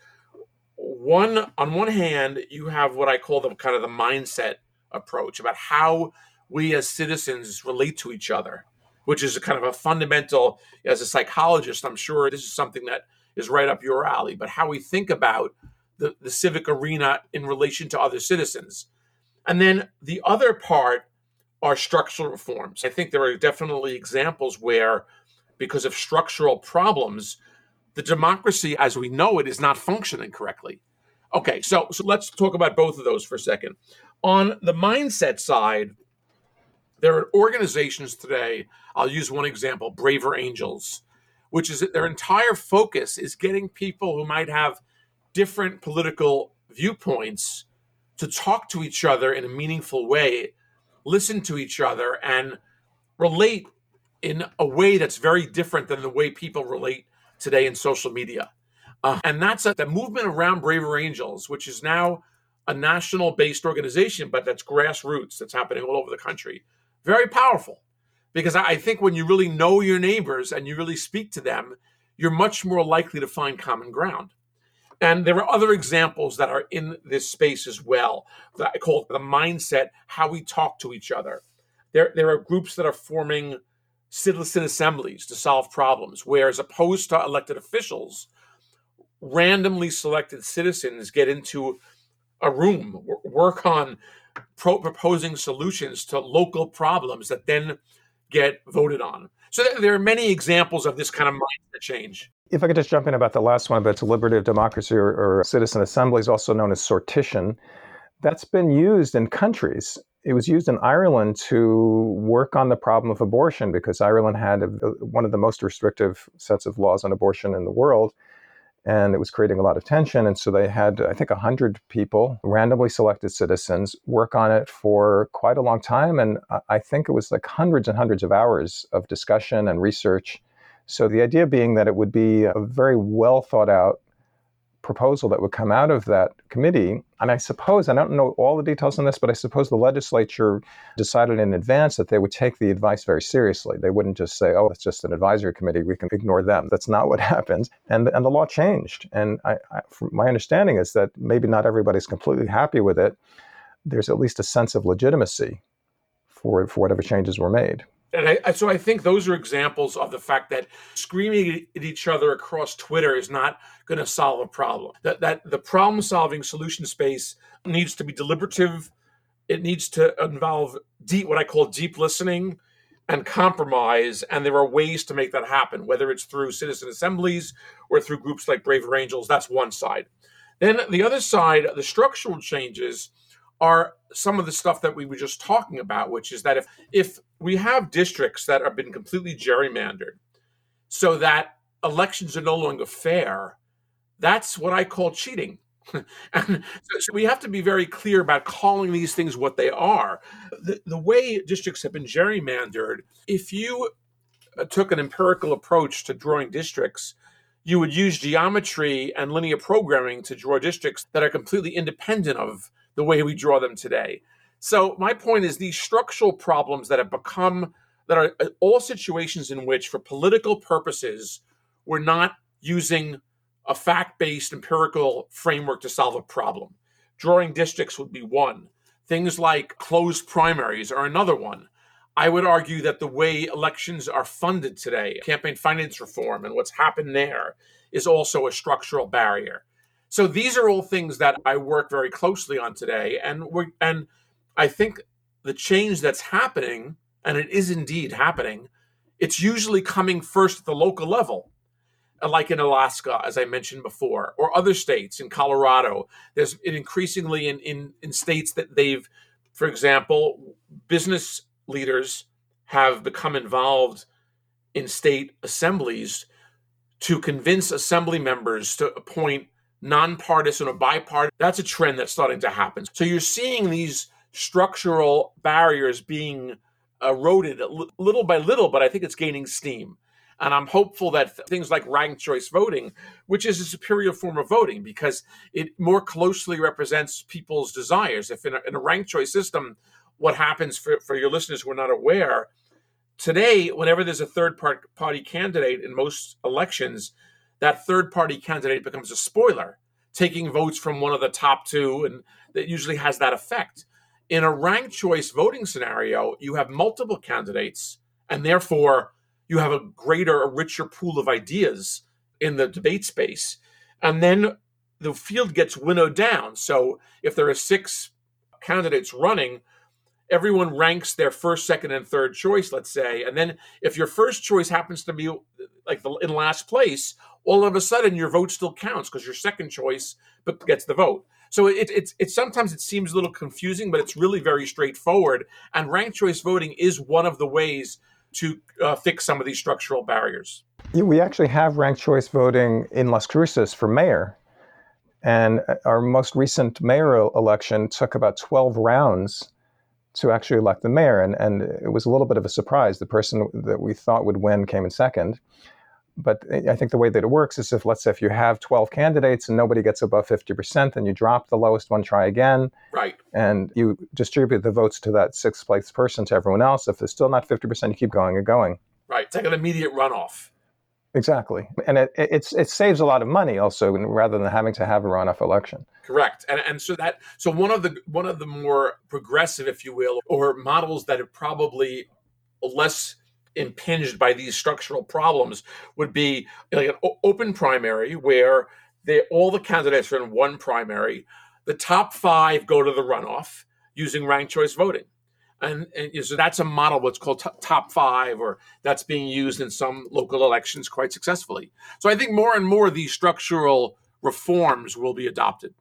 one 0.82 1.51
on 1.57 1.72
one 1.74 1.88
hand 1.88 2.45
you 2.51 2.66
have 2.66 2.97
what 2.97 3.09
i 3.09 3.16
call 3.16 3.40
the 3.40 3.55
kind 3.55 3.76
of 3.76 3.82
the 3.82 3.88
mindset 3.88 4.57
approach 4.90 5.38
about 5.38 5.55
how 5.55 6.12
we 6.49 6.74
as 6.74 6.88
citizens 6.88 7.64
relate 7.64 7.97
to 7.97 8.12
each 8.12 8.30
other 8.30 8.64
which 9.05 9.22
is 9.22 9.36
a 9.36 9.40
kind 9.40 9.57
of 9.57 9.64
a 9.64 9.72
fundamental 9.72 10.59
as 10.84 11.01
a 11.01 11.07
psychologist 11.07 11.84
i'm 11.84 11.97
sure 11.97 12.28
this 12.30 12.43
is 12.43 12.53
something 12.53 12.84
that 12.84 13.03
is 13.36 13.49
right 13.49 13.68
up 13.68 13.82
your 13.82 14.05
alley 14.05 14.34
but 14.34 14.49
how 14.49 14.68
we 14.68 14.78
think 14.78 15.09
about 15.09 15.55
the, 16.03 16.14
the 16.20 16.30
civic 16.30 16.68
arena 16.68 17.20
in 17.32 17.46
relation 17.46 17.88
to 17.88 18.00
other 18.00 18.20
citizens 18.20 18.86
and 19.46 19.61
then 19.61 19.88
the 20.03 20.20
other 20.24 20.53
part 20.53 21.05
are 21.62 21.76
structural 21.76 22.30
reforms 22.30 22.84
i 22.84 22.88
think 22.88 23.11
there 23.11 23.22
are 23.22 23.36
definitely 23.36 23.94
examples 23.94 24.61
where 24.61 25.05
because 25.59 25.84
of 25.84 25.94
structural 25.94 26.59
problems 26.59 27.38
the 27.94 28.03
democracy 28.03 28.76
as 28.78 28.96
we 28.96 29.09
know 29.09 29.38
it 29.38 29.48
is 29.48 29.61
not 29.61 29.76
functioning 29.76 30.30
correctly. 30.30 30.80
Okay, 31.34 31.61
so 31.62 31.88
so 31.90 32.05
let's 32.05 32.30
talk 32.30 32.55
about 32.55 32.76
both 32.76 32.98
of 32.98 33.05
those 33.05 33.24
for 33.24 33.36
a 33.36 33.40
second. 33.40 33.76
On 34.22 34.59
the 34.62 34.74
mindset 34.74 35.40
side, 35.40 35.90
there 37.00 37.16
are 37.16 37.30
organizations 37.34 38.14
today. 38.14 38.66
I'll 38.94 39.11
use 39.11 39.30
one 39.30 39.46
example, 39.46 39.90
Braver 39.90 40.36
Angels, 40.36 41.03
which 41.50 41.70
is 41.70 41.80
that 41.80 41.92
their 41.92 42.07
entire 42.07 42.55
focus 42.55 43.18
is 43.18 43.34
getting 43.34 43.68
people 43.68 44.16
who 44.16 44.26
might 44.26 44.48
have 44.48 44.80
different 45.33 45.80
political 45.80 46.53
viewpoints 46.70 47.64
to 48.18 48.26
talk 48.26 48.68
to 48.70 48.83
each 48.83 49.05
other 49.05 49.33
in 49.33 49.45
a 49.45 49.49
meaningful 49.49 50.07
way, 50.07 50.53
listen 51.05 51.41
to 51.43 51.59
each 51.59 51.80
other, 51.80 52.18
and 52.22 52.59
relate 53.18 53.66
in 54.22 54.45
a 54.59 54.66
way 54.66 54.99
that's 54.99 55.16
very 55.16 55.47
different 55.47 55.89
than 55.89 56.03
the 56.03 56.09
way 56.09 56.30
people 56.30 56.64
relate 56.64 57.07
today 57.39 57.66
in 57.66 57.74
social 57.74 58.12
media. 58.12 58.51
Uh, 59.03 59.18
and 59.24 59.43
that's 59.43 59.66
a, 59.66 59.74
the 59.74 59.87
movement 59.87 60.26
around 60.26 60.61
Braver 60.61 60.99
Angels, 60.99 61.49
which 61.49 61.66
is 61.66 61.83
now 61.83 62.22
a 62.68 62.74
national 62.74 63.33
based 63.33 63.64
organization, 63.64 64.28
but 64.28 64.45
that's 64.45 64.62
grassroots, 64.62 65.39
that's 65.39 65.53
happening 65.53 65.83
all 65.83 65.97
over 65.97 66.11
the 66.11 66.16
country. 66.16 66.62
Very 67.05 67.26
powerful 67.26 67.80
because 68.33 68.55
I 68.55 68.76
think 68.76 69.01
when 69.01 69.14
you 69.14 69.26
really 69.26 69.49
know 69.49 69.80
your 69.80 69.99
neighbors 69.99 70.53
and 70.53 70.66
you 70.66 70.76
really 70.76 70.97
speak 70.97 71.33
to 71.33 71.41
them, 71.41 71.74
you're 72.16 72.30
much 72.30 72.64
more 72.64 72.85
likely 72.85 73.18
to 73.20 73.26
find 73.26 73.59
common 73.59 73.91
ground. 73.91 74.30
And 75.03 75.24
there 75.24 75.36
are 75.36 75.50
other 75.50 75.72
examples 75.72 76.36
that 76.36 76.48
are 76.48 76.64
in 76.70 76.96
this 77.05 77.28
space 77.28 77.66
as 77.66 77.84
well 77.84 78.24
that 78.57 78.70
I 78.72 78.78
call 78.78 79.05
the 79.11 79.18
mindset, 79.18 79.88
how 80.07 80.28
we 80.28 80.42
talk 80.42 80.78
to 80.78 80.94
each 80.94 81.11
other. 81.11 81.42
There, 81.90 82.12
there 82.14 82.30
are 82.30 82.38
groups 82.38 82.76
that 82.76 82.86
are 82.86 82.92
forming 82.92 83.59
citizen 84.11 84.62
assemblies 84.62 85.26
to 85.26 85.34
solve 85.34 85.72
problems, 85.72 86.24
where 86.24 86.48
as 86.48 86.61
opposed 86.61 87.09
to 87.11 87.20
elected 87.20 87.57
officials, 87.57 88.28
randomly 89.20 89.90
selected 89.90 90.44
citizens 90.44 91.11
get 91.11 91.28
into 91.28 91.80
a 92.40 92.50
room, 92.50 93.05
work 93.24 93.66
on 93.66 93.98
pro- 94.57 94.78
proposing 94.78 95.34
solutions 95.34 96.05
to 96.05 96.20
local 96.20 96.66
problems 96.66 97.26
that 97.26 97.46
then 97.46 97.76
get 98.30 98.61
voted 98.68 99.00
on. 99.00 99.28
So 99.50 99.64
there 99.80 99.94
are 99.94 99.98
many 99.98 100.30
examples 100.30 100.86
of 100.86 100.96
this 100.96 101.11
kind 101.11 101.28
of 101.28 101.34
mindset 101.34 101.80
change. 101.80 102.30
If 102.53 102.62
I 102.62 102.66
could 102.66 102.76
just 102.76 102.90
jump 102.90 103.07
in 103.07 103.14
about 103.14 103.32
the 103.32 103.40
last 103.40 103.70
one 103.70 103.78
about 103.78 103.96
deliberative 103.96 104.44
democracy 104.44 104.94
or, 104.94 105.38
or 105.38 105.42
citizen 105.44 105.80
assemblies, 105.80 106.28
also 106.28 106.53
known 106.53 106.70
as 106.70 106.80
sortition, 106.80 107.57
that's 108.20 108.44
been 108.44 108.70
used 108.70 109.14
in 109.14 109.26
countries. 109.28 109.98
It 110.24 110.34
was 110.34 110.46
used 110.46 110.68
in 110.68 110.78
Ireland 110.78 111.36
to 111.48 112.14
work 112.18 112.55
on 112.55 112.68
the 112.68 112.76
problem 112.76 113.11
of 113.11 113.20
abortion 113.20 113.72
because 113.72 114.00
Ireland 114.00 114.36
had 114.36 114.62
a, 114.62 114.66
one 114.66 115.24
of 115.24 115.32
the 115.32 115.38
most 115.38 115.62
restrictive 115.62 116.28
sets 116.36 116.66
of 116.66 116.78
laws 116.78 117.05
on 117.05 117.11
abortion 117.11 117.55
in 117.55 117.64
the 117.64 117.70
world 117.72 118.12
and 118.84 119.14
it 119.14 119.18
was 119.18 119.30
creating 119.30 119.59
a 119.59 119.62
lot 119.62 119.76
of 119.76 119.84
tension. 119.84 120.26
And 120.26 120.36
so 120.36 120.50
they 120.50 120.68
had, 120.68 121.00
I 121.00 121.14
think, 121.14 121.30
100 121.30 121.80
people, 121.88 122.40
randomly 122.42 122.88
selected 122.88 123.30
citizens, 123.30 123.94
work 124.07 124.34
on 124.34 124.50
it 124.50 124.68
for 124.68 125.28
quite 125.32 125.57
a 125.57 125.62
long 125.62 125.80
time. 125.80 126.18
And 126.18 126.38
I 126.68 126.78
think 126.78 127.09
it 127.09 127.12
was 127.12 127.30
like 127.30 127.46
hundreds 127.46 127.86
and 127.88 127.96
hundreds 127.96 128.22
of 128.22 128.32
hours 128.32 128.84
of 128.92 129.07
discussion 129.09 129.68
and 129.68 129.80
research. 129.80 130.42
So 130.87 131.09
the 131.09 131.22
idea 131.22 131.47
being 131.47 131.74
that 131.74 131.89
it 131.89 131.97
would 131.97 132.12
be 132.12 132.45
a 132.45 132.55
very 132.57 132.97
well 132.97 133.43
thought 133.43 133.68
out 133.68 134.01
proposal 134.83 135.28
that 135.28 135.41
would 135.41 135.53
come 135.53 135.72
out 135.72 135.91
of 135.91 136.05
that 136.05 136.33
committee. 136.49 137.03
And 137.20 137.30
I 137.30 137.37
suppose, 137.37 137.89
I 137.89 137.95
don't 137.95 138.11
know 138.11 138.35
all 138.37 138.57
the 138.57 138.62
details 138.62 138.99
on 138.99 139.05
this, 139.05 139.18
but 139.18 139.30
I 139.30 139.33
suppose 139.33 139.68
the 139.68 139.76
legislature 139.76 140.61
decided 140.97 141.39
in 141.39 141.55
advance 141.55 141.97
that 141.97 142.09
they 142.09 142.18
would 142.18 142.33
take 142.33 142.59
the 142.59 142.70
advice 142.70 143.05
very 143.05 143.22
seriously. 143.22 143.78
They 143.80 143.91
wouldn't 143.91 144.16
just 144.16 144.37
say, 144.37 144.55
oh, 144.55 144.68
it's 144.68 144.83
just 144.83 145.05
an 145.05 145.12
advisory 145.12 145.55
committee, 145.55 145.83
we 145.83 145.97
can 145.97 146.09
ignore 146.12 146.43
them. 146.43 146.68
That's 146.70 146.89
not 146.89 147.09
what 147.09 147.20
happens. 147.35 147.70
And, 147.89 148.09
and 148.09 148.24
the 148.24 148.30
law 148.30 148.45
changed. 148.45 149.09
And 149.12 149.41
I, 149.45 149.53
I, 149.70 149.80
my 150.11 150.26
understanding 150.26 150.78
is 150.78 150.93
that 150.93 151.11
maybe 151.16 151.49
not 151.49 151.64
everybody's 151.64 152.07
completely 152.07 152.47
happy 152.47 152.80
with 152.80 152.99
it. 152.99 153.16
There's 153.85 154.09
at 154.09 154.18
least 154.18 154.41
a 154.41 154.45
sense 154.45 154.74
of 154.74 154.85
legitimacy 154.85 155.62
for, 156.28 156.66
for 156.66 156.80
whatever 156.80 157.03
changes 157.03 157.39
were 157.39 157.51
made. 157.51 157.85
And 158.12 158.38
I, 158.44 158.52
so 158.52 158.68
I 158.68 158.76
think 158.76 159.02
those 159.02 159.26
are 159.26 159.34
examples 159.34 159.96
of 159.96 160.10
the 160.10 160.18
fact 160.18 160.50
that 160.50 160.66
screaming 160.94 161.66
at 161.74 161.82
each 161.82 162.06
other 162.08 162.32
across 162.32 162.74
Twitter 162.76 163.14
is 163.14 163.30
not 163.30 163.58
going 163.86 163.98
to 163.98 164.06
solve 164.06 164.40
a 164.40 164.46
problem. 164.46 164.92
That 165.02 165.20
that 165.20 165.50
the 165.50 165.58
problem 165.58 166.02
solving 166.02 166.42
solution 166.42 166.84
space 166.84 167.36
needs 167.64 167.94
to 167.96 168.04
be 168.04 168.12
deliberative. 168.12 168.90
It 169.48 169.62
needs 169.62 169.88
to 169.90 170.14
involve 170.22 170.76
deep 171.04 171.26
what 171.28 171.38
I 171.38 171.44
call 171.44 171.66
deep 171.66 171.96
listening 171.98 172.58
and 173.08 173.24
compromise. 173.24 174.22
And 174.24 174.44
there 174.44 174.56
are 174.56 174.68
ways 174.68 175.04
to 175.04 175.14
make 175.14 175.32
that 175.32 175.48
happen, 175.48 175.86
whether 175.86 176.10
it's 176.10 176.24
through 176.24 176.52
citizen 176.52 176.88
assemblies 176.88 177.54
or 177.90 178.00
through 178.00 178.20
groups 178.20 178.46
like 178.46 178.64
Braver 178.64 178.94
Angels. 178.94 179.26
That's 179.26 179.50
one 179.50 179.72
side. 179.72 180.06
Then 180.60 180.80
the 180.90 181.02
other 181.02 181.20
side, 181.20 181.66
the 181.74 181.82
structural 181.82 182.38
changes 182.40 183.10
are 183.62 183.94
some 184.12 184.40
of 184.40 184.44
the 184.44 184.52
stuff 184.52 184.82
that 184.82 184.94
we 184.94 185.06
were 185.06 185.16
just 185.16 185.40
talking 185.40 185.78
about, 185.78 186.10
which 186.10 186.32
is 186.32 186.42
that 186.42 186.58
if 186.58 186.66
if 186.92 187.20
we 187.38 187.56
have 187.56 187.90
districts 187.90 188.44
that 188.46 188.60
have 188.62 188.76
been 188.76 188.92
completely 188.92 189.34
gerrymandered, 189.34 190.18
so 190.88 191.16
that 191.16 191.56
elections 191.82 192.36
are 192.36 192.42
no 192.42 192.56
longer 192.56 192.84
fair, 192.84 193.56
that's 194.18 194.58
what 194.58 194.72
I 194.74 194.84
call 194.84 195.12
cheating. 195.12 195.58
and 195.94 196.04
so, 196.34 196.98
so, 196.98 197.12
we 197.12 197.24
have 197.24 197.40
to 197.40 197.48
be 197.48 197.60
very 197.60 197.86
clear 197.86 198.20
about 198.20 198.44
calling 198.44 198.92
these 198.92 199.14
things 199.14 199.36
what 199.36 199.56
they 199.56 199.70
are. 199.70 200.20
The, 200.62 200.80
the 200.86 200.98
way 200.98 201.40
districts 201.40 201.82
have 201.82 201.92
been 201.92 202.04
gerrymandered, 202.04 202.98
if 203.26 203.52
you 203.52 203.90
uh, 204.56 204.64
took 204.64 204.92
an 204.92 205.00
empirical 205.00 205.52
approach 205.52 206.04
to 206.04 206.14
drawing 206.14 206.50
districts, 206.50 207.14
you 207.64 207.80
would 207.80 207.94
use 207.94 208.18
geometry 208.18 209.12
and 209.16 209.32
linear 209.32 209.56
programming 209.56 210.22
to 210.22 210.36
draw 210.36 210.58
districts 210.60 211.06
that 211.12 211.22
are 211.22 211.30
completely 211.30 211.74
independent 211.74 212.38
of 212.38 212.70
the 212.95 213.05
way 213.05 213.22
we 213.22 213.34
draw 213.34 213.59
them 213.59 213.76
today. 213.76 214.22
So 214.59 214.95
my 214.99 215.12
point 215.12 215.45
is 215.45 215.57
these 215.57 215.78
structural 215.78 216.32
problems 216.32 216.88
that 216.88 216.99
have 216.99 217.11
become 217.11 217.74
that 218.09 218.18
are 218.18 218.32
uh, 218.40 218.49
all 218.61 218.80
situations 218.80 219.51
in 219.51 219.66
which 219.66 219.88
for 219.88 219.99
political 219.99 220.57
purposes 220.57 221.40
we're 221.84 221.99
not 221.99 222.32
using 222.61 223.20
a 223.66 223.74
fact-based 223.74 224.53
empirical 224.53 225.28
framework 225.30 225.80
to 225.82 225.88
solve 225.88 226.14
a 226.14 226.22
problem. 226.22 226.74
Drawing 227.16 227.53
districts 227.53 227.99
would 227.99 228.12
be 228.12 228.22
one. 228.22 228.68
Things 229.07 229.38
like 229.38 229.78
closed 229.78 230.26
primaries 230.26 230.93
are 230.93 231.07
another 231.07 231.36
one. 231.36 231.68
I 232.16 232.28
would 232.28 232.45
argue 232.45 232.82
that 232.82 233.01
the 233.01 233.07
way 233.07 233.45
elections 233.45 234.09
are 234.09 234.24
funded 234.24 234.76
today, 234.76 235.20
campaign 235.24 235.57
finance 235.57 236.01
reform 236.01 236.45
and 236.45 236.55
what's 236.55 236.70
happened 236.70 237.16
there 237.16 237.57
is 237.90 238.07
also 238.07 238.47
a 238.47 238.53
structural 238.53 239.07
barrier. 239.07 239.64
So 240.12 240.26
these 240.26 240.58
are 240.58 240.68
all 240.68 240.82
things 240.82 241.16
that 241.18 241.36
I 241.46 241.56
work 241.56 241.88
very 241.88 242.10
closely 242.10 242.58
on 242.58 242.74
today, 242.74 243.18
and 243.24 243.50
we 243.50 243.68
and 243.80 244.08
I 244.58 244.68
think 244.68 245.00
the 245.42 245.54
change 245.54 246.02
that's 246.02 246.20
happening, 246.20 246.96
and 247.24 247.38
it 247.38 247.48
is 247.48 247.70
indeed 247.70 248.12
happening, 248.12 248.68
it's 249.18 249.40
usually 249.40 249.80
coming 249.80 250.20
first 250.20 250.58
at 250.58 250.64
the 250.66 250.74
local 250.74 251.08
level, 251.08 251.50
uh, 252.22 252.28
like 252.28 252.50
in 252.50 252.60
Alaska, 252.60 253.22
as 253.24 253.38
I 253.38 253.46
mentioned 253.46 253.84
before, 253.84 254.34
or 254.36 254.54
other 254.54 254.74
states 254.74 255.18
in 255.18 255.30
Colorado. 255.30 256.08
There's 256.34 256.58
increasingly 256.62 257.48
in, 257.48 257.58
in, 257.60 257.94
in 258.02 258.12
states 258.12 258.52
that 258.52 258.76
they've, 258.76 259.08
for 259.54 259.66
example, 259.66 260.56
business 260.88 261.40
leaders 261.68 262.26
have 262.66 263.02
become 263.02 263.34
involved 263.34 264.04
in 264.74 264.88
state 264.88 265.32
assemblies 265.42 266.26
to 267.00 267.18
convince 267.18 267.70
assembly 267.70 268.18
members 268.18 268.76
to 268.76 268.92
appoint 268.92 269.46
nonpartisan 269.83 270.68
or 270.68 270.74
bipartisan. 270.74 271.35
That's 271.39 271.59
a 271.59 271.64
trend 271.64 271.99
that's 271.99 272.12
starting 272.12 272.41
to 272.41 272.51
happen. 272.51 272.87
So 272.93 273.05
you're 273.05 273.20
seeing 273.20 273.68
these 273.68 274.07
structural 274.33 275.35
barriers 275.43 276.01
being 276.01 276.57
eroded 277.03 277.61
little 277.99 278.24
by 278.24 278.39
little, 278.39 278.68
but 278.68 278.83
I 278.83 278.89
think 278.89 279.05
it's 279.05 279.16
gaining 279.16 279.45
steam. 279.47 279.99
And 280.41 280.55
I'm 280.55 280.66
hopeful 280.66 281.11
that 281.12 281.37
th- 281.37 281.47
things 281.49 281.70
like 281.70 281.87
ranked 281.87 282.20
choice 282.20 282.49
voting, 282.49 282.93
which 283.26 283.45
is 283.45 283.61
a 283.61 283.64
superior 283.64 284.12
form 284.12 284.39
of 284.39 284.49
voting 284.49 284.83
because 284.83 285.22
it 285.53 285.68
more 285.78 286.01
closely 286.01 286.59
represents 286.59 287.24
people's 287.28 287.72
desires. 287.72 288.30
If 288.30 288.45
in 288.45 288.55
a, 288.55 288.61
in 288.66 288.74
a 288.74 288.80
ranked 288.80 289.11
choice 289.11 289.33
system, 289.33 289.76
what 290.18 290.35
happens 290.35 290.78
for, 290.78 291.01
for 291.01 291.16
your 291.16 291.30
listeners 291.30 291.62
who 291.62 291.70
are 291.70 291.76
not 291.76 291.91
aware, 291.91 292.49
today, 293.18 293.68
whenever 293.68 294.03
there's 294.03 294.20
a 294.20 294.26
third 294.26 294.61
party 294.97 295.20
candidate 295.20 295.85
in 295.85 295.95
most 295.95 296.39
elections, 296.45 297.12
that 297.62 297.86
third 297.86 298.10
party 298.10 298.38
candidate 298.38 298.82
becomes 298.82 299.12
a 299.12 299.16
spoiler, 299.16 299.78
taking 300.12 300.50
votes 300.50 300.76
from 300.76 301.00
one 301.00 301.12
of 301.12 301.20
the 301.20 301.28
top 301.28 301.64
two, 301.64 302.04
and 302.04 302.24
that 302.54 302.68
usually 302.68 302.96
has 302.96 303.18
that 303.18 303.32
effect. 303.32 303.86
In 304.28 304.42
a 304.42 304.52
ranked 304.52 304.90
choice 304.90 305.30
voting 305.30 305.64
scenario, 305.64 306.34
you 306.40 306.56
have 306.56 306.68
multiple 306.68 307.18
candidates, 307.18 307.98
and 308.28 308.44
therefore 308.44 309.12
you 309.46 309.58
have 309.58 309.70
a 309.70 309.78
greater, 309.94 310.42
a 310.42 310.48
richer 310.48 310.86
pool 310.86 311.20
of 311.20 311.28
ideas 311.28 312.02
in 312.40 312.56
the 312.56 312.66
debate 312.66 313.04
space. 313.04 313.58
And 314.02 314.20
then 314.20 314.56
the 314.98 315.14
field 315.14 315.54
gets 315.54 315.76
winnowed 315.76 316.16
down. 316.16 316.56
So 316.56 316.98
if 317.22 317.36
there 317.36 317.48
are 317.48 317.54
six 317.54 318.10
candidates 318.60 319.14
running, 319.14 319.60
everyone 320.32 320.74
ranks 320.74 321.14
their 321.14 321.30
first, 321.30 321.64
second, 321.64 321.92
and 321.92 322.08
third 322.08 322.34
choice, 322.34 322.72
let's 322.72 322.90
say. 322.90 323.22
And 323.22 323.36
then 323.36 323.58
if 323.82 323.96
your 323.96 324.08
first 324.08 324.42
choice 324.42 324.68
happens 324.68 325.04
to 325.04 325.12
be 325.12 325.28
like 325.86 326.02
the, 326.02 326.10
in 326.22 326.30
last 326.30 326.66
place, 326.66 327.14
all 327.45 327.64
of 327.64 327.76
a 327.76 327.80
sudden 327.80 328.14
your 328.14 328.30
vote 328.30 328.51
still 328.51 328.72
counts 328.72 329.09
because 329.09 329.24
your 329.24 329.34
second 329.34 329.70
choice 329.70 330.16
gets 330.66 330.84
the 330.84 330.95
vote. 330.95 331.24
So 331.51 331.66
it, 331.66 331.90
it's 331.90 332.14
it's 332.18 332.34
sometimes 332.34 332.72
it 332.72 332.80
seems 332.80 333.12
a 333.12 333.14
little 333.14 333.30
confusing, 333.30 333.90
but 333.90 334.01
it's 334.01 334.16
really 334.16 334.40
very 334.40 334.66
straightforward. 334.66 335.45
And 335.74 335.90
ranked 335.90 336.16
choice 336.16 336.40
voting 336.40 336.74
is 336.78 337.01
one 337.01 337.26
of 337.26 337.38
the 337.38 337.47
ways 337.47 337.99
to 338.36 338.59
uh, 338.82 338.97
fix 338.97 339.26
some 339.26 339.38
of 339.40 339.47
these 339.47 339.59
structural 339.59 340.03
barriers. 340.03 340.64
We 340.95 341.20
actually 341.20 341.49
have 341.49 341.76
ranked 341.76 342.01
choice 342.01 342.28
voting 342.28 342.86
in 342.90 343.11
Las 343.11 343.26
Cruces 343.26 343.74
for 343.74 343.86
mayor. 343.86 344.38
And 345.22 345.61
uh, 345.68 345.74
our 345.84 346.01
most 346.01 346.34
recent 346.34 346.80
mayoral 346.80 347.30
election 347.34 347.88
took 347.88 348.14
about 348.14 348.38
12 348.38 348.76
rounds 348.78 349.51
to 350.14 350.30
actually 350.30 350.59
elect 350.59 350.82
the 350.82 350.88
mayor. 350.88 351.20
And, 351.20 351.34
and 351.38 351.62
it 351.62 351.93
was 351.93 352.07
a 352.07 352.11
little 352.11 352.26
bit 352.26 352.36
of 352.36 352.45
a 352.45 352.49
surprise. 352.49 352.99
The 352.99 353.07
person 353.07 353.49
that 353.53 353.80
we 353.80 353.95
thought 353.95 354.24
would 354.24 354.38
win 354.38 354.66
came 354.66 354.84
in 354.84 354.90
second 354.90 355.38
but 356.16 356.42
I 356.68 356.76
think 356.76 356.90
the 356.90 356.98
way 356.98 357.08
that 357.08 357.22
it 357.22 357.30
works 357.30 357.58
is 357.58 357.72
if, 357.72 357.86
let's 357.86 358.02
say, 358.02 358.10
if 358.10 358.20
you 358.20 358.28
have 358.28 358.60
12 358.60 358.90
candidates 358.90 359.48
and 359.48 359.56
nobody 359.56 359.82
gets 359.82 360.02
above 360.02 360.26
50%, 360.26 360.94
then 360.94 361.06
you 361.06 361.12
drop 361.12 361.48
the 361.48 361.56
lowest 361.56 361.90
one, 361.90 362.02
try 362.02 362.26
again. 362.26 362.70
Right. 362.92 363.14
And 363.32 363.72
you 363.74 363.96
distribute 364.12 364.62
the 364.62 364.70
votes 364.70 365.00
to 365.00 365.10
that 365.12 365.34
sixth 365.34 365.66
place 365.66 365.90
person 365.90 366.24
to 366.26 366.34
everyone 366.34 366.60
else. 366.60 366.86
If 366.86 366.98
there's 366.98 367.12
still 367.12 367.30
not 367.30 367.48
50%, 367.48 367.88
you 367.88 367.94
keep 367.94 368.10
going 368.10 368.36
and 368.36 368.44
going. 368.44 368.78
Right. 369.08 369.24
It's 369.24 369.34
like 369.34 369.46
an 369.46 369.54
immediate 369.54 369.92
runoff. 369.92 370.50
Exactly. 371.14 371.68
And 371.86 371.98
it, 371.98 372.12
it, 372.16 372.52
it 372.52 372.70
saves 372.70 373.00
a 373.00 373.04
lot 373.04 373.22
of 373.22 373.28
money 373.28 373.58
also 373.58 373.90
rather 373.92 374.38
than 374.38 374.50
having 374.50 374.72
to 374.74 374.86
have 374.86 375.04
a 375.04 375.08
runoff 375.08 375.40
election. 375.40 375.86
Correct. 376.02 376.44
And, 376.48 376.60
and 376.66 376.80
so 376.80 376.94
that, 376.96 377.20
so 377.38 377.50
one 377.50 377.70
of 377.70 377.82
the, 377.82 377.96
one 378.06 378.26
of 378.26 378.38
the 378.38 378.46
more 378.46 378.94
progressive, 379.08 379.68
if 379.68 379.84
you 379.84 379.94
will, 379.94 380.20
or 380.26 380.54
models 380.54 381.06
that 381.06 381.20
are 381.20 381.26
probably 381.26 382.06
less 382.62 383.16
impinged 383.57 384.18
by 384.18 384.32
these 384.32 384.57
structural 384.57 385.03
problems 385.03 385.62
would 385.96 386.12
be 386.12 386.46
like 386.72 386.88
an 386.88 387.11
open 387.22 387.53
primary 387.53 388.14
where 388.16 388.68
they, 389.05 389.22
all 389.30 389.50
the 389.50 389.59
candidates 389.59 390.12
are 390.12 390.22
in 390.22 390.30
one 390.30 390.59
primary. 390.59 391.26
The 391.64 391.74
top 391.74 392.12
five 392.12 392.66
go 392.66 392.82
to 392.82 392.92
the 392.92 393.03
runoff 393.03 393.64
using 393.94 394.26
ranked 394.26 394.53
choice 394.53 394.74
voting. 394.74 395.05
And, 395.61 395.86
and, 395.96 396.24
so 396.24 396.34
that's 396.34 396.59
a 396.59 396.64
model 396.64 397.00
what's 397.00 397.18
called 397.18 397.38
t- 397.38 397.50
top 397.61 397.92
five 397.92 398.40
or 398.40 398.59
that's 398.82 399.05
being 399.05 399.28
used 399.28 399.61
in 399.61 399.70
some 399.70 400.09
local 400.11 400.44
elections 400.44 400.88
quite 400.88 401.12
successfully 401.12 401.70
so 402.00 402.11
i 402.11 402.16
think 402.16 402.32
more 402.32 402.57
and 402.57 402.66
more 402.66 402.90
these 402.90 403.12
structural 403.12 403.96
reforms 404.22 404.96
will 404.96 405.14
be 405.14 405.28
adopted 405.28 405.72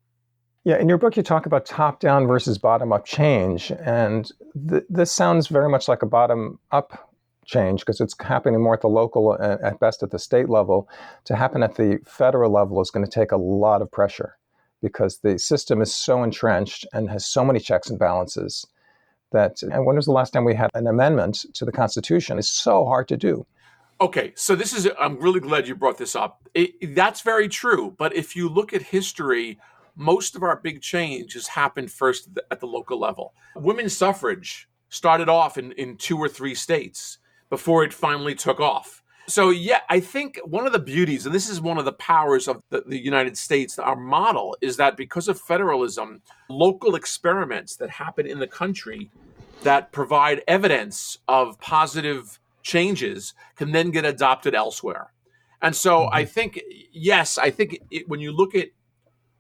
yeah 0.66 0.78
in 0.78 0.88
your 0.88 1.00
book 1.00 1.18
you 1.18 1.24
talk 1.24 1.48
about 1.48 1.66
top 1.66 2.00
down 2.00 2.28
versus 2.28 2.60
bottom 2.60 2.94
up 2.94 3.06
change 3.06 3.72
and 3.84 4.32
th- 4.70 4.84
this 4.88 5.12
sounds 5.12 5.48
very 5.48 5.68
much 5.68 5.88
like 5.88 6.04
a 6.04 6.08
bottom 6.08 6.60
up 6.72 7.11
change 7.46 7.82
because 7.82 8.00
it's 8.00 8.16
happening 8.20 8.62
more 8.62 8.74
at 8.76 8.82
the 8.82 8.88
local 8.88 9.34
and 9.34 9.62
at 9.62 9.80
best 9.80 10.04
at 10.04 10.12
the 10.12 10.20
state 10.20 10.50
level. 10.50 10.88
To 11.26 11.36
happen 11.36 11.64
at 11.64 11.76
the 11.76 12.00
federal 12.06 12.52
level 12.52 12.82
is 12.82 12.92
going 12.92 13.06
to 13.06 13.12
take 13.12 13.32
a 13.32 13.38
lot 13.38 13.82
of 13.82 13.92
pressure 13.92 14.38
because 14.82 15.20
the 15.20 15.38
system 15.38 15.82
is 15.82 15.94
so 15.94 16.24
entrenched 16.24 16.86
and 16.94 17.10
has 17.10 17.26
so 17.26 17.44
many 17.44 17.60
checks 17.60 17.90
and 17.90 18.00
balances 18.00 18.66
that 19.32 19.62
and 19.64 19.86
when 19.86 19.96
was 19.96 20.06
the 20.06 20.12
last 20.12 20.34
time 20.34 20.44
we 20.44 20.56
had 20.56 20.70
an 20.74 20.88
amendment 20.88 21.46
to 21.54 21.66
the 21.66 21.72
constitution? 21.72 22.38
It's 22.38 22.50
so 22.50 22.86
hard 22.86 23.08
to 23.10 23.18
do. 23.18 23.46
Okay 24.00 24.34
so 24.36 24.56
this 24.56 24.74
is 24.74 24.90
i'm 25.00 25.20
really 25.20 25.40
glad 25.40 25.68
you 25.68 25.76
brought 25.76 25.98
this 25.98 26.16
up. 26.16 26.48
It, 26.54 26.96
that's 26.96 27.22
very 27.22 27.48
true 27.48 27.96
but 27.98 28.16
if 28.16 28.36
you 28.36 28.50
look 28.50 28.74
at 28.74 28.82
history 28.82 29.60
most 29.96 30.36
of 30.36 30.44
our 30.44 30.56
big 30.56 30.82
change 30.82 31.34
has 31.34 31.48
happened 31.48 31.92
first 31.92 32.30
at 32.50 32.60
the 32.60 32.66
local 32.66 33.00
level. 33.00 33.34
Women's 33.56 33.96
suffrage 33.96 34.70
started 34.90 35.30
off 35.30 35.58
in, 35.58 35.72
in 35.74 35.98
two 35.98 36.18
or 36.18 36.28
three 36.28 36.56
states 36.56 37.18
before 37.52 37.84
it 37.84 37.94
finally 37.94 38.34
took 38.34 38.60
off 38.60 39.04
so 39.28 39.52
yeah 39.52 39.82
i 39.90 40.00
think 40.00 40.40
one 40.46 40.66
of 40.66 40.72
the 40.72 40.80
beauties 40.80 41.26
and 41.28 41.36
this 41.36 41.50
is 41.50 41.62
one 41.62 41.78
of 41.78 41.86
the 41.86 41.94
powers 41.94 42.48
of 42.48 42.64
the, 42.70 42.82
the, 42.88 42.98
united 42.98 43.38
states 43.38 43.78
our 43.78 43.96
model 43.96 44.58
is 44.62 44.78
that 44.78 44.98
because 44.98 45.28
of 45.28 45.40
federalism 45.40 46.22
local 46.50 46.96
experiments 46.96 47.76
that 47.76 47.90
happen 47.90 48.26
in 48.26 48.40
the 48.40 48.48
country 48.48 49.12
that 49.62 49.92
provide 49.92 50.42
evidence 50.48 51.20
of 51.28 51.60
positive 51.60 52.40
changes 52.64 53.34
can 53.56 53.72
then 53.72 53.92
get 53.92 54.06
adopted 54.06 54.56
elsewhere 54.56 55.12
and 55.62 55.76
so 55.76 56.00
mm-hmm. 56.00 56.16
i 56.16 56.26
think 56.26 56.60
yes 56.92 57.38
i 57.38 57.52
think 57.52 57.78
it, 57.92 58.08
when 58.08 58.22
you 58.22 58.32
look 58.32 58.56
at 58.56 58.70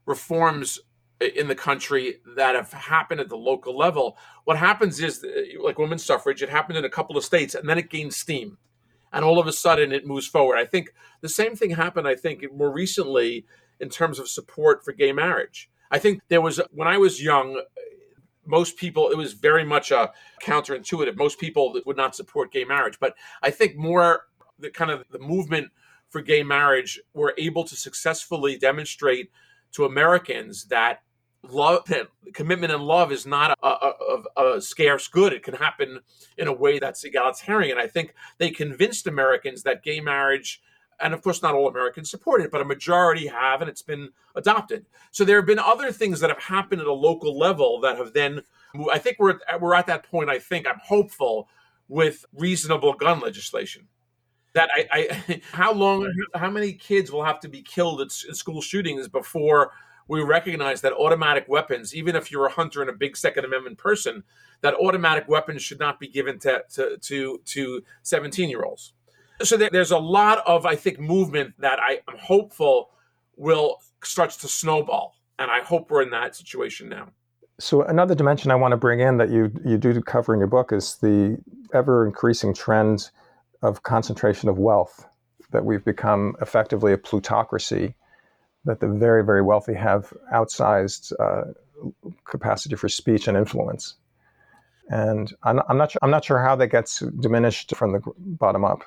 reforms 0.05 0.79
in 1.21 1.47
the 1.47 1.55
country 1.55 2.15
that 2.35 2.55
have 2.55 2.71
happened 2.73 3.19
at 3.19 3.29
the 3.29 3.37
local 3.37 3.77
level 3.77 4.17
what 4.45 4.57
happens 4.57 4.99
is 4.99 5.23
uh, 5.23 5.63
like 5.63 5.77
women's 5.77 6.03
suffrage 6.03 6.41
it 6.41 6.49
happened 6.49 6.77
in 6.77 6.85
a 6.85 6.89
couple 6.89 7.15
of 7.15 7.23
states 7.23 7.55
and 7.55 7.69
then 7.69 7.77
it 7.77 7.89
gained 7.89 8.13
steam 8.13 8.57
and 9.13 9.25
all 9.25 9.39
of 9.39 9.47
a 9.47 9.51
sudden 9.51 9.91
it 9.91 10.07
moves 10.07 10.27
forward. 10.27 10.57
I 10.57 10.65
think 10.65 10.93
the 11.21 11.29
same 11.29 11.55
thing 11.55 11.71
happened, 11.71 12.07
I 12.07 12.15
think, 12.15 12.45
more 12.53 12.71
recently 12.71 13.45
in 13.79 13.89
terms 13.89 14.19
of 14.19 14.29
support 14.29 14.83
for 14.83 14.93
gay 14.93 15.11
marriage. 15.11 15.69
I 15.89 15.99
think 15.99 16.21
there 16.29 16.41
was, 16.41 16.61
when 16.71 16.87
I 16.87 16.97
was 16.97 17.21
young, 17.21 17.57
uh, 17.57 17.61
most 18.45 18.77
people, 18.77 19.09
it 19.09 19.17
was 19.17 19.33
very 19.33 19.65
much 19.65 19.91
a 19.91 20.11
counterintuitive. 20.41 21.17
Most 21.17 21.39
people 21.39 21.79
would 21.85 21.97
not 21.97 22.15
support 22.15 22.51
gay 22.51 22.63
marriage. 22.63 22.99
But 22.99 23.15
I 23.41 23.51
think 23.51 23.75
more 23.75 24.23
the 24.59 24.69
kind 24.69 24.91
of 24.91 25.03
the 25.11 25.19
movement 25.19 25.71
for 26.09 26.21
gay 26.21 26.43
marriage 26.43 26.99
were 27.13 27.33
able 27.37 27.63
to 27.65 27.75
successfully 27.75 28.57
demonstrate 28.57 29.31
to 29.73 29.85
Americans 29.85 30.65
that 30.65 31.01
love 31.49 31.83
commitment 32.33 32.71
and 32.71 32.83
love 32.83 33.11
is 33.11 33.25
not 33.25 33.57
a, 33.63 33.67
a, 33.67 34.23
a, 34.37 34.61
scarce 34.61 35.07
good. 35.07 35.33
It 35.33 35.43
can 35.43 35.55
happen 35.55 35.99
in 36.37 36.47
a 36.47 36.53
way 36.53 36.79
that's 36.79 37.03
egalitarian. 37.03 37.77
I 37.77 37.87
think 37.87 38.13
they 38.37 38.51
convinced 38.51 39.07
americans 39.07 39.63
that 39.63 39.83
gay 39.83 39.99
marriage 39.99 40.61
and 40.99 41.15
of 41.15 41.23
course 41.23 41.41
not 41.41 41.55
all 41.55 41.67
americans 41.67 42.11
support 42.11 42.41
it 42.41 42.51
but 42.51 42.61
a 42.61 42.65
majority 42.65 43.25
have 43.25 43.61
and 43.61 43.69
it's 43.69 43.81
been 43.81 44.09
adopted. 44.35 44.85
So 45.09 45.25
there 45.25 45.37
have 45.37 45.47
been 45.47 45.59
other 45.59 45.91
things 45.91 46.19
that 46.19 46.29
have 46.29 46.39
happened 46.39 46.81
at 46.81 46.87
a 46.87 46.93
local 46.93 47.37
level 47.37 47.79
that 47.81 47.97
have 47.97 48.13
then 48.13 48.43
i 48.91 48.99
think 48.99 49.17
we're 49.19 49.39
at, 49.49 49.59
we're 49.59 49.73
at 49.73 49.87
that 49.87 50.03
point 50.03 50.29
i 50.29 50.39
think 50.39 50.67
i'm 50.67 50.79
hopeful 50.81 51.49
with 51.91 52.25
reasonable 52.33 52.93
gun 52.93 53.19
legislation. 53.19 53.85
That 54.53 54.69
I, 54.73 54.87
I 54.91 55.41
how 55.51 55.73
long 55.73 56.11
how 56.33 56.49
many 56.49 56.73
kids 56.73 57.11
will 57.11 57.23
have 57.23 57.39
to 57.41 57.49
be 57.49 57.61
killed 57.61 58.01
at, 58.01 58.07
at 58.27 58.35
school 58.35 58.61
shootings 58.61 59.07
before 59.07 59.71
we 60.07 60.21
recognize 60.21 60.81
that 60.81 60.93
automatic 60.93 61.45
weapons, 61.47 61.95
even 61.95 62.15
if 62.15 62.31
you're 62.31 62.45
a 62.45 62.51
hunter 62.51 62.81
and 62.81 62.89
a 62.89 62.93
big 62.93 63.15
Second 63.15 63.45
Amendment 63.45 63.77
person, 63.77 64.23
that 64.61 64.73
automatic 64.75 65.27
weapons 65.27 65.61
should 65.61 65.79
not 65.79 65.99
be 65.99 66.07
given 66.07 66.39
to 66.39 66.63
to 66.73 66.97
to, 66.97 67.39
to 67.45 67.83
17 68.03 68.49
year 68.49 68.63
olds. 68.63 68.93
So 69.41 69.57
there's 69.57 69.91
a 69.91 69.97
lot 69.97 70.43
of 70.45 70.65
I 70.65 70.75
think 70.75 70.99
movement 70.99 71.55
that 71.59 71.79
I 71.79 72.01
am 72.07 72.17
hopeful 72.17 72.89
will 73.35 73.77
starts 74.03 74.37
to 74.37 74.47
snowball, 74.47 75.15
and 75.39 75.49
I 75.49 75.61
hope 75.61 75.89
we're 75.89 76.03
in 76.03 76.11
that 76.11 76.35
situation 76.35 76.89
now. 76.89 77.09
So 77.59 77.83
another 77.83 78.15
dimension 78.15 78.51
I 78.51 78.55
want 78.55 78.71
to 78.71 78.77
bring 78.77 78.99
in 78.99 79.17
that 79.17 79.29
you 79.29 79.51
you 79.65 79.77
do 79.77 79.99
cover 80.01 80.33
in 80.33 80.39
your 80.39 80.47
book 80.47 80.71
is 80.71 80.97
the 81.01 81.37
ever 81.73 82.05
increasing 82.05 82.53
trend 82.53 83.09
of 83.61 83.83
concentration 83.83 84.49
of 84.49 84.57
wealth 84.57 85.05
that 85.51 85.65
we've 85.65 85.83
become 85.85 86.35
effectively 86.41 86.93
a 86.93 86.97
plutocracy 86.97 87.93
that 88.65 88.79
the 88.79 88.87
very, 88.87 89.23
very 89.23 89.41
wealthy 89.41 89.73
have 89.73 90.13
outsized 90.33 91.13
uh, 91.19 91.51
capacity 92.25 92.75
for 92.75 92.89
speech 92.89 93.27
and 93.27 93.37
influence. 93.37 93.95
And 94.89 95.33
I'm, 95.43 95.61
I'm, 95.69 95.77
not 95.77 95.91
sure, 95.91 95.99
I'm 96.01 96.11
not 96.11 96.25
sure 96.25 96.41
how 96.41 96.55
that 96.57 96.67
gets 96.67 96.99
diminished 96.99 97.75
from 97.75 97.93
the 97.93 98.01
bottom 98.17 98.65
up. 98.65 98.83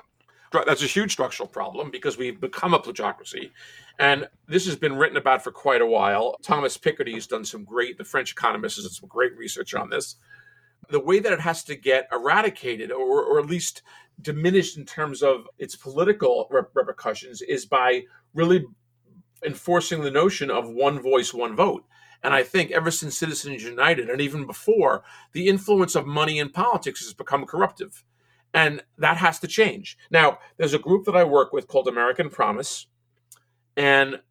That's 0.65 0.83
a 0.83 0.87
huge 0.87 1.11
structural 1.11 1.49
problem 1.49 1.91
because 1.91 2.17
we've 2.17 2.39
become 2.39 2.73
a 2.73 2.79
plutocracy. 2.79 3.51
And 3.99 4.29
this 4.47 4.65
has 4.67 4.75
been 4.75 4.95
written 4.95 5.17
about 5.17 5.43
for 5.43 5.51
quite 5.51 5.81
a 5.81 5.85
while. 5.85 6.37
Thomas 6.41 6.77
Piketty 6.77 7.15
has 7.15 7.27
done 7.27 7.43
some 7.43 7.65
great, 7.65 7.97
the 7.97 8.05
French 8.05 8.31
economist 8.31 8.77
has 8.77 8.85
done 8.85 8.93
some 8.93 9.09
great 9.09 9.35
research 9.35 9.73
on 9.73 9.89
this. 9.89 10.15
The 10.89 10.99
way 10.99 11.19
that 11.19 11.33
it 11.33 11.41
has 11.41 11.63
to 11.65 11.75
get 11.75 12.07
eradicated 12.11 12.91
or, 12.91 13.23
or 13.23 13.39
at 13.39 13.47
least 13.47 13.81
diminished 14.21 14.77
in 14.77 14.85
terms 14.85 15.21
of 15.21 15.47
its 15.57 15.75
political 15.75 16.47
repercussions 16.49 17.41
is 17.41 17.65
by 17.65 18.03
really 18.33 18.63
enforcing 19.45 20.01
the 20.01 20.11
notion 20.11 20.49
of 20.49 20.69
one 20.69 20.99
voice, 21.01 21.33
one 21.33 21.55
vote. 21.55 21.85
And 22.23 22.33
I 22.33 22.43
think 22.43 22.71
ever 22.71 22.89
since 22.91 23.17
Citizens 23.17 23.63
United 23.63 24.09
and 24.09 24.19
even 24.19 24.45
before, 24.47 25.03
the 25.33 25.47
influence 25.47 25.95
of 25.95 26.07
money 26.07 26.39
in 26.39 26.49
politics 26.49 27.01
has 27.01 27.13
become 27.13 27.45
corruptive. 27.45 28.03
And 28.53 28.81
that 28.97 29.17
has 29.17 29.39
to 29.39 29.47
change. 29.47 29.97
Now, 30.09 30.39
there's 30.57 30.73
a 30.73 30.79
group 30.79 31.05
that 31.05 31.15
I 31.15 31.23
work 31.23 31.53
with 31.53 31.67
called 31.67 31.87
American 31.87 32.29
Promise, 32.29 32.87
and 33.75 34.21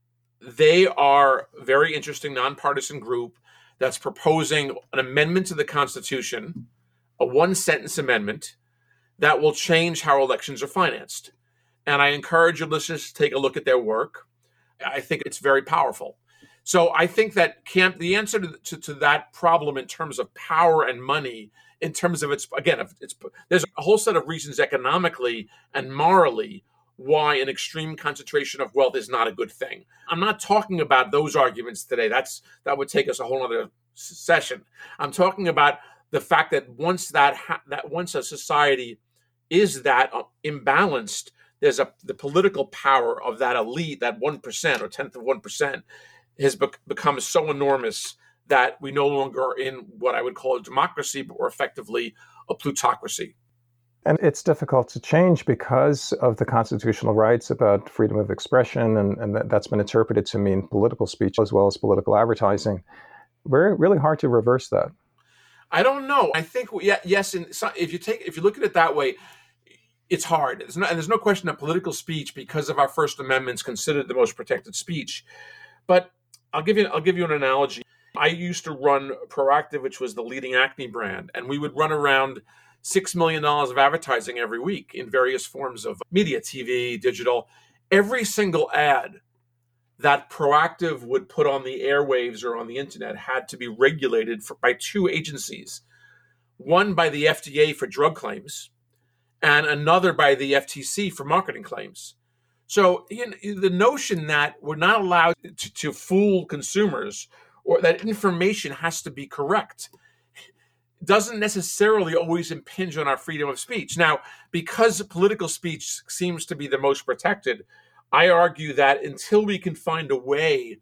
they 0.40 0.86
are 0.86 1.48
a 1.60 1.64
very 1.64 1.94
interesting 1.94 2.34
nonpartisan 2.34 3.00
group 3.00 3.36
that's 3.78 3.98
proposing 3.98 4.76
an 4.92 4.98
amendment 4.98 5.46
to 5.48 5.54
the 5.54 5.64
Constitution, 5.64 6.66
a 7.20 7.26
one 7.26 7.54
sentence 7.54 7.98
amendment 7.98 8.56
that 9.18 9.40
will 9.40 9.52
change 9.52 10.02
how 10.02 10.22
elections 10.22 10.62
are 10.62 10.68
financed. 10.68 11.32
And 11.86 12.00
I 12.00 12.08
encourage 12.08 12.60
your 12.60 12.68
listeners 12.68 13.08
to 13.08 13.14
take 13.14 13.34
a 13.34 13.38
look 13.38 13.56
at 13.56 13.64
their 13.64 13.78
work. 13.78 14.26
I 14.84 15.00
think 15.00 15.22
it's 15.26 15.38
very 15.38 15.62
powerful. 15.62 16.16
So 16.62 16.94
I 16.94 17.06
think 17.06 17.34
that 17.34 17.64
camp 17.66 17.98
the 17.98 18.16
answer 18.16 18.40
to, 18.40 18.58
to, 18.64 18.76
to, 18.78 18.94
that 18.94 19.32
problem 19.32 19.76
in 19.76 19.86
terms 19.86 20.18
of 20.18 20.32
power 20.34 20.84
and 20.84 21.02
money, 21.02 21.50
in 21.82 21.92
terms 21.92 22.22
of 22.22 22.30
its 22.30 22.48
again, 22.56 22.80
it's 23.00 23.14
there's 23.50 23.64
a 23.76 23.82
whole 23.82 23.98
set 23.98 24.16
of 24.16 24.26
reasons 24.26 24.58
economically 24.58 25.48
and 25.74 25.94
morally 25.94 26.64
why 26.96 27.36
an 27.36 27.48
extreme 27.48 27.96
concentration 27.96 28.60
of 28.60 28.74
wealth 28.74 28.96
is 28.96 29.08
not 29.08 29.28
a 29.28 29.32
good 29.32 29.50
thing. 29.50 29.84
I'm 30.08 30.20
not 30.20 30.40
talking 30.40 30.80
about 30.80 31.10
those 31.10 31.36
arguments 31.36 31.84
today. 31.84 32.08
That's 32.08 32.40
that 32.64 32.78
would 32.78 32.88
take 32.88 33.10
us 33.10 33.20
a 33.20 33.24
whole 33.24 33.42
other 33.44 33.68
session. 33.94 34.62
I'm 34.98 35.10
talking 35.10 35.48
about 35.48 35.78
the 36.12 36.20
fact 36.20 36.52
that 36.52 36.70
once 36.70 37.08
that 37.08 37.36
ha- 37.36 37.62
that 37.68 37.90
once 37.90 38.14
a 38.14 38.22
society 38.22 39.00
is 39.50 39.82
that 39.82 40.14
uh, 40.14 40.22
imbalanced, 40.44 41.30
there's 41.64 41.80
a 41.80 41.90
the 42.04 42.12
political 42.12 42.66
power 42.66 43.22
of 43.22 43.38
that 43.38 43.56
elite, 43.56 44.00
that 44.00 44.18
one 44.18 44.38
percent 44.38 44.82
or 44.82 44.88
tenth 44.88 45.16
of 45.16 45.22
one 45.22 45.40
percent, 45.40 45.82
has 46.38 46.56
be- 46.56 46.68
become 46.86 47.18
so 47.20 47.50
enormous 47.50 48.16
that 48.48 48.76
we 48.82 48.92
no 48.92 49.06
longer 49.06 49.42
are 49.42 49.58
in 49.58 49.86
what 49.98 50.14
I 50.14 50.20
would 50.20 50.34
call 50.34 50.58
a 50.58 50.62
democracy, 50.62 51.22
but 51.22 51.40
we're 51.40 51.48
effectively 51.48 52.14
a 52.50 52.54
plutocracy. 52.54 53.34
And 54.04 54.18
it's 54.20 54.42
difficult 54.42 54.88
to 54.90 55.00
change 55.00 55.46
because 55.46 56.12
of 56.20 56.36
the 56.36 56.44
constitutional 56.44 57.14
rights 57.14 57.50
about 57.50 57.88
freedom 57.88 58.18
of 58.18 58.30
expression, 58.30 58.98
and, 58.98 59.16
and 59.16 59.34
that, 59.34 59.50
has 59.50 59.66
been 59.66 59.80
interpreted 59.80 60.26
to 60.26 60.38
mean 60.38 60.68
political 60.68 61.06
speech 61.06 61.38
as 61.40 61.50
well 61.50 61.66
as 61.66 61.78
political 61.78 62.14
advertising. 62.14 62.82
Very, 63.46 63.74
really 63.74 63.96
hard 63.96 64.18
to 64.18 64.28
reverse 64.28 64.68
that. 64.68 64.90
I 65.72 65.82
don't 65.82 66.06
know. 66.06 66.30
I 66.34 66.42
think 66.42 66.68
yeah, 66.82 66.98
yes. 67.06 67.34
if 67.34 67.90
you 67.90 67.98
take 67.98 68.20
if 68.20 68.36
you 68.36 68.42
look 68.42 68.58
at 68.58 68.64
it 68.64 68.74
that 68.74 68.94
way, 68.94 69.16
it's 70.11 70.24
hard. 70.24 70.61
There's 70.61 70.76
no, 70.76 70.86
and 70.86 70.96
there's 70.96 71.09
no 71.09 71.18
question 71.18 71.46
that 71.46 71.59
political 71.59 71.92
speech, 71.92 72.34
because 72.34 72.68
of 72.68 72.78
our 72.78 72.88
First 72.88 73.20
Amendment, 73.20 73.57
is 73.57 73.62
considered 73.62 74.09
the 74.09 74.14
most 74.14 74.36
protected 74.36 74.74
speech. 74.74 75.24
But 75.86 76.11
I'll 76.52 76.62
give 76.62 76.76
you 76.76 76.86
I'll 76.86 77.00
give 77.00 77.16
you 77.16 77.24
an 77.24 77.32
analogy. 77.32 77.82
I 78.16 78.28
used 78.28 78.64
to 78.64 78.72
run 78.72 79.12
Proactiv, 79.28 79.82
which 79.82 80.00
was 80.00 80.14
the 80.14 80.22
leading 80.22 80.55
acne 80.55 80.86
brand, 80.86 81.30
and 81.34 81.48
we 81.48 81.59
would 81.59 81.76
run 81.76 81.90
around 81.92 82.42
six 82.82 83.14
million 83.14 83.42
dollars 83.42 83.70
of 83.70 83.78
advertising 83.78 84.38
every 84.38 84.61
week 84.61 84.92
in 84.94 85.11
various 85.11 85.46
forms 85.46 85.84
of 85.84 86.00
media, 86.12 86.40
TV, 86.40 87.00
digital. 87.00 87.48
Every 87.90 88.24
single 88.24 88.70
ad 88.72 89.20
that 89.98 90.30
Proactiv 90.30 91.02
would 91.02 91.28
put 91.28 91.46
on 91.46 91.64
the 91.64 91.80
airwaves 91.80 92.44
or 92.44 92.57
on 92.57 92.66
the 92.66 92.76
internet 92.76 93.16
had 93.16 93.48
to 93.48 93.57
be 93.57 93.68
regulated 93.68 94.42
for, 94.42 94.57
by 94.61 94.74
two 94.78 95.09
agencies 95.09 95.82
one 96.57 96.94
by 96.94 97.09
the 97.09 97.24
FDA 97.24 97.74
for 97.74 97.86
drug 97.86 98.14
claims 98.14 98.70
and 99.45 99.66
another 99.66 100.14
by 100.14 100.34
the 100.34 100.55
FTC 100.55 101.12
for 101.12 101.24
marketing 101.24 101.62
claims. 101.62 102.14
So 102.66 103.07
you 103.11 103.26
know, 103.26 103.61
the 103.61 103.70
notion 103.70 104.26
that 104.28 104.55
we're 104.62 104.74
not 104.76 105.03
allowed 105.03 105.34
to, 105.42 105.72
to 105.74 105.92
fool 105.92 106.47
consumers 106.47 107.28
or 107.62 107.80
that 107.82 108.05
information 108.05 108.72
has 108.72 109.03
to 109.03 109.11
be 109.11 109.26
correct 109.26 109.90
doesn't 111.05 111.38
necessarily 111.38 112.14
always 112.14 112.51
impinge 112.51 112.97
on 112.97 113.07
our 113.07 113.18
freedom 113.18 113.51
of 113.51 113.59
speech. 113.59 113.99
Now, 113.99 114.20
because 114.51 115.03
political 115.03 115.49
speech 115.49 116.01
seems 116.09 116.47
to 116.47 116.57
be 116.57 116.66
the 116.66 116.78
most 116.78 117.05
protected, 117.05 117.64
I 118.11 118.30
argue 118.30 118.72
that 118.74 119.05
until 119.05 119.45
we 119.45 119.59
can 119.59 119.74
find 119.74 120.11
a 120.11 120.16
way 120.16 120.78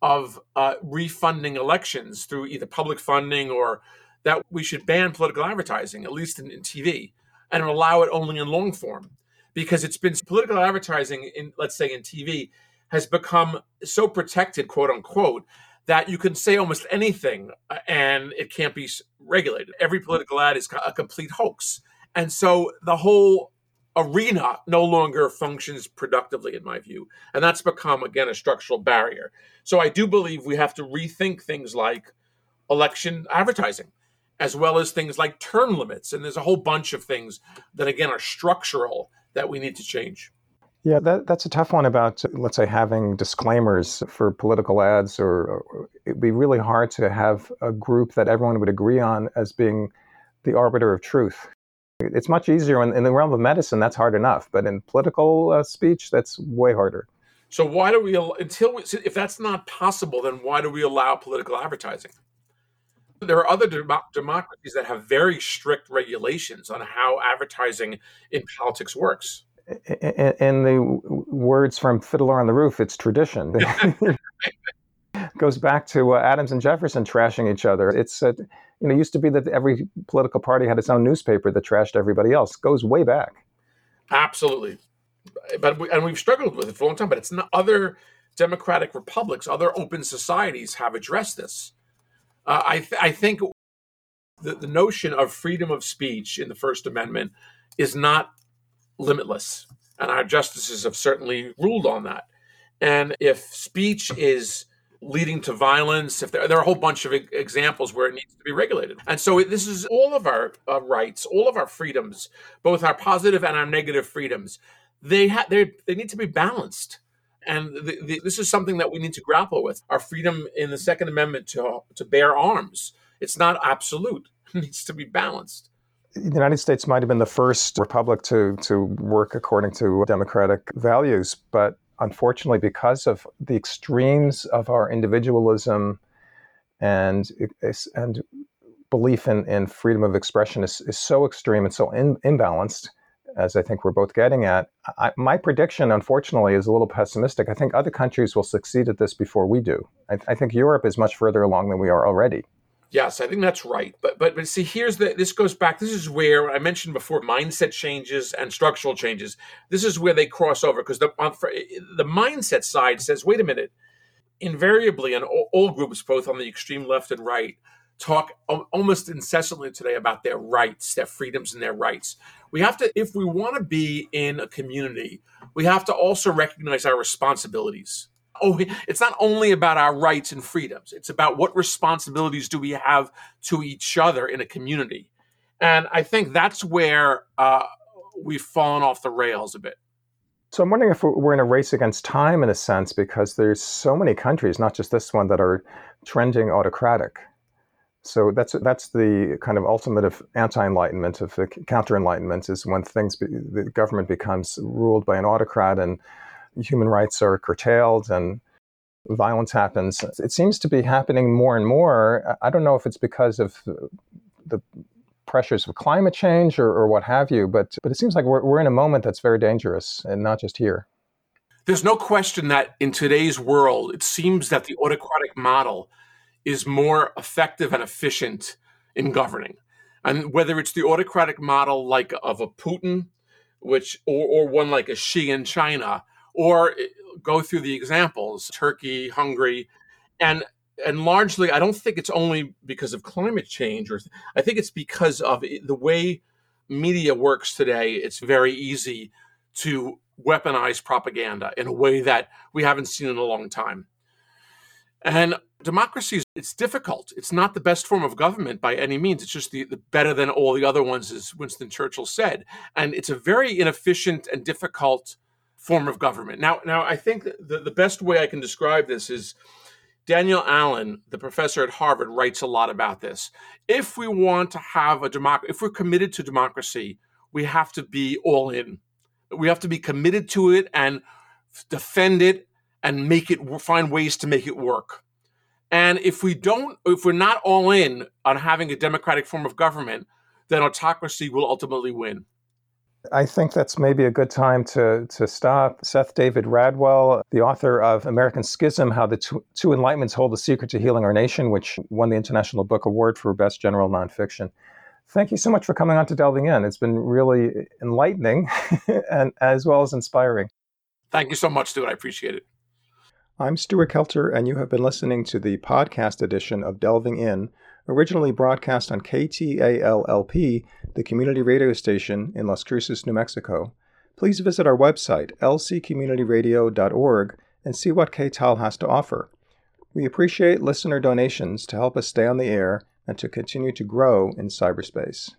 of 0.00 0.38
uh, 0.54 0.74
refunding 0.82 1.56
elections 1.56 2.26
through 2.26 2.46
either 2.46 2.66
public 2.66 3.00
funding 3.00 3.50
or 3.50 3.80
that 4.22 4.44
we 4.50 4.62
should 4.62 4.86
ban 4.86 5.10
political 5.10 5.44
advertising, 5.44 6.04
at 6.04 6.12
least 6.12 6.38
in, 6.38 6.52
in 6.52 6.60
TV, 6.60 7.12
and 7.52 7.62
allow 7.62 8.02
it 8.02 8.08
only 8.12 8.38
in 8.38 8.48
long 8.48 8.72
form. 8.72 9.10
Because 9.52 9.82
it's 9.82 9.96
been 9.96 10.14
political 10.26 10.58
advertising 10.58 11.30
in, 11.34 11.52
let's 11.58 11.76
say, 11.76 11.92
in 11.92 12.02
TV 12.02 12.50
has 12.88 13.06
become 13.06 13.60
so 13.82 14.06
protected, 14.06 14.68
quote 14.68 14.90
unquote, 14.90 15.44
that 15.86 16.08
you 16.08 16.18
can 16.18 16.34
say 16.34 16.56
almost 16.56 16.86
anything 16.90 17.50
uh, 17.68 17.78
and 17.88 18.32
it 18.34 18.52
can't 18.52 18.74
be 18.74 18.88
regulated. 19.18 19.74
Every 19.80 20.00
political 20.00 20.40
ad 20.40 20.56
is 20.56 20.68
a 20.86 20.92
complete 20.92 21.32
hoax. 21.32 21.82
And 22.14 22.32
so 22.32 22.70
the 22.82 22.96
whole 22.96 23.52
arena 23.96 24.58
no 24.66 24.84
longer 24.84 25.28
functions 25.28 25.86
productively, 25.86 26.54
in 26.54 26.64
my 26.64 26.78
view. 26.78 27.08
And 27.34 27.42
that's 27.42 27.62
become, 27.62 28.02
again, 28.02 28.28
a 28.28 28.34
structural 28.34 28.78
barrier. 28.78 29.32
So 29.64 29.80
I 29.80 29.88
do 29.88 30.06
believe 30.06 30.44
we 30.44 30.56
have 30.56 30.74
to 30.74 30.84
rethink 30.84 31.42
things 31.42 31.74
like 31.74 32.12
election 32.68 33.26
advertising, 33.32 33.90
as 34.40 34.56
well 34.56 34.78
as 34.78 34.90
things 34.90 35.18
like 35.18 35.38
term 35.38 35.78
limits. 35.78 36.12
And 36.12 36.24
there's 36.24 36.38
a 36.38 36.42
whole 36.42 36.56
bunch 36.56 36.92
of 36.94 37.04
things 37.04 37.40
that, 37.74 37.86
again, 37.86 38.08
are 38.08 38.18
structural 38.18 39.10
that 39.34 39.48
we 39.48 39.58
need 39.58 39.76
to 39.76 39.84
change. 39.84 40.32
Yeah, 40.82 40.98
that, 41.00 41.26
that's 41.26 41.44
a 41.44 41.50
tough 41.50 41.74
one 41.74 41.84
about, 41.84 42.24
let's 42.32 42.56
say, 42.56 42.64
having 42.64 43.14
disclaimers 43.14 44.02
for 44.08 44.30
political 44.30 44.80
ads, 44.80 45.20
or, 45.20 45.62
or, 45.62 45.90
it'd 46.06 46.22
be 46.22 46.30
really 46.30 46.58
hard 46.58 46.90
to 46.92 47.10
have 47.10 47.52
a 47.60 47.70
group 47.70 48.14
that 48.14 48.28
everyone 48.28 48.58
would 48.60 48.70
agree 48.70 48.98
on 48.98 49.28
as 49.36 49.52
being 49.52 49.92
the 50.44 50.56
arbiter 50.56 50.94
of 50.94 51.02
truth. 51.02 51.46
It's 52.00 52.30
much 52.30 52.48
easier 52.48 52.82
in, 52.82 52.96
in 52.96 53.04
the 53.04 53.12
realm 53.12 53.34
of 53.34 53.40
medicine, 53.40 53.78
that's 53.78 53.94
hard 53.94 54.14
enough, 54.14 54.48
but 54.52 54.66
in 54.66 54.80
political 54.80 55.52
uh, 55.52 55.62
speech, 55.62 56.10
that's 56.10 56.38
way 56.38 56.72
harder. 56.72 57.06
So, 57.50 57.66
why 57.66 57.90
do 57.90 58.00
we, 58.00 58.16
until 58.16 58.76
we, 58.76 58.84
if 59.04 59.12
that's 59.12 59.38
not 59.38 59.66
possible, 59.66 60.22
then 60.22 60.36
why 60.36 60.62
do 60.62 60.70
we 60.70 60.80
allow 60.80 61.14
political 61.16 61.58
advertising? 61.58 62.12
There 63.20 63.38
are 63.38 63.50
other 63.50 63.66
dem- 63.66 63.90
democracies 64.12 64.72
that 64.74 64.86
have 64.86 65.04
very 65.04 65.40
strict 65.40 65.90
regulations 65.90 66.70
on 66.70 66.80
how 66.80 67.18
advertising 67.22 67.98
in 68.30 68.44
politics 68.58 68.96
works 68.96 69.44
in 70.00 70.64
the 70.64 70.80
words 71.28 71.78
from 71.78 72.00
Fiddler 72.00 72.40
on 72.40 72.46
the 72.46 72.52
Roof, 72.52 72.80
it's 72.80 72.96
tradition. 72.96 73.54
Goes 75.38 75.58
back 75.58 75.86
to 75.88 76.14
uh, 76.14 76.20
Adams 76.20 76.52
and 76.52 76.60
Jefferson 76.60 77.04
trashing 77.04 77.52
each 77.52 77.64
other. 77.64 77.90
It's 77.90 78.22
uh, 78.22 78.32
you 78.36 78.88
know 78.88 78.94
used 78.94 79.12
to 79.12 79.18
be 79.18 79.28
that 79.30 79.46
every 79.48 79.88
political 80.08 80.40
party 80.40 80.66
had 80.66 80.78
its 80.78 80.88
own 80.88 81.04
newspaper 81.04 81.50
that 81.50 81.64
trashed 81.64 81.96
everybody 81.96 82.32
else. 82.32 82.56
Goes 82.56 82.84
way 82.84 83.04
back. 83.04 83.32
Absolutely, 84.10 84.78
but 85.60 85.78
we, 85.78 85.90
and 85.90 86.04
we've 86.04 86.18
struggled 86.18 86.56
with 86.56 86.68
it 86.68 86.76
for 86.76 86.84
a 86.84 86.86
long 86.88 86.96
time. 86.96 87.08
But 87.08 87.18
it's 87.18 87.32
not 87.32 87.48
other 87.52 87.96
democratic 88.36 88.94
republics, 88.94 89.46
other 89.46 89.76
open 89.78 90.04
societies 90.04 90.74
have 90.74 90.94
addressed 90.94 91.36
this. 91.36 91.72
Uh, 92.46 92.62
I 92.66 92.78
th- 92.78 93.00
I 93.00 93.12
think 93.12 93.40
the, 94.42 94.54
the 94.54 94.66
notion 94.66 95.12
of 95.12 95.32
freedom 95.32 95.70
of 95.70 95.84
speech 95.84 96.38
in 96.38 96.48
the 96.48 96.54
First 96.54 96.86
Amendment 96.86 97.32
is 97.78 97.94
not 97.94 98.30
limitless. 98.98 99.66
And 99.98 100.10
our 100.10 100.24
justices 100.24 100.84
have 100.84 100.96
certainly 100.96 101.54
ruled 101.58 101.86
on 101.86 102.04
that. 102.04 102.24
And 102.80 103.14
if 103.20 103.38
speech 103.38 104.10
is 104.16 104.64
leading 105.02 105.40
to 105.42 105.52
violence, 105.52 106.22
if 106.22 106.30
there, 106.30 106.46
there 106.48 106.58
are 106.58 106.62
a 106.62 106.64
whole 106.64 106.74
bunch 106.74 107.04
of 107.04 107.12
examples 107.12 107.92
where 107.94 108.08
it 108.08 108.14
needs 108.14 108.32
to 108.34 108.44
be 108.44 108.52
regulated. 108.52 108.98
And 109.06 109.20
so 109.20 109.42
this 109.42 109.66
is 109.66 109.86
all 109.86 110.14
of 110.14 110.26
our 110.26 110.52
uh, 110.68 110.80
rights, 110.80 111.26
all 111.26 111.48
of 111.48 111.56
our 111.56 111.66
freedoms, 111.66 112.28
both 112.62 112.82
our 112.84 112.94
positive 112.94 113.44
and 113.44 113.56
our 113.56 113.66
negative 113.66 114.06
freedoms. 114.06 114.58
They 115.02 115.28
ha- 115.28 115.46
they 115.48 115.72
they 115.86 115.94
need 115.94 116.10
to 116.10 116.16
be 116.16 116.26
balanced. 116.26 117.00
And 117.46 117.74
the, 117.74 117.98
the, 118.04 118.20
this 118.22 118.38
is 118.38 118.50
something 118.50 118.78
that 118.78 118.92
we 118.92 118.98
need 118.98 119.14
to 119.14 119.20
grapple 119.20 119.62
with. 119.62 119.82
Our 119.88 119.98
freedom 119.98 120.46
in 120.56 120.70
the 120.70 120.78
Second 120.78 121.08
Amendment 121.08 121.46
to 121.48 121.80
to 121.94 122.04
bear 122.04 122.36
arms. 122.36 122.92
It's 123.20 123.38
not 123.38 123.60
absolute. 123.64 124.28
It 124.52 124.62
needs 124.62 124.84
to 124.86 124.92
be 124.92 125.04
balanced 125.04 125.70
the 126.14 126.22
United 126.22 126.58
States 126.58 126.86
might 126.86 127.02
have 127.02 127.08
been 127.08 127.18
the 127.18 127.26
first 127.26 127.78
republic 127.78 128.22
to, 128.22 128.56
to 128.62 128.84
work 128.84 129.34
according 129.34 129.70
to 129.72 130.04
democratic 130.06 130.62
values, 130.74 131.36
but 131.52 131.78
unfortunately, 132.00 132.58
because 132.58 133.06
of 133.06 133.26
the 133.38 133.54
extremes 133.54 134.44
of 134.46 134.68
our 134.68 134.90
individualism 134.90 136.00
and, 136.80 137.30
and 137.94 138.22
belief 138.90 139.28
in, 139.28 139.48
in 139.48 139.66
freedom 139.66 140.02
of 140.02 140.14
expression 140.14 140.64
is, 140.64 140.80
is 140.82 140.98
so 140.98 141.24
extreme 141.24 141.64
and 141.64 141.74
so 141.74 141.90
in, 141.90 142.16
imbalanced, 142.16 142.88
as 143.36 143.56
I 143.56 143.62
think 143.62 143.84
we're 143.84 143.90
both 143.90 144.14
getting 144.14 144.44
at. 144.44 144.70
I, 144.98 145.12
my 145.16 145.36
prediction, 145.36 145.90
unfortunately, 145.90 146.54
is 146.54 146.66
a 146.66 146.72
little 146.72 146.86
pessimistic. 146.86 147.48
I 147.48 147.54
think 147.54 147.74
other 147.74 147.90
countries 147.90 148.34
will 148.36 148.42
succeed 148.42 148.88
at 148.88 148.98
this 148.98 149.14
before 149.14 149.46
we 149.46 149.60
do. 149.60 149.88
I, 150.10 150.18
I 150.28 150.34
think 150.34 150.54
Europe 150.54 150.84
is 150.84 150.98
much 150.98 151.16
further 151.16 151.42
along 151.42 151.70
than 151.70 151.78
we 151.78 151.88
are 151.88 152.06
already. 152.06 152.44
Yes, 152.92 153.20
I 153.20 153.28
think 153.28 153.40
that's 153.40 153.64
right. 153.64 153.94
But 154.00 154.18
but 154.18 154.34
but 154.34 154.48
see, 154.48 154.64
here's 154.64 154.96
the 154.96 155.14
this 155.16 155.32
goes 155.32 155.54
back. 155.54 155.78
This 155.78 155.92
is 155.92 156.10
where 156.10 156.50
I 156.50 156.58
mentioned 156.58 156.92
before 156.92 157.20
mindset 157.20 157.70
changes 157.70 158.32
and 158.32 158.52
structural 158.52 158.96
changes. 158.96 159.36
This 159.68 159.84
is 159.84 160.00
where 160.00 160.14
they 160.14 160.26
cross 160.26 160.64
over 160.64 160.82
because 160.82 160.98
the 160.98 161.12
the 161.96 162.04
mindset 162.04 162.64
side 162.64 163.00
says, 163.00 163.24
wait 163.24 163.40
a 163.40 163.44
minute. 163.44 163.70
Invariably, 164.40 165.12
and 165.12 165.22
all, 165.22 165.50
all 165.52 165.70
groups, 165.70 166.02
both 166.02 166.26
on 166.26 166.38
the 166.38 166.48
extreme 166.48 166.88
left 166.88 167.10
and 167.10 167.24
right, 167.24 167.58
talk 167.98 168.32
almost 168.72 169.08
incessantly 169.08 169.70
today 169.70 169.94
about 169.94 170.24
their 170.24 170.38
rights, 170.38 170.94
their 170.94 171.06
freedoms, 171.06 171.52
and 171.52 171.62
their 171.62 171.74
rights. 171.74 172.16
We 172.50 172.60
have 172.60 172.76
to, 172.78 172.90
if 172.98 173.14
we 173.14 173.24
want 173.24 173.56
to 173.56 173.62
be 173.62 174.08
in 174.12 174.40
a 174.40 174.48
community, 174.48 175.22
we 175.54 175.64
have 175.64 175.84
to 175.86 175.92
also 175.92 176.32
recognize 176.32 176.84
our 176.84 176.98
responsibilities 176.98 178.08
oh, 178.42 178.58
it's 178.88 179.00
not 179.00 179.16
only 179.20 179.52
about 179.52 179.76
our 179.76 179.96
rights 179.96 180.32
and 180.32 180.42
freedoms. 180.42 180.92
It's 180.92 181.08
about 181.08 181.36
what 181.36 181.54
responsibilities 181.54 182.48
do 182.48 182.58
we 182.58 182.70
have 182.70 183.10
to 183.42 183.62
each 183.62 183.98
other 183.98 184.26
in 184.26 184.40
a 184.40 184.46
community. 184.46 185.10
And 185.60 185.86
I 185.92 186.02
think 186.02 186.32
that's 186.32 186.64
where 186.64 187.24
uh, 187.36 187.64
we've 188.22 188.40
fallen 188.40 188.82
off 188.82 189.02
the 189.02 189.10
rails 189.10 189.54
a 189.54 189.58
bit. 189.58 189.74
So 190.52 190.62
I'm 190.62 190.70
wondering 190.70 190.90
if 190.90 191.02
we're 191.02 191.34
in 191.34 191.40
a 191.40 191.44
race 191.44 191.72
against 191.72 192.04
time 192.04 192.42
in 192.42 192.50
a 192.50 192.54
sense 192.54 192.92
because 192.92 193.36
there's 193.36 193.62
so 193.62 193.94
many 193.94 194.14
countries, 194.14 194.58
not 194.58 194.74
just 194.74 194.90
this 194.90 195.12
one, 195.12 195.28
that 195.28 195.40
are 195.40 195.64
trending 196.04 196.50
autocratic. 196.50 197.20
So 198.02 198.30
that's 198.34 198.52
that's 198.52 198.88
the 198.88 199.38
kind 199.42 199.58
of 199.58 199.64
ultimate 199.64 200.04
of 200.04 200.22
anti-enlightenment, 200.34 201.20
of 201.20 201.34
the 201.34 201.46
counter-enlightenment, 201.46 202.48
is 202.48 202.64
when 202.64 202.82
things 202.82 203.14
be, 203.16 203.26
the 203.26 203.64
government 203.64 204.08
becomes 204.08 204.58
ruled 204.62 205.04
by 205.04 205.18
an 205.18 205.24
autocrat 205.24 205.78
and 205.78 205.98
human 206.60 206.88
rights 206.88 207.20
are 207.20 207.38
curtailed 207.38 208.10
and 208.10 208.40
violence 209.08 209.52
happens. 209.52 210.02
It 210.18 210.32
seems 210.32 210.58
to 210.60 210.68
be 210.68 210.82
happening 210.82 211.34
more 211.34 211.56
and 211.56 211.66
more. 211.66 212.36
I 212.42 212.50
don't 212.50 212.64
know 212.64 212.74
if 212.74 212.86
it's 212.86 212.96
because 212.96 213.38
of 213.38 213.62
the 214.46 214.60
pressures 215.26 215.66
of 215.68 215.74
climate 215.74 216.14
change 216.14 216.58
or, 216.58 216.68
or 216.68 216.88
what 216.88 217.04
have 217.04 217.30
you, 217.30 217.46
but, 217.46 217.76
but 217.82 217.92
it 217.92 217.96
seems 217.96 218.14
like 218.14 218.24
we're, 218.24 218.42
we're 218.42 218.60
in 218.60 218.66
a 218.66 218.70
moment 218.70 219.04
that's 219.04 219.20
very 219.20 219.38
dangerous 219.38 220.04
and 220.04 220.22
not 220.22 220.40
just 220.40 220.56
here. 220.56 220.86
There's 221.66 221.84
no 221.84 221.96
question 221.96 222.48
that 222.48 222.74
in 222.80 222.90
today's 222.92 223.38
world, 223.38 223.94
it 223.94 224.02
seems 224.02 224.48
that 224.48 224.64
the 224.64 224.76
autocratic 224.76 225.36
model 225.36 225.88
is 226.44 226.66
more 226.66 227.12
effective 227.16 227.72
and 227.72 227.82
efficient 227.82 228.56
in 228.94 229.12
governing. 229.12 229.56
And 230.04 230.32
whether 230.32 230.58
it's 230.58 230.72
the 230.72 230.84
autocratic 230.84 231.40
model 231.40 231.86
like 231.86 232.12
of 232.22 232.40
a 232.40 232.48
Putin, 232.48 233.06
which 233.60 233.98
or, 234.06 234.26
or 234.26 234.48
one 234.48 234.70
like 234.70 234.88
a 234.88 234.94
Xi 234.94 235.30
in 235.30 235.44
China, 235.44 236.04
or 236.34 236.72
eh, 236.72 236.86
go 237.22 237.42
through 237.42 237.60
the 237.60 237.74
examples 237.74 238.50
Turkey, 238.52 239.10
Hungary, 239.10 239.68
and 240.18 240.44
and 240.86 241.04
largely 241.04 241.50
I 241.50 241.58
don't 241.58 241.76
think 241.76 241.98
it's 241.98 242.10
only 242.10 242.54
because 242.64 242.94
of 242.94 243.02
climate 243.02 243.46
change 243.46 243.90
or 243.90 244.00
I 244.34 244.40
think 244.40 244.58
it's 244.58 244.70
because 244.70 245.20
of 245.20 245.42
the 245.42 245.74
way 245.74 246.22
media 246.68 247.14
works 247.14 247.54
today. 247.54 247.94
It's 247.94 248.20
very 248.20 248.52
easy 248.52 249.10
to 249.56 249.98
weaponize 250.24 250.82
propaganda 250.82 251.52
in 251.56 251.66
a 251.66 251.72
way 251.72 252.00
that 252.02 252.28
we 252.52 252.62
haven't 252.62 252.86
seen 252.86 253.08
in 253.08 253.16
a 253.16 253.22
long 253.22 253.48
time. 253.50 253.86
And 255.02 255.36
democracy 255.62 256.18
is 256.18 256.24
it's 256.34 256.54
difficult. 256.54 257.12
It's 257.16 257.32
not 257.32 257.54
the 257.54 257.60
best 257.60 257.86
form 257.86 258.02
of 258.02 258.16
government 258.16 258.60
by 258.60 258.74
any 258.74 258.98
means. 258.98 259.22
It's 259.22 259.32
just 259.32 259.50
the, 259.50 259.64
the 259.64 259.78
better 259.90 260.14
than 260.14 260.30
all 260.30 260.54
the 260.54 260.64
other 260.64 260.82
ones, 260.82 261.10
as 261.10 261.34
Winston 261.34 261.70
Churchill 261.70 262.06
said. 262.06 262.44
And 262.76 262.94
it's 262.94 263.10
a 263.10 263.16
very 263.16 263.58
inefficient 263.58 264.28
and 264.32 264.44
difficult 264.44 265.16
form 265.56 265.88
of 265.88 265.98
government. 265.98 266.40
Now, 266.40 266.60
now 266.64 266.82
I 266.82 266.96
think 266.96 267.24
the, 267.24 267.60
the 267.60 267.70
best 267.70 268.02
way 268.02 268.18
I 268.18 268.26
can 268.26 268.40
describe 268.40 268.88
this 268.88 269.10
is 269.10 269.34
Danielle 270.06 270.44
Allen, 270.46 271.02
the 271.10 271.18
professor 271.18 271.62
at 271.62 271.70
Harvard, 271.70 272.08
writes 272.08 272.42
a 272.42 272.46
lot 272.46 272.70
about 272.70 273.00
this. 273.00 273.30
If 273.68 273.96
we 273.96 274.08
want 274.08 274.50
to 274.52 274.58
have 274.58 275.02
a 275.02 275.08
democracy, 275.08 275.50
if 275.50 275.62
we're 275.62 275.70
committed 275.70 276.12
to 276.14 276.22
democracy, 276.22 276.98
we 277.32 277.44
have 277.44 277.72
to 277.72 277.82
be 277.82 278.18
all 278.24 278.50
in. 278.50 278.78
We 279.30 279.48
have 279.48 279.60
to 279.60 279.68
be 279.68 279.78
committed 279.78 280.28
to 280.30 280.50
it 280.50 280.68
and 280.74 281.02
defend 281.68 282.22
it 282.22 282.48
and 282.82 283.08
make 283.08 283.30
it 283.30 283.40
find 283.60 283.90
ways 283.90 284.16
to 284.18 284.26
make 284.26 284.46
it 284.46 284.56
work. 284.56 285.02
And 285.70 285.98
if 286.00 286.22
we 286.22 286.34
don't, 286.34 286.78
if 286.84 287.04
we're 287.04 287.12
not 287.12 287.40
all 287.44 287.70
in 287.70 288.06
on 288.24 288.36
having 288.36 288.70
a 288.72 288.76
democratic 288.76 289.26
form 289.26 289.46
of 289.46 289.54
government, 289.56 290.06
then 290.48 290.62
autocracy 290.62 291.28
will 291.28 291.44
ultimately 291.44 291.92
win. 291.92 292.24
I 293.12 293.24
think 293.24 293.54
that's 293.54 293.78
maybe 293.78 294.04
a 294.04 294.10
good 294.10 294.30
time 294.30 294.62
to, 294.64 295.06
to 295.08 295.26
stop. 295.26 295.84
Seth 295.84 296.14
David 296.14 296.44
Radwell, 296.44 297.22
the 297.30 297.40
author 297.40 297.80
of 297.80 298.04
American 298.04 298.42
Schism 298.42 298.90
How 298.90 299.06
the 299.06 299.16
Two, 299.16 299.42
Two 299.54 299.68
Enlightenments 299.68 300.12
Hold 300.12 300.32
the 300.32 300.36
Secret 300.36 300.70
to 300.70 300.78
Healing 300.78 301.04
Our 301.04 301.12
Nation, 301.12 301.50
which 301.50 301.78
won 301.88 302.10
the 302.10 302.16
International 302.16 302.62
Book 302.62 302.84
Award 302.84 303.16
for 303.16 303.32
Best 303.32 303.60
General 303.60 303.88
Nonfiction. 303.88 304.50
Thank 305.08 305.30
you 305.30 305.38
so 305.38 305.50
much 305.50 305.64
for 305.64 305.72
coming 305.72 305.96
on 305.96 306.06
to 306.06 306.14
Delving 306.14 306.46
In. 306.46 306.64
It's 306.64 306.76
been 306.76 306.98
really 306.98 307.66
enlightening 307.80 308.48
and 309.10 309.32
as 309.40 309.64
well 309.64 309.82
as 309.82 309.92
inspiring. 309.92 310.48
Thank 311.10 311.30
you 311.30 311.36
so 311.36 311.48
much, 311.48 311.70
Stuart. 311.70 311.88
I 311.88 311.92
appreciate 311.92 312.34
it. 312.34 312.46
I'm 313.40 313.56
Stuart 313.56 313.90
Kelter, 313.90 314.30
and 314.30 314.46
you 314.46 314.56
have 314.56 314.68
been 314.68 314.82
listening 314.82 315.24
to 315.24 315.38
the 315.38 315.56
podcast 315.56 316.20
edition 316.20 316.62
of 316.62 316.78
Delving 316.78 317.16
In, 317.16 317.48
originally 317.88 318.32
broadcast 318.32 318.92
on 318.92 319.00
KTALLP, 319.00 320.64
the 320.94 321.02
community 321.02 321.40
radio 321.40 321.72
station 321.72 322.34
in 322.36 322.46
Las 322.46 322.62
Cruces, 322.62 323.06
New 323.06 323.14
Mexico. 323.14 323.72
Please 324.14 324.40
visit 324.40 324.66
our 324.66 324.76
website, 324.76 325.32
lccommunityradio.org, 325.38 327.38
and 327.64 327.74
see 327.74 327.90
what 327.90 328.12
KTAL 328.12 328.58
has 328.58 328.76
to 328.76 328.86
offer. 328.86 329.30
We 329.94 330.04
appreciate 330.04 330.60
listener 330.60 331.00
donations 331.00 331.64
to 331.68 331.76
help 331.76 331.96
us 331.96 332.08
stay 332.08 332.26
on 332.26 332.36
the 332.36 332.44
air 332.44 332.82
and 333.06 333.16
to 333.16 333.28
continue 333.30 333.72
to 333.72 333.84
grow 333.84 334.32
in 334.36 334.48
cyberspace. 334.48 335.30